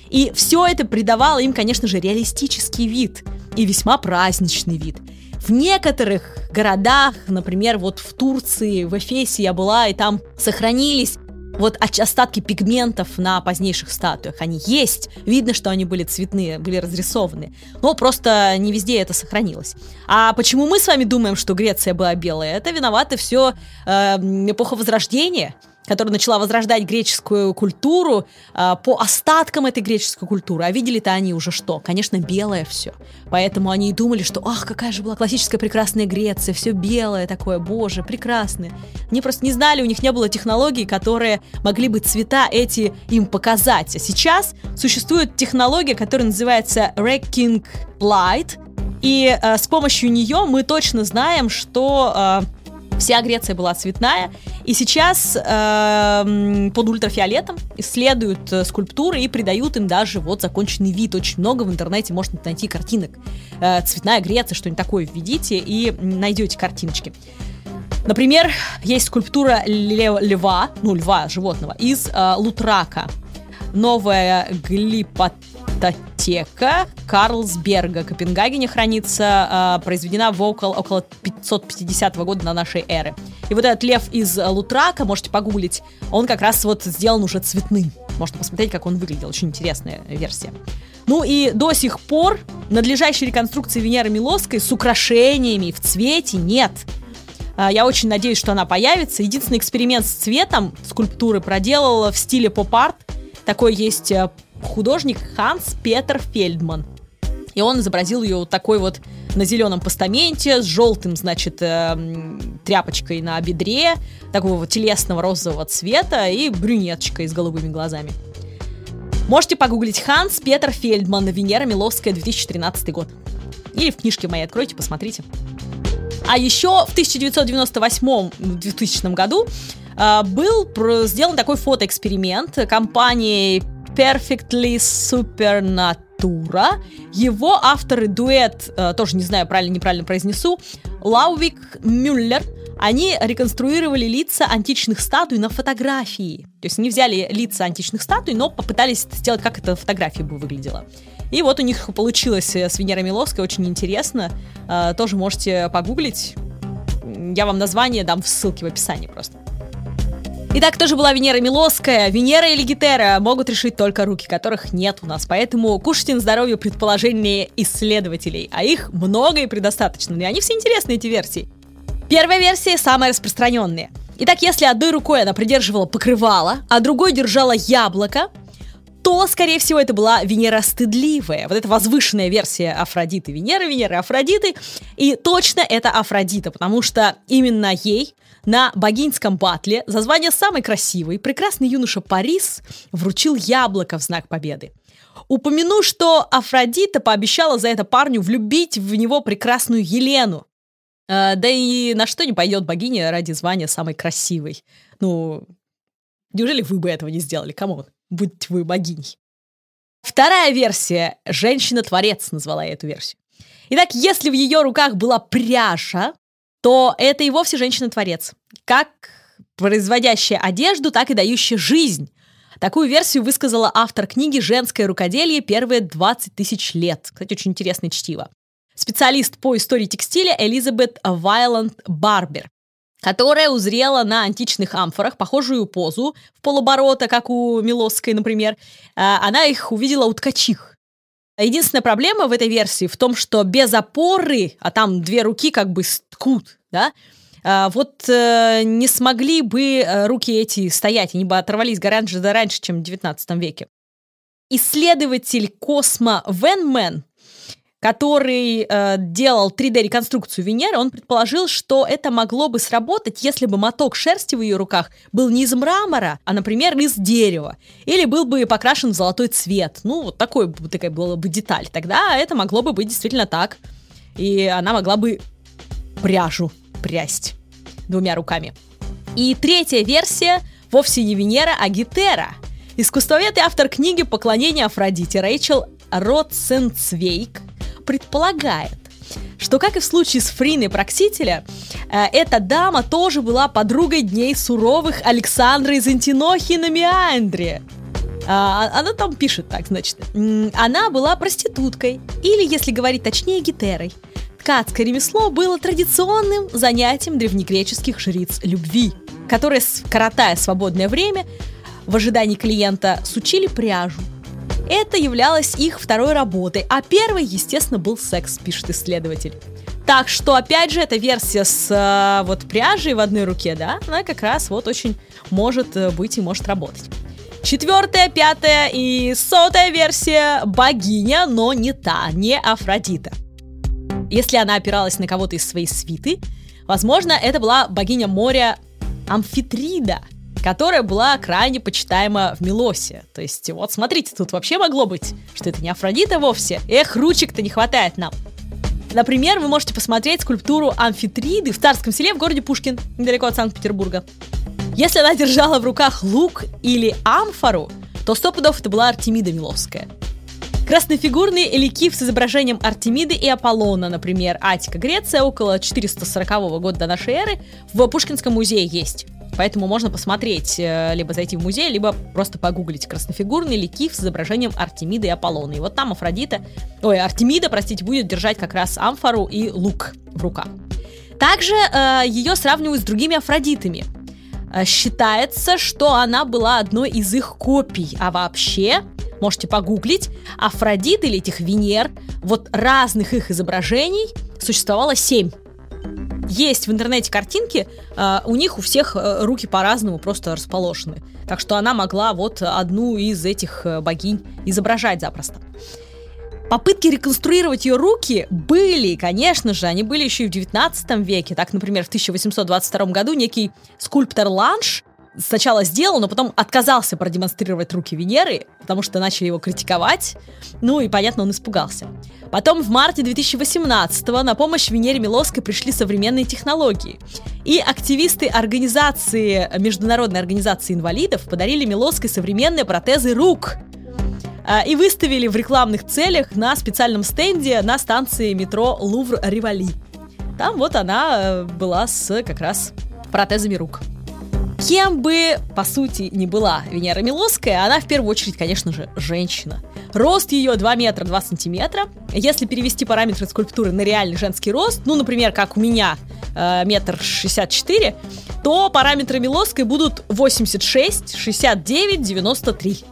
И 0.10 0.32
все 0.34 0.66
это 0.66 0.86
придавало 0.86 1.40
им, 1.40 1.54
конечно 1.54 1.88
же, 1.88 2.00
реалистический 2.00 2.88
вид 2.88 3.24
и 3.56 3.66
весьма 3.66 3.98
праздничный 3.98 4.78
вид. 4.78 4.98
В 5.46 5.52
некоторых 5.52 6.38
городах, 6.52 7.16
например, 7.28 7.78
вот 7.78 8.00
в 8.00 8.14
Турции, 8.14 8.86
в 8.86 8.98
Эфесе 8.98 9.44
я 9.44 9.54
была, 9.54 9.88
и 9.88 9.94
там 9.94 10.22
сохранились 10.38 11.18
вот 11.60 11.78
остатки 11.78 12.40
пигментов 12.40 13.18
на 13.18 13.42
позднейших 13.42 13.92
статуях, 13.92 14.36
они 14.40 14.62
есть. 14.66 15.10
Видно, 15.26 15.54
что 15.54 15.70
они 15.70 15.86
были 15.86 16.04
цветные, 16.04 16.60
были 16.60 16.78
разрисованы. 16.78 17.54
Но 17.82 17.94
просто 17.94 18.56
не 18.58 18.72
везде 18.72 19.02
это 19.02 19.14
сохранилось. 19.14 19.76
А 20.08 20.34
почему 20.34 20.68
мы 20.68 20.80
с 20.80 20.88
вами 20.88 21.04
думаем, 21.04 21.36
что 21.36 21.54
Греция 21.54 21.94
была 21.94 22.14
белая? 22.16 22.58
Это 22.58 22.72
виноваты 22.72 23.18
все 23.18 23.54
э, 23.86 24.18
эпоха 24.50 24.76
Возрождения 24.76 25.56
которая 25.88 26.12
начала 26.12 26.38
возрождать 26.38 26.84
греческую 26.84 27.54
культуру 27.54 28.28
э, 28.54 28.76
по 28.84 29.00
остаткам 29.00 29.66
этой 29.66 29.82
греческой 29.82 30.28
культуры. 30.28 30.66
А 30.66 30.72
видели-то 30.72 31.12
они 31.12 31.34
уже 31.34 31.52
что? 31.52 31.80
Конечно, 31.80 32.18
белое 32.18 32.66
все. 32.66 32.94
Поэтому 33.30 33.72
они 33.72 33.90
и 33.90 33.94
думали, 33.94 34.24
что 34.24 34.46
ах, 34.46 34.66
какая 34.66 34.92
же 34.92 35.02
была 35.02 35.16
классическая 35.16 35.58
прекрасная 35.58 36.06
Греция, 36.06 36.54
все 36.54 36.72
белое 36.72 37.28
такое, 37.28 37.60
боже, 37.60 38.04
прекрасное. 38.04 38.72
Они 39.10 39.22
просто 39.22 39.46
не 39.46 39.52
знали, 39.52 39.82
у 39.82 39.86
них 39.86 40.04
не 40.04 40.12
было 40.12 40.30
технологий, 40.30 40.86
которые 40.86 41.42
могли 41.64 41.88
бы 41.88 42.00
цвета 42.00 42.48
эти 42.52 42.94
им 43.10 43.26
показать. 43.26 43.96
А 43.96 44.00
сейчас 44.00 44.54
существует 44.76 45.36
технология, 45.36 45.96
которая 45.96 46.28
называется 46.28 46.92
Wrecking 46.96 47.64
Light, 48.00 48.60
и 49.02 49.38
э, 49.42 49.58
с 49.58 49.68
помощью 49.68 50.12
нее 50.12 50.46
мы 50.46 50.64
точно 50.64 51.04
знаем, 51.04 51.50
что 51.50 52.14
э, 52.16 52.42
Вся 52.98 53.22
Греция 53.22 53.56
была 53.56 53.74
цветная, 53.74 54.32
и 54.66 54.74
сейчас 54.74 55.38
э, 55.38 56.70
под 56.74 56.90
ультрафиолетом 56.90 57.56
исследуют 57.78 58.52
э, 58.52 58.66
скульптуры 58.66 59.22
и 59.22 59.28
придают 59.28 59.78
им 59.78 59.88
даже 59.88 60.20
вот 60.20 60.42
законченный 60.42 60.92
вид. 60.92 61.14
Очень 61.14 61.40
много 61.40 61.64
в 61.64 61.72
интернете 61.72 62.14
можно 62.14 62.40
найти 62.44 62.68
картинок. 62.68 63.12
Э, 63.62 63.82
цветная 63.82 64.20
Греция, 64.20 64.56
что-нибудь 64.56 64.78
такое 64.78 65.06
введите 65.06 65.58
и 65.58 65.92
найдете 65.92 66.58
картиночки. 66.58 67.14
Например, 68.08 68.52
есть 68.84 69.08
скульптура 69.08 69.62
лева, 69.66 70.70
ну, 70.82 70.96
льва 70.96 71.28
животного 71.28 71.76
из 71.78 72.08
э, 72.08 72.34
Лутрака. 72.38 73.08
новая 73.74 74.48
глипототека 75.78 76.88
Карлсберга 77.08 78.04
Копенгагене 78.04 78.68
хранится, 78.68 79.78
э, 79.80 79.86
произведена 79.86 80.32
в 80.32 80.42
около, 80.42 80.74
около 80.74 81.02
550 81.02 82.26
года 82.26 82.44
на 82.46 82.54
нашей 82.54 82.84
эры. 82.88 83.16
И 83.50 83.54
вот 83.54 83.64
этот 83.64 83.84
лев 83.84 84.04
из 84.12 84.38
Лутрака, 84.38 85.06
можете 85.06 85.30
погуглить, 85.30 85.82
он 86.12 86.28
как 86.28 86.42
раз 86.42 86.64
вот 86.66 86.84
сделан 86.84 87.24
уже 87.24 87.40
цветным. 87.40 87.92
Можно 88.20 88.40
посмотреть, 88.40 88.72
как 88.72 88.86
он 88.86 88.98
выглядел. 88.98 89.30
Очень 89.30 89.50
интересная 89.50 90.02
версия. 90.08 90.52
Ну 91.06 91.24
и 91.24 91.52
до 91.52 91.72
сих 91.74 92.00
пор 92.00 92.40
надлежащей 92.70 93.28
реконструкции 93.28 93.80
Венеры 93.80 94.10
Милосской 94.10 94.60
с 94.60 94.72
украшениями 94.72 95.72
в 95.72 95.80
цвете 95.80 96.38
нет. 96.38 96.72
А, 97.56 97.72
я 97.72 97.86
очень 97.86 98.10
надеюсь, 98.10 98.38
что 98.38 98.52
она 98.52 98.66
появится. 98.66 99.24
Единственный 99.24 99.58
эксперимент 99.58 100.06
с 100.06 100.12
цветом 100.12 100.76
скульптуры 100.86 101.40
проделала 101.40 102.12
в 102.12 102.18
стиле 102.18 102.50
поп-арт. 102.50 102.96
Такой 103.46 103.74
есть 103.74 104.12
э, 104.12 104.30
художник 104.62 105.18
Ханс 105.36 105.76
Петер 105.84 106.22
Фельдман. 106.34 106.86
И 107.54 107.62
он 107.62 107.80
изобразил 107.80 108.22
ее 108.22 108.38
вот 108.38 108.50
такой 108.50 108.78
вот 108.78 109.00
на 109.36 109.46
зеленом 109.46 109.80
постаменте 109.80 110.62
с 110.62 110.66
желтым, 110.66 111.16
значит, 111.16 111.62
э, 111.62 111.96
тряпочкой 112.66 113.22
на 113.22 113.40
бедре, 113.42 113.96
такого 114.32 114.68
телесного 114.68 115.22
розового 115.22 115.66
цвета 115.66 116.28
и 116.28 116.50
брюнеточкой 116.50 117.28
с 117.28 117.34
голубыми 117.34 117.70
глазами. 117.70 118.12
Можете 119.28 119.56
погуглить 119.56 120.00
Ханс 120.00 120.40
Петер 120.40 120.72
Фельдман 120.72 121.28
Венера 121.28 121.66
Миловская 121.66 122.14
2013 122.14 122.92
год. 122.92 123.08
Или 123.74 123.92
в 123.92 123.98
книжке 123.98 124.28
моей 124.28 124.46
откройте, 124.46 124.76
посмотрите. 124.76 125.24
А 126.28 126.38
еще 126.38 126.86
в 126.86 126.96
1998-2000 126.96 129.14
году 129.14 129.48
э, 129.98 130.24
был 130.24 130.70
сделан 131.08 131.36
такой 131.36 131.58
фотоэксперимент 131.58 132.56
компании 132.70 133.64
Perfectly 133.98 134.78
Supernatura. 134.78 136.82
Его 137.14 137.56
авторы 137.56 138.08
дуэт, 138.08 138.72
э, 138.78 138.94
тоже 138.96 139.18
не 139.18 139.24
знаю, 139.24 139.48
правильно 139.48 139.74
неправильно 139.74 140.06
произнесу, 140.06 140.60
Лаувик 141.02 141.80
Мюллер– 141.84 142.44
они 142.80 143.16
реконструировали 143.20 144.06
лица 144.06 144.46
античных 144.46 145.00
статуй 145.00 145.40
на 145.40 145.50
фотографии. 145.50 146.44
То 146.62 146.66
есть 146.66 146.80
они 146.80 146.90
взяли 146.90 147.28
лица 147.30 147.66
античных 147.66 148.02
статуй, 148.02 148.34
но 148.34 148.50
попытались 148.50 149.08
сделать, 149.12 149.42
как 149.42 149.58
это 149.58 149.76
фотография 149.76 150.24
бы 150.24 150.38
выглядела. 150.38 150.86
И 151.32 151.42
вот 151.42 151.60
у 151.60 151.64
них 151.64 151.90
получилось 151.96 152.56
э, 152.56 152.70
с 152.70 152.80
Венерой 152.80 153.04
Миловской, 153.04 153.44
очень 153.44 153.66
интересно. 153.66 154.32
Э, 154.70 154.94
тоже 154.96 155.18
можете 155.18 155.70
погуглить. 155.70 156.36
Я 157.36 157.46
вам 157.46 157.58
название 157.58 158.04
дам 158.04 158.22
в 158.22 158.28
ссылке 158.28 158.66
в 158.66 158.68
описании 158.68 159.08
просто. 159.08 159.38
Итак, 160.60 160.74
кто 160.74 160.88
же 160.88 160.96
была 160.96 161.14
Венера 161.14 161.40
Миловская? 161.40 162.10
Венера 162.10 162.50
или 162.50 162.64
Гетера 162.64 163.20
могут 163.20 163.48
решить 163.48 163.76
только 163.76 164.06
руки, 164.06 164.26
которых 164.26 164.74
нет 164.74 164.98
у 165.04 165.06
нас. 165.06 165.28
Поэтому 165.28 165.78
кушайте 165.78 166.16
на 166.16 166.20
здоровье 166.20 166.58
предположения 166.58 167.48
исследователей. 167.58 168.50
А 168.52 168.64
их 168.64 168.92
много 168.92 169.42
и 169.42 169.46
предостаточно. 169.46 170.20
И 170.20 170.24
они 170.24 170.42
все 170.42 170.56
интересные, 170.56 170.98
эти 170.98 171.06
версии. 171.06 171.48
Первая 172.10 172.40
версия 172.40 172.76
самая 172.80 173.12
распространенная. 173.12 173.92
Итак, 174.18 174.42
если 174.42 174.66
одной 174.66 174.90
рукой 174.90 175.22
она 175.22 175.34
придерживала 175.34 175.86
покрывало, 175.86 176.64
а 176.70 176.80
другой 176.80 177.12
держала 177.12 177.52
яблоко, 177.52 178.32
то, 179.04 179.28
скорее 179.28 179.60
всего, 179.60 179.80
это 179.80 179.94
была 179.94 180.24
Венера 180.24 180.64
стыдливая. 180.64 181.48
Вот 181.48 181.56
это 181.56 181.68
возвышенная 181.68 182.30
версия 182.30 182.72
Афродиты 182.72 183.32
Венеры, 183.32 183.68
Венеры 183.68 183.98
Афродиты. 183.98 184.56
И 184.96 185.16
точно 185.16 185.62
это 185.62 185.92
Афродита, 185.92 186.50
потому 186.50 186.82
что 186.82 187.16
именно 187.28 187.74
ей 187.84 188.16
на 188.48 188.72
богинском 188.74 189.38
батле 189.38 189.84
за 189.86 190.02
звание 190.02 190.32
самой 190.32 190.64
красивой 190.64 191.20
прекрасный 191.20 191.68
юноша 191.68 192.02
Парис 192.02 192.64
вручил 192.92 193.36
яблоко 193.36 194.00
в 194.00 194.02
знак 194.02 194.28
победы. 194.28 194.72
Упомяну, 195.28 195.84
что 195.84 196.26
Афродита 196.32 197.02
пообещала 197.02 197.60
за 197.60 197.68
это 197.68 197.84
парню 197.84 198.22
влюбить 198.22 198.78
в 198.78 198.96
него 198.96 199.22
прекрасную 199.22 199.84
Елену, 199.84 200.48
а, 201.10 201.36
да 201.36 201.50
и 201.50 201.94
на 201.94 202.08
что 202.08 202.26
не 202.26 202.34
пойдет 202.34 202.66
богиня 202.66 203.12
ради 203.12 203.34
звания 203.34 203.68
самой 203.68 203.94
красивой? 203.94 204.64
Ну, 205.02 205.46
неужели 206.32 206.62
вы 206.62 206.80
бы 206.80 206.90
этого 206.90 207.10
не 207.10 207.20
сделали? 207.20 207.52
Кому? 207.52 207.86
Будьте 208.10 208.48
вы 208.50 208.64
богиней. 208.64 209.18
Вторая 210.02 210.52
версия. 210.52 211.18
Женщина-творец 211.26 212.32
назвала 212.32 212.64
я 212.64 212.74
эту 212.74 212.88
версию. 212.88 213.20
Итак, 213.70 213.94
если 213.94 214.30
в 214.30 214.34
ее 214.34 214.62
руках 214.62 214.96
была 214.96 215.20
пряжа, 215.20 216.14
то 216.62 216.96
это 216.98 217.24
и 217.24 217.30
вовсе 217.30 217.58
женщина-творец. 217.58 218.34
Как 218.66 218.90
производящая 219.56 220.40
одежду, 220.40 220.92
так 220.92 221.10
и 221.10 221.14
дающая 221.14 221.58
жизнь. 221.58 222.12
Такую 222.60 222.90
версию 222.90 223.24
высказала 223.24 223.72
автор 223.74 224.08
книги 224.08 224.40
«Женское 224.40 224.88
рукоделие. 224.88 225.42
Первые 225.42 225.82
20 225.82 226.36
тысяч 226.36 226.74
лет». 226.74 227.10
Кстати, 227.12 227.34
очень 227.34 227.52
интересное 227.52 227.90
чтиво 227.90 228.30
специалист 228.78 229.38
по 229.38 229.58
истории 229.58 229.86
текстиля 229.86 230.36
Элизабет 230.38 231.00
Вайланд 231.04 231.82
Барбер 231.88 232.50
которая 233.00 233.52
узрела 233.52 234.04
на 234.04 234.24
античных 234.24 234.74
амфорах 234.74 235.18
похожую 235.18 235.68
позу 235.68 236.16
в 236.34 236.42
полоборота, 236.42 237.08
как 237.08 237.30
у 237.30 237.62
Милосской, 237.62 238.16
например. 238.16 238.58
А, 238.96 239.20
она 239.22 239.46
их 239.46 239.72
увидела 239.72 240.06
у 240.06 240.14
ткачих. 240.14 240.76
Единственная 241.38 241.84
проблема 241.84 242.28
в 242.28 242.32
этой 242.32 242.50
версии 242.50 242.88
в 242.88 242.98
том, 242.98 243.16
что 243.16 243.44
без 243.44 243.72
опоры, 243.76 244.54
а 244.60 244.72
там 244.72 245.04
две 245.04 245.22
руки 245.22 245.52
как 245.52 245.72
бы 245.72 245.84
ткут, 246.10 246.58
да, 246.72 246.92
вот 247.74 248.10
э, 248.10 248.64
не 248.64 248.88
смогли 248.88 249.42
бы 249.42 249.80
э, 249.80 250.08
руки 250.08 250.34
эти 250.34 250.68
стоять, 250.70 251.16
они 251.16 251.24
бы 251.24 251.38
оторвались 251.38 251.80
гораздо 251.80 252.34
раньше, 252.34 252.60
чем 252.60 252.80
в 252.80 252.84
19 252.84 253.30
веке. 253.32 253.68
Исследователь 254.50 255.50
Космо 255.60 256.24
Венмен 256.28 257.04
который 257.80 258.66
э, 258.68 258.96
делал 258.98 259.54
3D-реконструкцию 259.56 260.44
Венеры, 260.44 260.78
он 260.78 260.90
предположил, 260.90 261.48
что 261.48 261.86
это 261.88 262.10
могло 262.10 262.50
бы 262.50 262.60
сработать, 262.60 263.24
если 263.24 263.46
бы 263.46 263.58
моток 263.58 263.96
шерсти 263.96 264.36
в 264.36 264.42
ее 264.42 264.58
руках 264.58 264.90
был 265.12 265.30
не 265.30 265.44
из 265.44 265.54
мрамора, 265.54 266.20
а, 266.26 266.34
например, 266.34 266.78
из 266.78 266.96
дерева. 266.96 267.58
Или 267.86 268.06
был 268.06 268.26
бы 268.26 268.46
покрашен 268.46 268.92
в 268.92 268.94
золотой 268.94 269.28
цвет. 269.28 269.82
Ну, 269.84 270.02
вот 270.04 270.18
такой, 270.18 270.52
такая 270.52 270.90
была 270.90 271.16
бы 271.16 271.30
деталь. 271.30 271.68
Тогда 271.72 272.18
это 272.18 272.34
могло 272.34 272.64
бы 272.64 272.74
быть 272.74 272.88
действительно 272.88 273.28
так. 273.28 273.58
И 274.18 274.48
она 274.48 274.74
могла 274.74 274.98
бы 274.98 275.20
пряжу 276.02 276.52
прясть 276.82 277.36
двумя 277.88 278.16
руками. 278.16 278.54
И 279.16 279.36
третья 279.36 279.84
версия 279.84 280.42
вовсе 280.72 281.04
не 281.04 281.16
Венера, 281.16 281.52
а 281.60 281.70
Гетера. 281.70 282.36
Искусствовед 282.76 283.38
и 283.38 283.42
автор 283.42 283.70
книги 283.70 284.04
«Поклонение 284.04 284.66
Афродите» 284.66 285.22
Рэйчел 285.22 285.66
Ротсенцвейк 285.90 287.42
предполагает, 287.86 288.78
что, 289.40 289.58
как 289.58 289.78
и 289.78 289.80
в 289.80 289.86
случае 289.86 290.22
с 290.22 290.30
Фриной 290.30 290.70
Проксителя, 290.70 291.46
э, 291.92 292.06
эта 292.12 292.40
дама 292.40 292.84
тоже 292.84 293.22
была 293.22 293.48
подругой 293.48 294.02
дней 294.02 294.36
суровых 294.36 295.02
Александры 295.04 295.78
из 295.78 295.88
Антинохии 295.88 296.58
на 296.58 296.70
Меандре. 296.70 297.62
А, 298.28 298.70
она 298.78 298.94
там 298.94 299.16
пишет 299.16 299.48
так, 299.48 299.68
значит. 299.68 299.98
Она 300.54 300.90
была 300.90 301.16
проституткой, 301.16 302.02
или, 302.24 302.46
если 302.46 302.72
говорить 302.72 303.04
точнее, 303.04 303.40
гетерой. 303.40 303.94
Ткацкое 304.48 304.86
ремесло 304.86 305.30
было 305.30 305.60
традиционным 305.60 306.48
занятием 306.54 307.18
древнегреческих 307.18 308.00
жриц 308.00 308.40
любви, 308.44 308.94
которые, 309.28 309.62
коротая 309.90 310.38
свободное 310.38 310.88
время, 310.88 311.26
в 311.86 311.94
ожидании 311.98 312.36
клиента 312.36 313.02
сучили 313.04 313.48
пряжу, 313.48 314.00
это 314.70 314.96
являлось 314.96 315.56
их 315.56 315.82
второй 315.82 316.14
работой, 316.14 316.66
а 316.70 316.82
первой, 316.82 317.26
естественно, 317.26 317.78
был 317.78 317.98
секс, 317.98 318.38
пишет 318.38 318.70
исследователь. 318.70 319.34
Так 319.86 320.08
что, 320.08 320.34
опять 320.34 320.72
же, 320.72 320.80
эта 320.80 320.96
версия 320.96 321.44
с 321.44 321.68
э, 321.70 322.26
вот 322.26 322.48
пряжей 322.48 322.94
в 322.94 323.02
одной 323.02 323.26
руке, 323.26 323.54
да, 323.54 323.82
она 323.86 324.04
как 324.04 324.22
раз 324.22 324.50
вот 324.50 324.66
очень 324.70 324.96
может 325.30 325.76
э, 325.76 325.90
быть 325.90 326.18
и 326.18 326.22
может 326.22 326.48
работать. 326.48 326.86
Четвертая, 327.44 328.08
пятая 328.08 328.70
и 328.74 329.14
сотая 329.14 329.72
версия– 329.72 330.44
богиня, 330.46 331.26
но 331.26 331.52
не 331.52 331.74
та, 331.74 332.12
не 332.14 332.40
Афродита. 332.40 333.12
Если 334.10 334.38
она 334.38 334.56
опиралась 334.56 335.00
на 335.00 335.08
кого-то 335.08 335.36
из 335.36 335.48
своей 335.48 335.68
свиты, 335.68 336.20
возможно, 336.66 337.12
это 337.12 337.40
была 337.40 337.68
богиня 337.68 338.08
моря 338.08 338.58
Амфитрида– 339.08 340.02
которая 340.48 340.82
была 340.82 341.18
крайне 341.18 341.60
почитаема 341.60 342.36
в 342.40 342.42
Милосе. 342.42 343.04
То 343.14 343.22
есть, 343.22 343.50
вот 343.52 343.72
смотрите, 343.72 344.16
тут 344.16 344.32
вообще 344.32 344.58
могло 344.58 344.86
быть, 344.86 345.14
что 345.34 345.50
это 345.50 345.62
не 345.62 345.70
Афродита 345.70 346.20
вовсе. 346.20 346.62
Эх, 346.70 346.96
ручек-то 346.96 347.42
не 347.42 347.50
хватает 347.50 347.98
нам. 347.98 348.14
Например, 348.94 349.40
вы 349.40 349.50
можете 349.50 349.74
посмотреть 349.74 350.22
скульптуру 350.22 350.72
амфитриды 350.78 351.52
в 351.52 351.60
Царском 351.60 351.92
селе 351.92 352.14
в 352.14 352.18
городе 352.18 352.42
Пушкин, 352.42 352.80
недалеко 352.98 353.26
от 353.26 353.36
Санкт-Петербурга. 353.36 354.06
Если 354.76 355.00
она 355.00 355.16
держала 355.16 355.60
в 355.60 355.66
руках 355.66 356.04
лук 356.04 356.46
или 356.62 356.96
амфору, 357.04 357.70
то 358.06 358.16
сто 358.16 358.32
пудов 358.32 358.62
это 358.62 358.70
была 358.70 358.88
Артемида 358.88 359.34
Миловская. 359.34 359.88
Краснофигурный 360.68 361.56
эликив 361.56 361.96
с 361.96 362.04
изображением 362.04 362.60
Артемиды 362.62 363.16
и 363.16 363.30
Аполлона, 363.30 363.88
например, 363.88 364.38
Атика, 364.42 364.78
Греция, 364.78 365.22
около 365.22 365.60
440 365.60 366.60
года 366.60 366.80
до 366.80 366.88
нашей 366.88 367.14
эры, 367.14 367.40
в 367.74 367.88
Пушкинском 367.88 368.34
музее 368.34 368.66
есть. 368.66 369.08
Поэтому 369.38 369.66
можно 369.66 369.90
посмотреть, 369.90 370.60
э, 370.60 370.94
либо 370.94 371.14
зайти 371.14 371.38
в 371.38 371.44
музей, 371.44 371.70
либо 371.70 371.94
просто 372.14 372.38
погуглить 372.38 372.86
краснофигурный 372.86 373.56
ликив 373.56 373.96
с 373.96 374.02
изображением 374.02 374.52
Артемиды 374.58 375.08
и 375.08 375.10
Аполлона. 375.10 375.54
И 375.54 375.60
вот 375.62 375.74
там 375.74 375.94
Афродита, 375.94 376.42
ой, 376.82 377.00
Артемида, 377.00 377.50
простите, 377.50 377.86
будет 377.86 378.08
держать 378.08 378.38
как 378.38 378.54
раз 378.54 378.78
амфору 378.78 379.26
и 379.26 379.50
лук 379.50 379.94
в 380.12 380.22
руках. 380.22 380.48
Также 381.18 381.54
э, 381.54 382.02
ее 382.08 382.36
сравнивают 382.36 382.82
с 382.82 382.84
другими 382.84 383.16
Афродитами. 383.16 383.86
Э, 384.54 384.66
считается, 384.66 385.58
что 385.58 385.94
она 385.94 386.26
была 386.26 386.60
одной 386.60 386.90
из 386.90 387.14
их 387.14 387.36
копий, 387.38 387.98
а 388.00 388.12
вообще 388.12 388.84
можете 389.22 389.48
погуглить, 389.48 390.10
Афродит 390.38 391.04
или 391.04 391.18
этих 391.18 391.40
Венер, 391.40 391.92
вот 392.22 392.50
разных 392.52 393.14
их 393.14 393.32
изображений 393.32 394.14
существовало 394.40 394.96
семь. 394.96 395.32
Есть 396.30 396.68
в 396.68 396.72
интернете 396.72 397.12
картинки, 397.12 397.68
э, 397.96 398.20
у 398.26 398.36
них 398.36 398.58
у 398.58 398.62
всех 398.62 398.96
э, 398.96 399.24
руки 399.24 399.48
по-разному 399.48 399.98
просто 399.98 400.36
расположены. 400.36 401.02
Так 401.28 401.40
что 401.40 401.56
она 401.56 401.74
могла 401.74 402.14
вот 402.14 402.42
одну 402.42 402.96
из 402.98 403.26
этих 403.26 403.66
богинь 403.82 404.26
изображать 404.46 405.02
запросто. 405.02 405.36
Попытки 406.50 406.88
реконструировать 406.88 407.66
ее 407.66 407.76
руки 407.76 408.26
были, 408.30 408.96
конечно 408.96 409.54
же, 409.54 409.68
они 409.68 409.84
были 409.84 410.06
еще 410.06 410.24
и 410.24 410.28
в 410.28 410.30
19 410.30 410.90
веке. 411.06 411.36
Так, 411.36 411.52
например, 411.52 411.84
в 411.84 411.90
1822 411.90 412.86
году 412.86 413.14
некий 413.14 413.52
скульптор 413.78 414.28
Ланш 414.28 414.86
сначала 415.18 415.64
сделал, 415.64 416.00
но 416.00 416.08
потом 416.08 416.32
отказался 416.36 416.96
продемонстрировать 416.96 417.74
руки 417.74 417.96
Венеры, 417.96 418.46
потому 418.62 418.82
что 418.82 419.00
начали 419.00 419.28
его 419.28 419.40
критиковать. 419.40 420.16
Ну 420.62 420.80
и, 420.80 420.88
понятно, 420.88 421.24
он 421.24 421.32
испугался. 421.32 421.88
Потом 422.32 422.62
в 422.62 422.70
марте 422.70 423.02
2018-го 423.02 424.24
на 424.24 424.36
помощь 424.36 424.70
Венере 424.70 425.00
Милоской 425.00 425.44
пришли 425.44 425.72
современные 425.72 426.26
технологии. 426.26 427.00
И 427.44 427.60
активисты 427.60 428.28
организации, 428.28 429.50
Международной 429.58 430.20
организации 430.20 430.74
инвалидов 430.74 431.24
подарили 431.24 431.66
Милоской 431.66 432.10
современные 432.10 432.66
протезы 432.66 433.14
рук. 433.14 433.56
А, 434.48 434.62
и 434.62 434.76
выставили 434.76 435.28
в 435.28 435.36
рекламных 435.36 435.86
целях 435.86 436.36
на 436.36 436.56
специальном 436.56 437.04
стенде 437.04 437.62
на 437.62 437.78
станции 437.78 438.34
метро 438.34 438.78
Лувр-Ривали. 438.80 439.68
Там 440.38 440.58
вот 440.58 440.78
она 440.78 441.20
э, 441.22 441.44
была 441.44 441.86
с 441.86 442.24
как 442.24 442.40
раз 442.40 442.72
протезами 443.12 443.56
рук. 443.56 443.82
Кем 444.66 445.02
бы, 445.02 445.38
по 445.56 445.66
сути, 445.66 446.10
ни 446.12 446.26
была 446.26 446.64
Венера 446.72 447.02
Милосская, 447.02 447.66
она 447.66 447.80
в 447.80 447.88
первую 447.88 448.10
очередь, 448.10 448.38
конечно 448.38 448.72
же, 448.72 448.90
женщина. 448.96 449.62
Рост 449.94 450.32
ее 450.32 450.56
2 450.56 450.76
метра 450.76 451.04
2 451.04 451.22
сантиметра. 451.22 451.88
Если 452.14 452.46
перевести 452.46 452.86
параметры 452.86 453.28
скульптуры 453.28 453.72
на 453.72 453.82
реальный 453.82 454.18
женский 454.18 454.52
рост, 454.52 454.82
ну, 454.86 454.96
например, 454.96 455.34
как 455.34 455.58
у 455.58 455.60
меня, 455.60 455.98
э, 456.36 456.64
метр 456.66 456.98
шестьдесят 457.02 457.50
четыре, 457.50 457.96
то 458.46 458.70
параметры 458.70 459.20
Милосской 459.20 459.66
будут 459.66 460.04
86, 460.08 461.18
69, 461.18 462.02
93. 462.02 462.86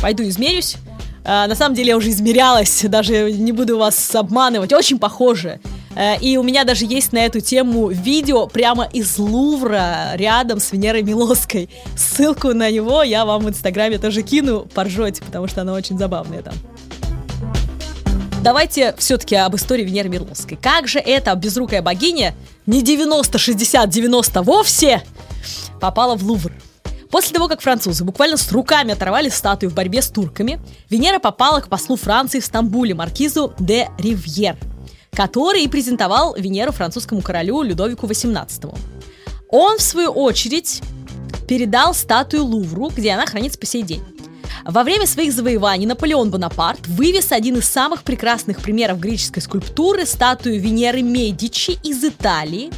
Пойду 0.00 0.22
измерюсь. 0.28 0.76
Э, 1.24 1.46
на 1.46 1.54
самом 1.54 1.74
деле 1.74 1.88
я 1.88 1.96
уже 1.96 2.10
измерялась, 2.10 2.84
даже 2.88 3.32
не 3.32 3.52
буду 3.52 3.78
вас 3.78 4.14
обманывать. 4.14 4.72
Очень 4.72 4.98
похоже. 4.98 5.60
Э, 5.96 6.18
и 6.20 6.36
у 6.36 6.42
меня 6.42 6.64
даже 6.64 6.84
есть 6.84 7.12
на 7.12 7.18
эту 7.18 7.40
тему 7.40 7.88
видео 7.88 8.46
прямо 8.46 8.84
из 8.84 9.18
Лувра, 9.18 10.12
рядом 10.14 10.60
с 10.60 10.72
Венерой 10.72 11.02
Милоской. 11.02 11.68
Ссылку 11.96 12.52
на 12.52 12.70
него 12.70 13.02
я 13.02 13.24
вам 13.24 13.44
в 13.44 13.48
Инстаграме 13.48 13.98
тоже 13.98 14.22
кину, 14.22 14.66
поржете, 14.72 15.22
потому 15.24 15.48
что 15.48 15.62
она 15.62 15.72
очень 15.72 15.98
забавная 15.98 16.42
там. 16.42 16.54
Давайте 18.42 18.94
все-таки 18.98 19.34
об 19.34 19.56
истории 19.56 19.82
Венеры 19.82 20.08
Милоской. 20.08 20.56
Как 20.56 20.86
же 20.86 21.00
эта 21.00 21.34
безрукая 21.34 21.82
богиня, 21.82 22.34
не 22.66 22.80
90, 22.80 23.38
60, 23.38 23.88
90 23.88 24.42
вовсе, 24.42 25.02
попала 25.80 26.14
в 26.14 26.22
Лувр? 26.22 26.52
После 27.10 27.32
того, 27.32 27.48
как 27.48 27.60
французы 27.60 28.04
буквально 28.04 28.36
с 28.36 28.50
руками 28.52 28.92
оторвали 28.92 29.28
статую 29.28 29.70
в 29.70 29.74
борьбе 29.74 30.02
с 30.02 30.08
турками, 30.08 30.60
Венера 30.90 31.18
попала 31.18 31.60
к 31.60 31.68
послу 31.68 31.96
Франции 31.96 32.40
в 32.40 32.44
Стамбуле, 32.44 32.94
маркизу 32.94 33.54
де 33.58 33.88
Ривьер– 33.98 34.56
который 35.16 35.62
и 35.62 35.68
презентовал 35.68 36.36
Венеру 36.36 36.72
французскому 36.72 37.22
королю 37.22 37.62
Людовику 37.62 38.06
XVIII. 38.06 38.78
Он, 39.48 39.78
в 39.78 39.82
свою 39.82 40.10
очередь, 40.10 40.82
передал 41.48 41.94
статую 41.94 42.44
Лувру, 42.44 42.90
где 42.94 43.12
она 43.12 43.24
хранится 43.24 43.58
по 43.58 43.64
сей 43.64 43.82
день. 43.82 44.02
Во 44.64 44.82
время 44.82 45.06
своих 45.06 45.32
завоеваний 45.32 45.86
Наполеон 45.86 46.30
Бонапарт 46.30 46.86
вывез 46.88 47.32
один 47.32 47.56
из 47.56 47.66
самых 47.66 48.02
прекрасных 48.02 48.60
примеров 48.60 49.00
греческой 49.00 49.42
скульптуры– 49.42 50.04
статую 50.06 50.60
Венеры 50.60 51.02
Медичи 51.02 51.78
из 51.82 52.04
Италии. 52.04 52.70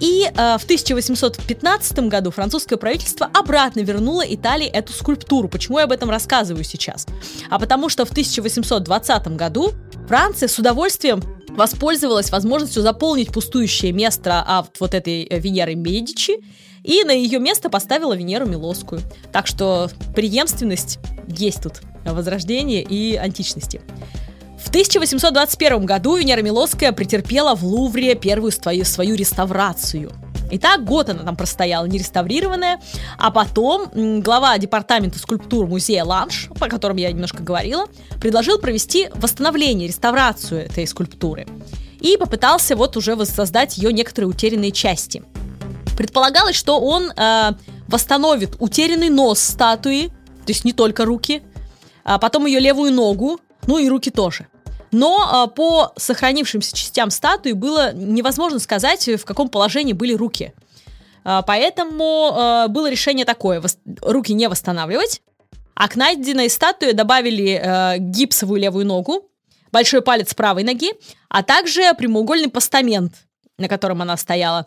И 0.00 0.24
э, 0.24 0.58
в 0.58 0.64
1815 0.64 1.98
году 2.00 2.30
французское 2.30 2.78
правительство 2.78 3.30
обратно 3.32 3.80
вернуло 3.80 4.22
Италии 4.22 4.66
эту 4.66 4.92
скульптуру. 4.92 5.48
Почему 5.48 5.78
я 5.78 5.84
об 5.84 5.92
этом 5.92 6.10
рассказываю 6.10 6.64
сейчас? 6.64 7.06
А 7.48 7.58
потому 7.58 7.88
что 7.88 8.04
в 8.04 8.10
1820 8.10 9.28
году 9.28 9.72
Франция 10.08 10.48
с 10.48 10.58
удовольствием 10.58 11.22
воспользовалась 11.48 12.30
возможностью 12.30 12.82
заполнить 12.82 13.32
пустующее 13.32 13.92
место 13.92 14.42
от 14.42 14.78
вот 14.80 14.94
этой 14.94 15.24
э, 15.24 15.38
Венеры 15.38 15.74
Медичи 15.74 16.44
и 16.82 17.02
на 17.02 17.10
ее 17.10 17.40
место 17.40 17.70
поставила 17.70 18.14
Венеру 18.14 18.46
Милосскую. 18.46 19.00
Так 19.32 19.46
что 19.46 19.90
преемственность 20.14 20.98
есть 21.26 21.62
тут 21.62 21.80
возрождение 22.04 22.82
и 22.82 23.16
античности. 23.16 23.80
В 24.66 24.68
1821 24.68 25.86
году 25.86 26.16
Венера 26.16 26.42
Милосская 26.42 26.90
претерпела 26.90 27.54
в 27.54 27.64
Лувре 27.64 28.16
первую 28.16 28.50
свою, 28.50 28.84
свою 28.84 29.14
реставрацию– 29.14 30.12
Итак, 30.48 30.84
год 30.84 31.08
она 31.08 31.24
там 31.24 31.36
простояла 31.36 31.86
нереставрированная, 31.86 32.80
а 33.18 33.30
потом 33.32 33.88
глава 34.20 34.56
департамента 34.58 35.18
скульптур 35.18 35.66
музея 35.66 36.04
Ланш, 36.04 36.48
по 36.60 36.68
которому 36.68 37.00
я 37.00 37.10
немножко 37.10 37.42
говорила, 37.42 37.86
предложил 38.20 38.58
провести 38.58 39.08
восстановление, 39.14 39.88
реставрацию 39.88 40.66
этой 40.66 40.86
скульптуры 40.86 41.48
и 42.00 42.16
попытался 42.16 42.76
вот 42.76 42.96
уже 42.96 43.16
воссоздать 43.16 43.76
ее 43.76 43.92
некоторые 43.92 44.28
утерянные 44.28 44.70
части. 44.70 45.24
Предполагалось, 45.96 46.54
что 46.54 46.78
он 46.78 47.10
э, 47.10 47.52
восстановит 47.88 48.54
утерянный 48.60 49.08
нос 49.08 49.40
статуи, 49.40 50.08
то 50.44 50.52
есть 50.52 50.64
не 50.64 50.72
только 50.72 51.04
руки, 51.04 51.42
а 52.04 52.18
потом 52.18 52.46
ее 52.46 52.60
левую 52.60 52.92
ногу, 52.92 53.40
ну 53.66 53.78
и 53.78 53.88
руки 53.88 54.10
тоже. 54.10 54.46
Но 54.96 55.28
а, 55.30 55.46
по 55.46 55.92
сохранившимся 55.98 56.74
частям 56.74 57.10
статуи 57.10 57.52
было 57.52 57.92
невозможно 57.92 58.58
сказать, 58.58 59.06
в 59.06 59.26
каком 59.26 59.50
положении 59.50 59.92
были 59.92 60.14
руки. 60.14 60.54
А, 61.22 61.42
поэтому 61.42 62.32
а, 62.32 62.68
было 62.68 62.90
решение 62.90 63.26
такое: 63.26 63.62
руки 64.00 64.32
не 64.32 64.48
восстанавливать. 64.48 65.20
А 65.74 65.88
к 65.88 65.96
найденной 65.96 66.48
статуе 66.48 66.94
добавили 66.94 67.98
гипсовую 67.98 68.58
левую 68.58 68.86
ногу, 68.86 69.30
большой 69.70 70.00
палец 70.00 70.32
правой 70.32 70.64
ноги, 70.64 70.92
а 71.28 71.42
также 71.42 71.92
прямоугольный 71.92 72.48
постамент, 72.48 73.12
на 73.58 73.68
котором 73.68 74.00
она 74.00 74.16
стояла. 74.16 74.66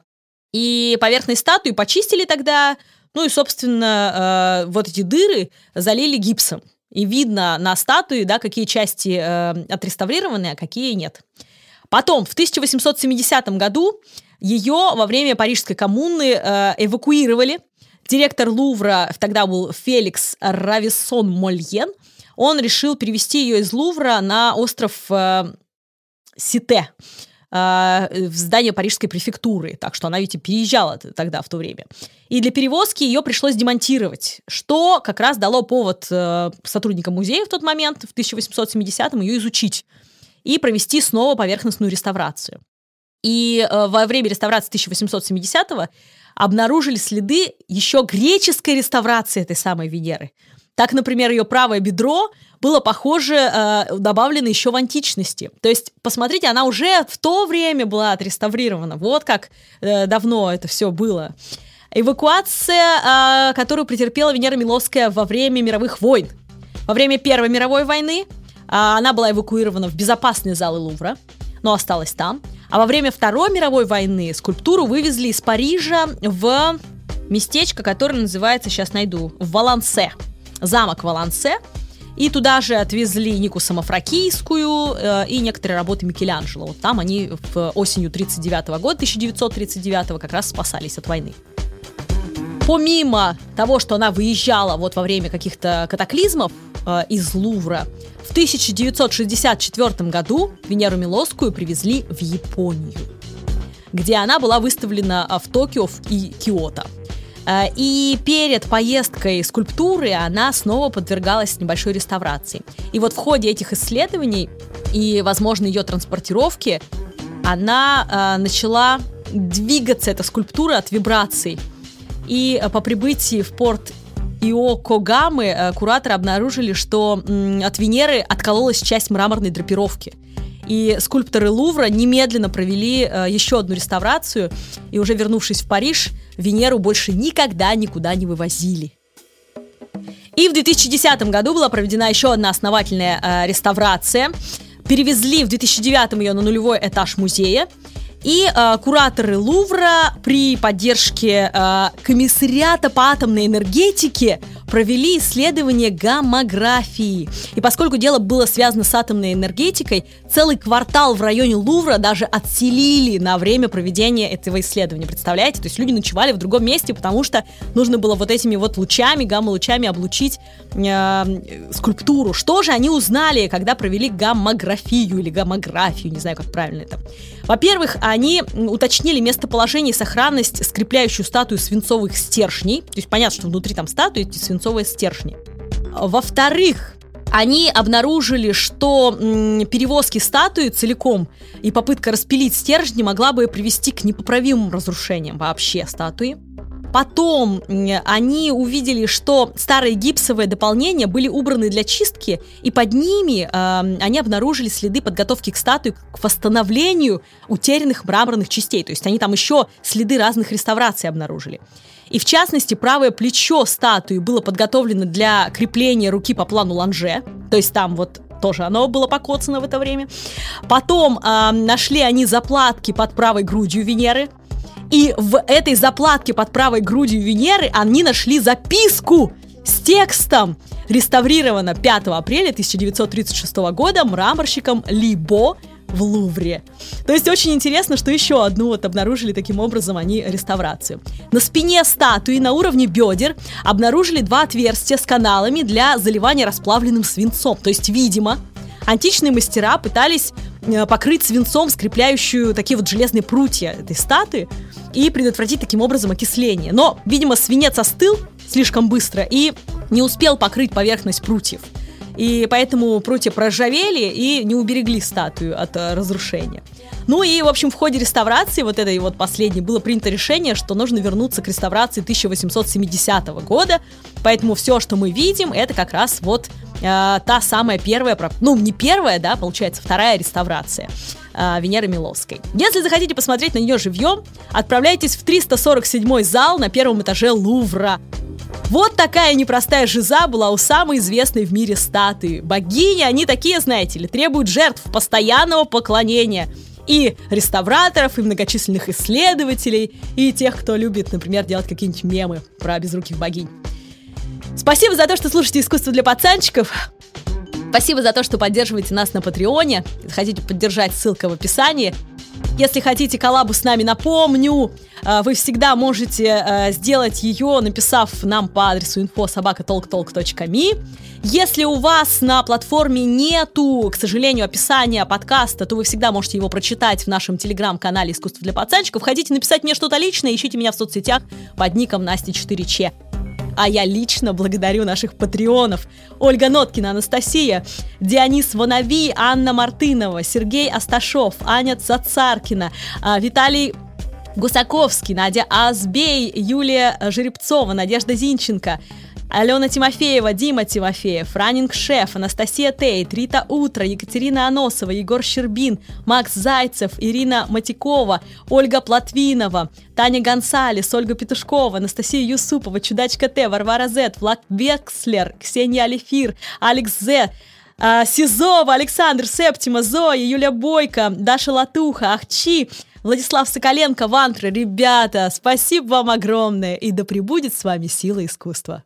И 0.53 0.95
поверхность 1.01 1.41
статуи 1.41 1.71
почистили 1.71 2.25
тогда, 2.25 2.77
ну 3.15 3.25
и, 3.25 3.29
собственно, 3.29 4.65
вот 4.67 4.87
эти 4.87 5.01
дыры 5.01 5.49
залили 5.73 6.17
гипсом. 6.17 6.61
И 6.91 7.05
видно 7.05 7.57
на 7.57 7.75
статуе, 7.75 8.25
да, 8.25 8.39
какие 8.39 8.65
части 8.65 9.19
э, 9.21 9.65
отреставрированы, 9.69 10.51
а 10.51 10.55
какие 10.55 10.93
нет. 10.93 11.21
Потом, 11.89 12.25
в 12.25 12.33
1870 12.33 13.49
году 13.57 14.01
ее 14.39 14.95
во 14.95 15.05
время 15.05 15.35
Парижской 15.35 15.75
коммуны 15.75 16.33
э, 16.33 16.73
эвакуировали. 16.77 17.59
Директор 18.07 18.49
Лувра 18.49 19.11
тогда 19.19 19.45
был 19.45 19.71
Феликс 19.71 20.35
Рависон 20.39 21.29
Мольен. 21.29 21.89
Он 22.35 22.59
решил 22.59 22.95
перевести 22.95 23.43
ее 23.43 23.59
из 23.59 23.73
Лувра 23.73 24.19
на 24.21 24.55
остров 24.55 25.05
э, 25.09 25.53
Сите. 26.37 26.89
Э, 27.51 28.07
в 28.11 28.35
здание 28.35 28.73
Парижской 28.73 29.09
префектуры, 29.09 29.75
так 29.75 29.95
что 29.95 30.05
она 30.05 30.19
и 30.19 30.27
переезжала 30.27 30.97
тогда 30.97 31.41
в 31.41 31.49
то 31.49 31.57
время. 31.57 31.85
И 32.27 32.41
для 32.41 32.51
перевозки 32.51 33.03
ее 33.03 33.23
пришлось 33.23 33.55
демонтировать, 33.55 34.41
что 34.47 35.01
как 35.03 35.19
раз 35.19 35.37
дало 35.37 35.63
повод 35.63 36.05
э, 36.11 36.51
сотрудникам 36.63 37.15
музея 37.15 37.43
в 37.45 37.49
тот 37.49 37.63
момент, 37.63 38.05
в 38.07 38.13
1870-м, 38.13 39.21
ее 39.21 39.39
изучить 39.39 39.83
и 40.43 40.59
провести 40.59 41.01
снова 41.01 41.33
поверхностную 41.33 41.89
реставрацию. 41.89 42.61
И 43.23 43.67
э, 43.67 43.87
во 43.87 44.05
время 44.05 44.29
реставрации 44.29 44.71
1870-го 44.71 45.87
обнаружили 46.35 46.97
следы 46.97 47.53
еще 47.67 48.05
греческой 48.07 48.75
реставрации 48.75 49.41
этой 49.41 49.55
самой 49.55 49.87
Венеры. 49.87 50.31
Так, 50.75 50.93
например, 50.93 51.31
ее 51.31 51.45
правое 51.45 51.79
бедро 51.79 52.29
было 52.61 52.79
похоже, 52.79 53.35
э, 53.35 53.85
добавлено 53.97 54.47
еще 54.47 54.71
в 54.71 54.75
античности. 54.75 55.51
То 55.61 55.69
есть, 55.69 55.91
посмотрите, 56.01 56.47
она 56.47 56.65
уже 56.65 57.05
в 57.07 57.17
то 57.17 57.45
время 57.45 57.85
была 57.85 58.11
отреставрирована. 58.11 58.97
Вот 58.97 59.23
как 59.23 59.49
э, 59.81 60.07
давно 60.07 60.51
это 60.51 60.67
все 60.67 60.91
было. 60.91 61.35
Эвакуация, 61.91 63.51
э, 63.51 63.53
которую 63.53 63.85
претерпела 63.85 64.33
Венера 64.33 64.55
Миловская 64.55 65.09
во 65.09 65.25
время 65.25 65.61
мировых 65.61 66.01
войн. 66.01 66.29
Во 66.85 66.93
время 66.93 67.17
Первой 67.17 67.49
мировой 67.49 67.85
войны 67.85 68.25
А, 68.67 68.97
она 68.97 69.13
была 69.13 69.31
эвакуирована 69.31 69.87
в 69.87 69.95
безопасные 69.95 70.53
залы 70.53 70.79
Лувра, 70.79 71.17
но 71.63 71.73
осталась 71.73 72.13
там. 72.13 72.41
А 72.69 72.77
во 72.77 72.85
время 72.85 73.11
Второй 73.11 73.49
мировой 73.51 73.85
войны 73.85 74.31
скульптуру 74.33 74.85
вывезли 74.85 75.29
из 75.29 75.41
Парижа 75.41 76.07
в 76.21 76.79
местечко, 77.29 77.83
которое 77.83 78.21
называется, 78.21 78.69
сейчас 78.69 78.93
найду, 78.93 79.33
в 79.39 79.51
Валансе. 79.51 80.13
Замок 80.61 81.03
Валансе. 81.03 81.57
И 82.15 82.29
туда 82.29 82.61
же 82.61 82.75
отвезли 82.75 83.37
Нику 83.39 83.59
Самофракийскую 83.59 84.95
э, 84.95 85.27
и 85.27 85.39
некоторые 85.39 85.77
работы 85.77 86.05
Микеланджело. 86.05 86.67
Вот 86.67 86.79
там 86.79 86.99
они 86.99 87.31
в 87.53 87.71
осенью 87.75 88.11
39 88.11 88.67
года, 88.81 88.95
1939 88.95 90.19
как 90.19 90.33
раз 90.33 90.49
спасались 90.49 90.97
от 90.97 91.07
войны. 91.07 91.33
Помимо 92.67 93.35
того, 93.55 93.79
что 93.79 93.95
она 93.95 94.11
выезжала 94.11 94.77
вот 94.77 94.95
во 94.95 95.01
время 95.01 95.29
каких-то 95.29 95.87
катаклизмов 95.89 96.51
э, 96.85 97.01
из 97.09 97.33
Лувра, 97.33 97.87
в 98.27 98.31
1964 98.31 100.09
году 100.09 100.51
Венеру 100.67 100.97
Милосскую 100.97 101.51
привезли 101.51 102.03
в 102.03 102.21
Японию, 102.21 102.93
где 103.91 104.17
она 104.17 104.39
была 104.39 104.59
выставлена 104.59 105.25
э, 105.27 105.39
в 105.43 105.51
Токио 105.51 105.89
и 106.09 106.31
Киото. 106.39 106.85
Э, 107.49 107.67
и 107.75 108.17
перед 108.23 108.65
поездкой 108.65 109.43
скульптуры 109.43 110.13
она 110.13 110.53
снова 110.53 110.89
подвергалась 110.89 111.59
небольшой 111.59 111.93
реставрации. 111.93 112.61
И 112.93 112.99
вот 112.99 113.13
в 113.13 113.17
ходе 113.17 113.49
этих 113.49 113.73
исследований 113.73 114.49
и, 114.93 115.21
возможно, 115.23 115.65
ее 115.65 115.83
транспортировки 115.83 116.81
она 117.43 118.35
э, 118.37 118.41
начала 118.41 118.99
двигаться, 119.31 120.11
эта 120.11 120.23
скульптура, 120.23 120.77
от 120.77 120.91
вибраций. 120.91 121.57
И 122.27 122.59
э, 122.61 122.69
по 122.69 122.81
прибытии 122.81 123.41
в 123.41 123.49
порт 123.49 123.93
Иокогамы 124.41 125.45
э, 125.47 125.73
кураторы 125.73 126.15
обнаружили, 126.15 126.73
что 126.73 127.21
от 127.63 127.79
Венеры 127.79 128.19
откололась 128.19 128.81
часть 128.81 129.09
мраморной 129.09 129.49
драпировки– 129.49 130.13
и 130.69 130.97
скульпторы 130.99 131.49
Лувра 131.49 131.89
немедленно 131.89 132.47
провели 132.47 133.01
э, 133.03 133.25
еще 133.27 133.59
одну 133.59 133.75
реставрацию, 133.75 134.51
и 134.91 134.99
уже 134.99 135.15
вернувшись 135.15 135.63
в 135.63 135.67
Париж, 135.67 136.09
Венеру 136.37 136.79
больше 136.79 137.11
никогда 137.11 137.75
никуда 137.75 138.15
не 138.15 138.25
вывозили. 138.25 138.93
И 140.35 140.47
в 140.47 140.53
2010 140.53 141.23
году 141.23 141.53
была 141.53 141.67
проведена 141.69 142.07
еще 142.07 142.31
одна 142.31 142.49
основательная 142.49 143.19
э, 143.21 143.47
реставрация. 143.47 144.31
Перевезли 144.87 145.43
в 145.43 145.49
2009 145.49 146.13
ее 146.21 146.33
на 146.33 146.41
нулевой 146.41 146.79
этаж 146.81 147.17
музея. 147.17 147.67
И 148.23 148.45
э, 148.53 148.77
кураторы 148.83 149.37
Лувра 149.37 150.13
при 150.23 150.57
поддержке 150.57 151.49
э, 151.53 151.85
комиссариата 152.03 152.89
по 152.89 153.03
атомной 153.03 153.45
энергетике 153.45 154.39
провели 154.69 155.17
исследование 155.17 155.89
гаммографии. 155.89 157.29
И 157.55 157.61
поскольку 157.61 157.97
дело 157.97 158.19
было 158.19 158.45
связано 158.45 158.83
с 158.83 158.93
атомной 158.93 159.33
энергетикой, 159.33 160.05
целый 160.29 160.57
квартал 160.57 161.15
в 161.15 161.21
районе 161.21 161.55
Лувра 161.55 161.97
даже 161.97 162.25
отселили 162.25 163.17
на 163.17 163.37
время 163.37 163.69
проведения 163.69 164.29
этого 164.29 164.59
исследования. 164.59 165.07
Представляете? 165.07 165.61
То 165.61 165.67
есть 165.67 165.79
люди 165.79 165.91
ночевали 165.91 166.33
в 166.33 166.37
другом 166.37 166.65
месте, 166.65 166.93
потому 166.93 167.23
что 167.23 167.45
нужно 167.73 167.97
было 167.97 168.15
вот 168.15 168.31
этими 168.31 168.57
вот 168.57 168.77
лучами, 168.77 169.23
гамма-лучами 169.23 169.87
облучить 169.87 170.39
э, 170.73 171.69
скульптуру. 171.71 172.33
Что 172.33 172.63
же 172.63 172.71
они 172.71 172.89
узнали, 172.89 173.47
когда 173.47 173.75
провели 173.75 174.09
гаммографию 174.09 175.19
или 175.19 175.29
гаммографию, 175.29 176.13
не 176.13 176.19
знаю, 176.19 176.35
как 176.35 176.51
правильно 176.51 176.81
это. 176.81 176.99
Во-первых, 177.49 177.97
они 178.01 178.43
уточнили 178.53 179.19
местоположение 179.19 179.89
и 179.89 179.97
сохранность, 179.97 180.63
скрепляющую 180.63 181.25
статую 181.25 181.57
свинцовых 181.57 182.15
стержней. 182.15 182.81
То 182.83 182.97
есть 182.97 183.07
понятно, 183.09 183.39
что 183.39 183.47
внутри 183.47 183.73
там 183.73 183.87
статуи 183.87 184.21
эти 184.21 184.37
свинцовые 184.37 184.85
стержни. 184.85 185.35
Во-вторых, 185.91 186.93
они 187.31 187.71
обнаружили, 187.73 188.51
что 188.51 189.11
перевозки 189.71 190.19
статуи 190.19 190.67
целиком 190.69 191.27
и 191.63 191.71
попытка 191.71 192.11
распилить 192.11 192.53
стержни 192.55 193.01
могла 193.01 193.33
бы 193.33 193.47
привести 193.47 193.91
к 193.91 194.03
непоправимым 194.03 194.71
разрушениям 194.71 195.39
вообще 195.39 195.87
статуи. 195.87 196.37
Потом 196.93 197.61
они 198.05 198.51
увидели, 198.51 199.05
что 199.05 199.51
старые 199.55 199.93
гипсовые 199.93 200.47
дополнения 200.47 201.07
были 201.07 201.27
убраны 201.27 201.69
для 201.69 201.83
чистки, 201.83 202.41
и 202.61 202.71
под 202.71 202.93
ними 202.93 203.49
э, 203.51 203.97
они 204.01 204.19
обнаружили 204.19 204.69
следы 204.69 205.01
подготовки 205.01 205.51
к 205.51 205.57
статуе 205.57 205.93
к 205.93 206.23
восстановлению 206.23 207.21
утерянных 207.47 208.05
мраморных 208.05 208.49
частей. 208.49 208.83
То 208.83 208.91
есть 208.91 209.05
они 209.05 209.19
там 209.19 209.31
еще 209.31 209.67
следы 209.81 210.17
разных 210.17 210.51
реставраций 210.51 211.09
обнаружили. 211.09 211.61
И 212.09 212.17
в 212.17 212.25
частности, 212.25 212.73
правое 212.73 213.11
плечо 213.11 213.65
статуи 213.65 214.17
было 214.17 214.41
подготовлено 214.41 215.05
для 215.05 215.49
крепления 215.51 216.09
руки 216.09 216.33
по 216.33 216.45
плану 216.45 216.73
ланже. 216.73 217.23
То 217.51 217.57
есть 217.57 217.71
там 217.71 217.95
вот 217.95 218.19
тоже 218.41 218.63
оно 218.63 218.87
было 218.87 219.07
покоцано 219.07 219.59
в 219.59 219.63
это 219.63 219.79
время. 219.79 220.07
Потом 220.67 221.19
э, 221.19 221.51
нашли 221.51 222.01
они 222.01 222.25
заплатки 222.25 222.91
под 222.91 223.13
правой 223.13 223.43
грудью 223.43 223.85
Венеры. 223.85 224.29
И 224.91 225.13
в 225.17 225.41
этой 225.47 225.75
заплатке 225.75 226.33
под 226.33 226.51
правой 226.51 226.81
грудью 226.81 227.21
Венеры 227.21 227.69
они 227.73 228.03
нашли 228.03 228.39
записку 228.39 229.31
с 229.63 229.79
текстом. 229.79 230.57
Реставрировано 230.87 231.75
5 231.75 232.07
апреля 232.07 232.49
1936 232.49 233.55
года 233.73 234.03
мраморщиком 234.03 234.83
Либо 234.87 235.57
в 235.87 236.03
Лувре. 236.03 236.63
То 237.05 237.13
есть 237.13 237.27
очень 237.27 237.53
интересно, 237.53 237.97
что 237.97 238.11
еще 238.11 238.43
одну 238.45 238.67
вот 238.67 238.85
обнаружили 238.85 239.33
таким 239.33 239.59
образом 239.59 239.97
они 239.97 240.21
реставрацию. 240.21 241.01
На 241.31 241.39
спине 241.39 241.83
статуи 241.83 242.37
на 242.39 242.53
уровне 242.53 242.85
бедер 242.85 243.35
обнаружили 243.63 244.21
два 244.21 244.43
отверстия 244.43 244.97
с 244.97 245.05
каналами 245.05 245.61
для 245.61 245.97
заливания 245.97 246.45
расплавленным 246.45 247.03
свинцом. 247.03 247.57
То 247.57 247.69
есть, 247.69 247.89
видимо, 247.89 248.37
античные 248.89 249.31
мастера 249.31 249.77
пытались 249.77 250.33
э, 250.63 250.85
покрыть 250.87 251.23
свинцом 251.23 251.69
скрепляющую 251.69 252.53
такие 252.55 252.75
вот 252.75 252.87
железные 252.87 253.21
прутья 253.21 253.71
этой 253.71 253.95
статуи 253.95 254.49
и 254.93 255.09
предотвратить 255.11 255.59
таким 255.59 255.81
образом 255.81 256.11
окисление. 256.11 256.73
Но, 256.73 256.99
видимо, 257.05 257.35
свинец 257.35 257.77
остыл 257.77 258.17
слишком 258.47 258.89
быстро 258.89 259.27
и 259.29 259.53
не 259.91 260.01
успел 260.01 260.37
покрыть 260.37 260.71
поверхность 260.71 261.21
прутьев. 261.21 261.61
И 262.17 262.47
поэтому 262.49 262.99
прутья 262.99 263.31
проржавели 263.31 264.09
и 264.09 264.43
не 264.43 264.55
уберегли 264.55 264.99
статую 264.99 265.61
от 265.61 265.77
э, 265.77 265.93
разрушения. 265.93 266.63
Ну 267.07 267.23
и, 267.23 267.41
в 267.41 267.47
общем, 267.47 267.71
в 267.71 267.75
ходе 267.75 267.97
реставрации, 267.97 268.61
вот 268.61 268.77
этой 268.77 268.97
вот 268.99 269.15
последней, 269.15 269.61
было 269.61 269.79
принято 269.79 270.09
решение, 270.09 270.53
что 270.53 270.75
нужно 270.75 270.97
вернуться 270.97 271.41
к 271.41 271.47
реставрации 271.47 272.01
1870 272.01 273.27
года. 273.45 273.81
Поэтому 274.23 274.53
все, 274.53 274.79
что 274.79 274.95
мы 274.95 275.11
видим, 275.11 275.53
это 275.53 275.73
как 275.73 275.93
раз 275.93 276.19
вот 276.21 276.49
э, 276.81 277.19
та 277.25 277.41
самая 277.41 277.77
первая, 277.77 278.17
ну 278.41 278.55
не 278.55 278.71
первая, 278.71 279.19
да, 279.19 279.35
получается, 279.35 279.81
вторая 279.81 280.17
реставрация 280.17 280.89
э, 281.33 281.61
Венеры 281.61 281.87
Миловской. 281.87 282.41
Если 282.53 282.81
захотите 282.81 283.15
посмотреть 283.15 283.53
на 283.53 283.59
нее 283.59 283.77
живьем, 283.77 284.23
отправляйтесь 284.51 285.15
в 285.15 285.23
347 285.23 286.23
зал 286.23 286.59
на 286.59 286.69
первом 286.69 287.01
этаже 287.01 287.31
Лувра. 287.31 287.99
Вот 288.69 288.95
такая 288.95 289.33
непростая 289.33 289.87
жиза 289.87 290.27
была 290.27 290.51
у 290.51 290.57
самой 290.57 290.97
известной 290.99 291.45
в 291.45 291.53
мире 291.53 291.75
статуи. 291.75 292.39
Богини, 292.39 293.01
они 293.01 293.25
такие, 293.25 293.59
знаете 293.59 293.99
ли, 293.99 294.07
требуют 294.07 294.47
жертв 294.47 294.83
постоянного 294.91 295.65
поклонения– 295.65 296.47
и 296.89 297.15
реставраторов, 297.29 298.17
и 298.17 298.23
многочисленных 298.23 298.89
исследователей, 298.89 299.95
и 300.15 300.33
тех, 300.33 300.59
кто 300.59 300.75
любит, 300.75 301.11
например, 301.13 301.45
делать 301.45 301.67
какие-нибудь 301.67 302.03
мемы 302.03 302.41
про 302.59 302.79
безруких 302.79 303.17
богинь. 303.17 303.47
Спасибо 304.59 304.93
за 304.93 305.07
то, 305.07 305.15
что 305.15 305.29
слушаете 305.29 305.61
искусство 305.61 305.93
для 305.93 306.03
пацанчиков. 306.03 306.91
Спасибо 307.69 308.01
за 308.01 308.11
то, 308.11 308.23
что 308.23 308.37
поддерживаете 308.37 308.93
нас 308.93 309.13
на 309.13 309.21
Патреоне. 309.21 309.85
Хотите 310.13 310.41
поддержать, 310.41 310.93
ссылка 310.93 311.29
в 311.29 311.33
описании. 311.33 311.95
Если 312.57 312.81
хотите 312.81 313.17
коллабу 313.17 313.53
с 313.53 313.63
нами, 313.63 313.83
напомню, 313.83 314.71
э, 315.03 315.21
вы 315.23 315.33
всегда 315.35 315.77
можете 315.77 316.43
э, 316.45 316.71
сделать 316.73 317.23
ее, 317.23 317.61
написав 317.61 318.23
нам 318.23 318.49
по 318.49 318.71
адресу 318.71 319.01
info.sobakatalktalk.me. 319.01 320.77
Если 321.23 321.63
у 321.63 321.75
вас 321.75 322.19
на 322.19 322.43
платформе 322.43 323.05
нету, 323.05 323.89
к 323.93 323.95
сожалению, 323.95 324.43
описания 324.43 325.05
подкаста, 325.05 325.65
то 325.65 325.77
вы 325.77 325.85
всегда 325.85 326.11
можете 326.11 326.37
его 326.37 326.49
прочитать 326.49 327.03
в 327.03 327.07
нашем 327.07 327.37
телеграм-канале 327.37 328.11
«Искусство 328.11 328.41
для 328.41 328.51
пацанчиков». 328.51 329.03
Хотите 329.03 329.33
написать 329.33 329.63
мне 329.63 329.73
что-то 329.73 329.97
личное, 329.97 330.35
ищите 330.35 330.57
меня 330.57 330.73
в 330.73 330.75
соцсетях 330.75 331.23
под 331.55 331.75
ником 331.75 332.03
Настя 332.03 332.31
4Ч. 332.31 333.08
А 333.61 333.67
я 333.67 333.83
лично 333.83 334.31
благодарю 334.31 334.85
наших 334.85 335.15
патреонов. 335.15 335.85
Ольга 336.17 336.47
Ноткина, 336.47 336.91
Анастасия, 336.91 337.65
Дионис 337.99 338.55
Вонови, 338.55 339.11
Анна 339.17 339.51
Мартынова, 339.51 340.23
Сергей 340.23 340.71
Асташов, 340.71 341.35
Аня 341.41 341.75
Цацаркина, 341.75 342.71
а, 343.01 343.19
Виталий 343.19 343.73
Гусаковский, 344.37 345.13
Надя 345.13 345.45
Азбей, 345.49 346.31
Юлия 346.33 346.97
Жеребцова, 347.09 347.73
Надежда 347.73 348.13
Зинченко, 348.13 348.79
Алена 349.29 349.69
Тимофеева, 349.69 350.33
Дима 350.33 350.65
Тимофеев, 350.65 351.35
Раннинг 351.35 351.73
Шеф, 351.73 352.15
Анастасия 352.15 352.71
Тейт, 352.71 353.13
Рита 353.13 353.45
Утро, 353.47 353.85
Екатерина 353.85 354.47
Аносова, 354.47 354.89
Егор 354.89 355.21
Щербин, 355.21 355.77
Макс 356.07 356.33
Зайцев, 356.33 356.93
Ирина 356.97 357.45
Матикова, 357.47 358.21
Ольга 358.49 358.81
Платвинова, 358.81 359.69
Таня 359.95 360.21
Гонсалес, 360.21 360.91
Ольга 360.95 361.13
Петушкова, 361.13 361.77
Анастасия 361.77 362.25
Юсупова, 362.25 362.79
Чудачка 362.79 363.29
Т, 363.29 363.47
Варвара 363.47 363.87
Зет, 363.87 364.19
Влад 364.19 364.41
Векслер, 364.49 365.35
Ксения 365.39 365.83
Алифир, 365.83 366.35
Алекс 366.59 366.99
З, 366.99 367.29
а, 367.77 368.05
Сизова, 368.05 368.73
Александр 368.73 369.27
Септима, 369.27 369.83
Зоя, 369.83 370.25
Юля 370.25 370.49
Бойко, 370.49 371.11
Даша 371.11 371.51
Латуха, 371.51 372.13
Ахчи, 372.13 372.67
Владислав 373.03 373.47
Соколенко, 373.47 374.07
Вантра. 374.07 374.47
Ребята, 374.47 375.29
спасибо 375.31 375.89
вам 375.89 376.09
огромное, 376.09 376.75
и 376.75 376.91
да 376.91 377.05
пребудет 377.05 377.53
с 377.53 377.63
вами 377.63 377.85
сила 377.85 378.25
искусства. 378.25 378.83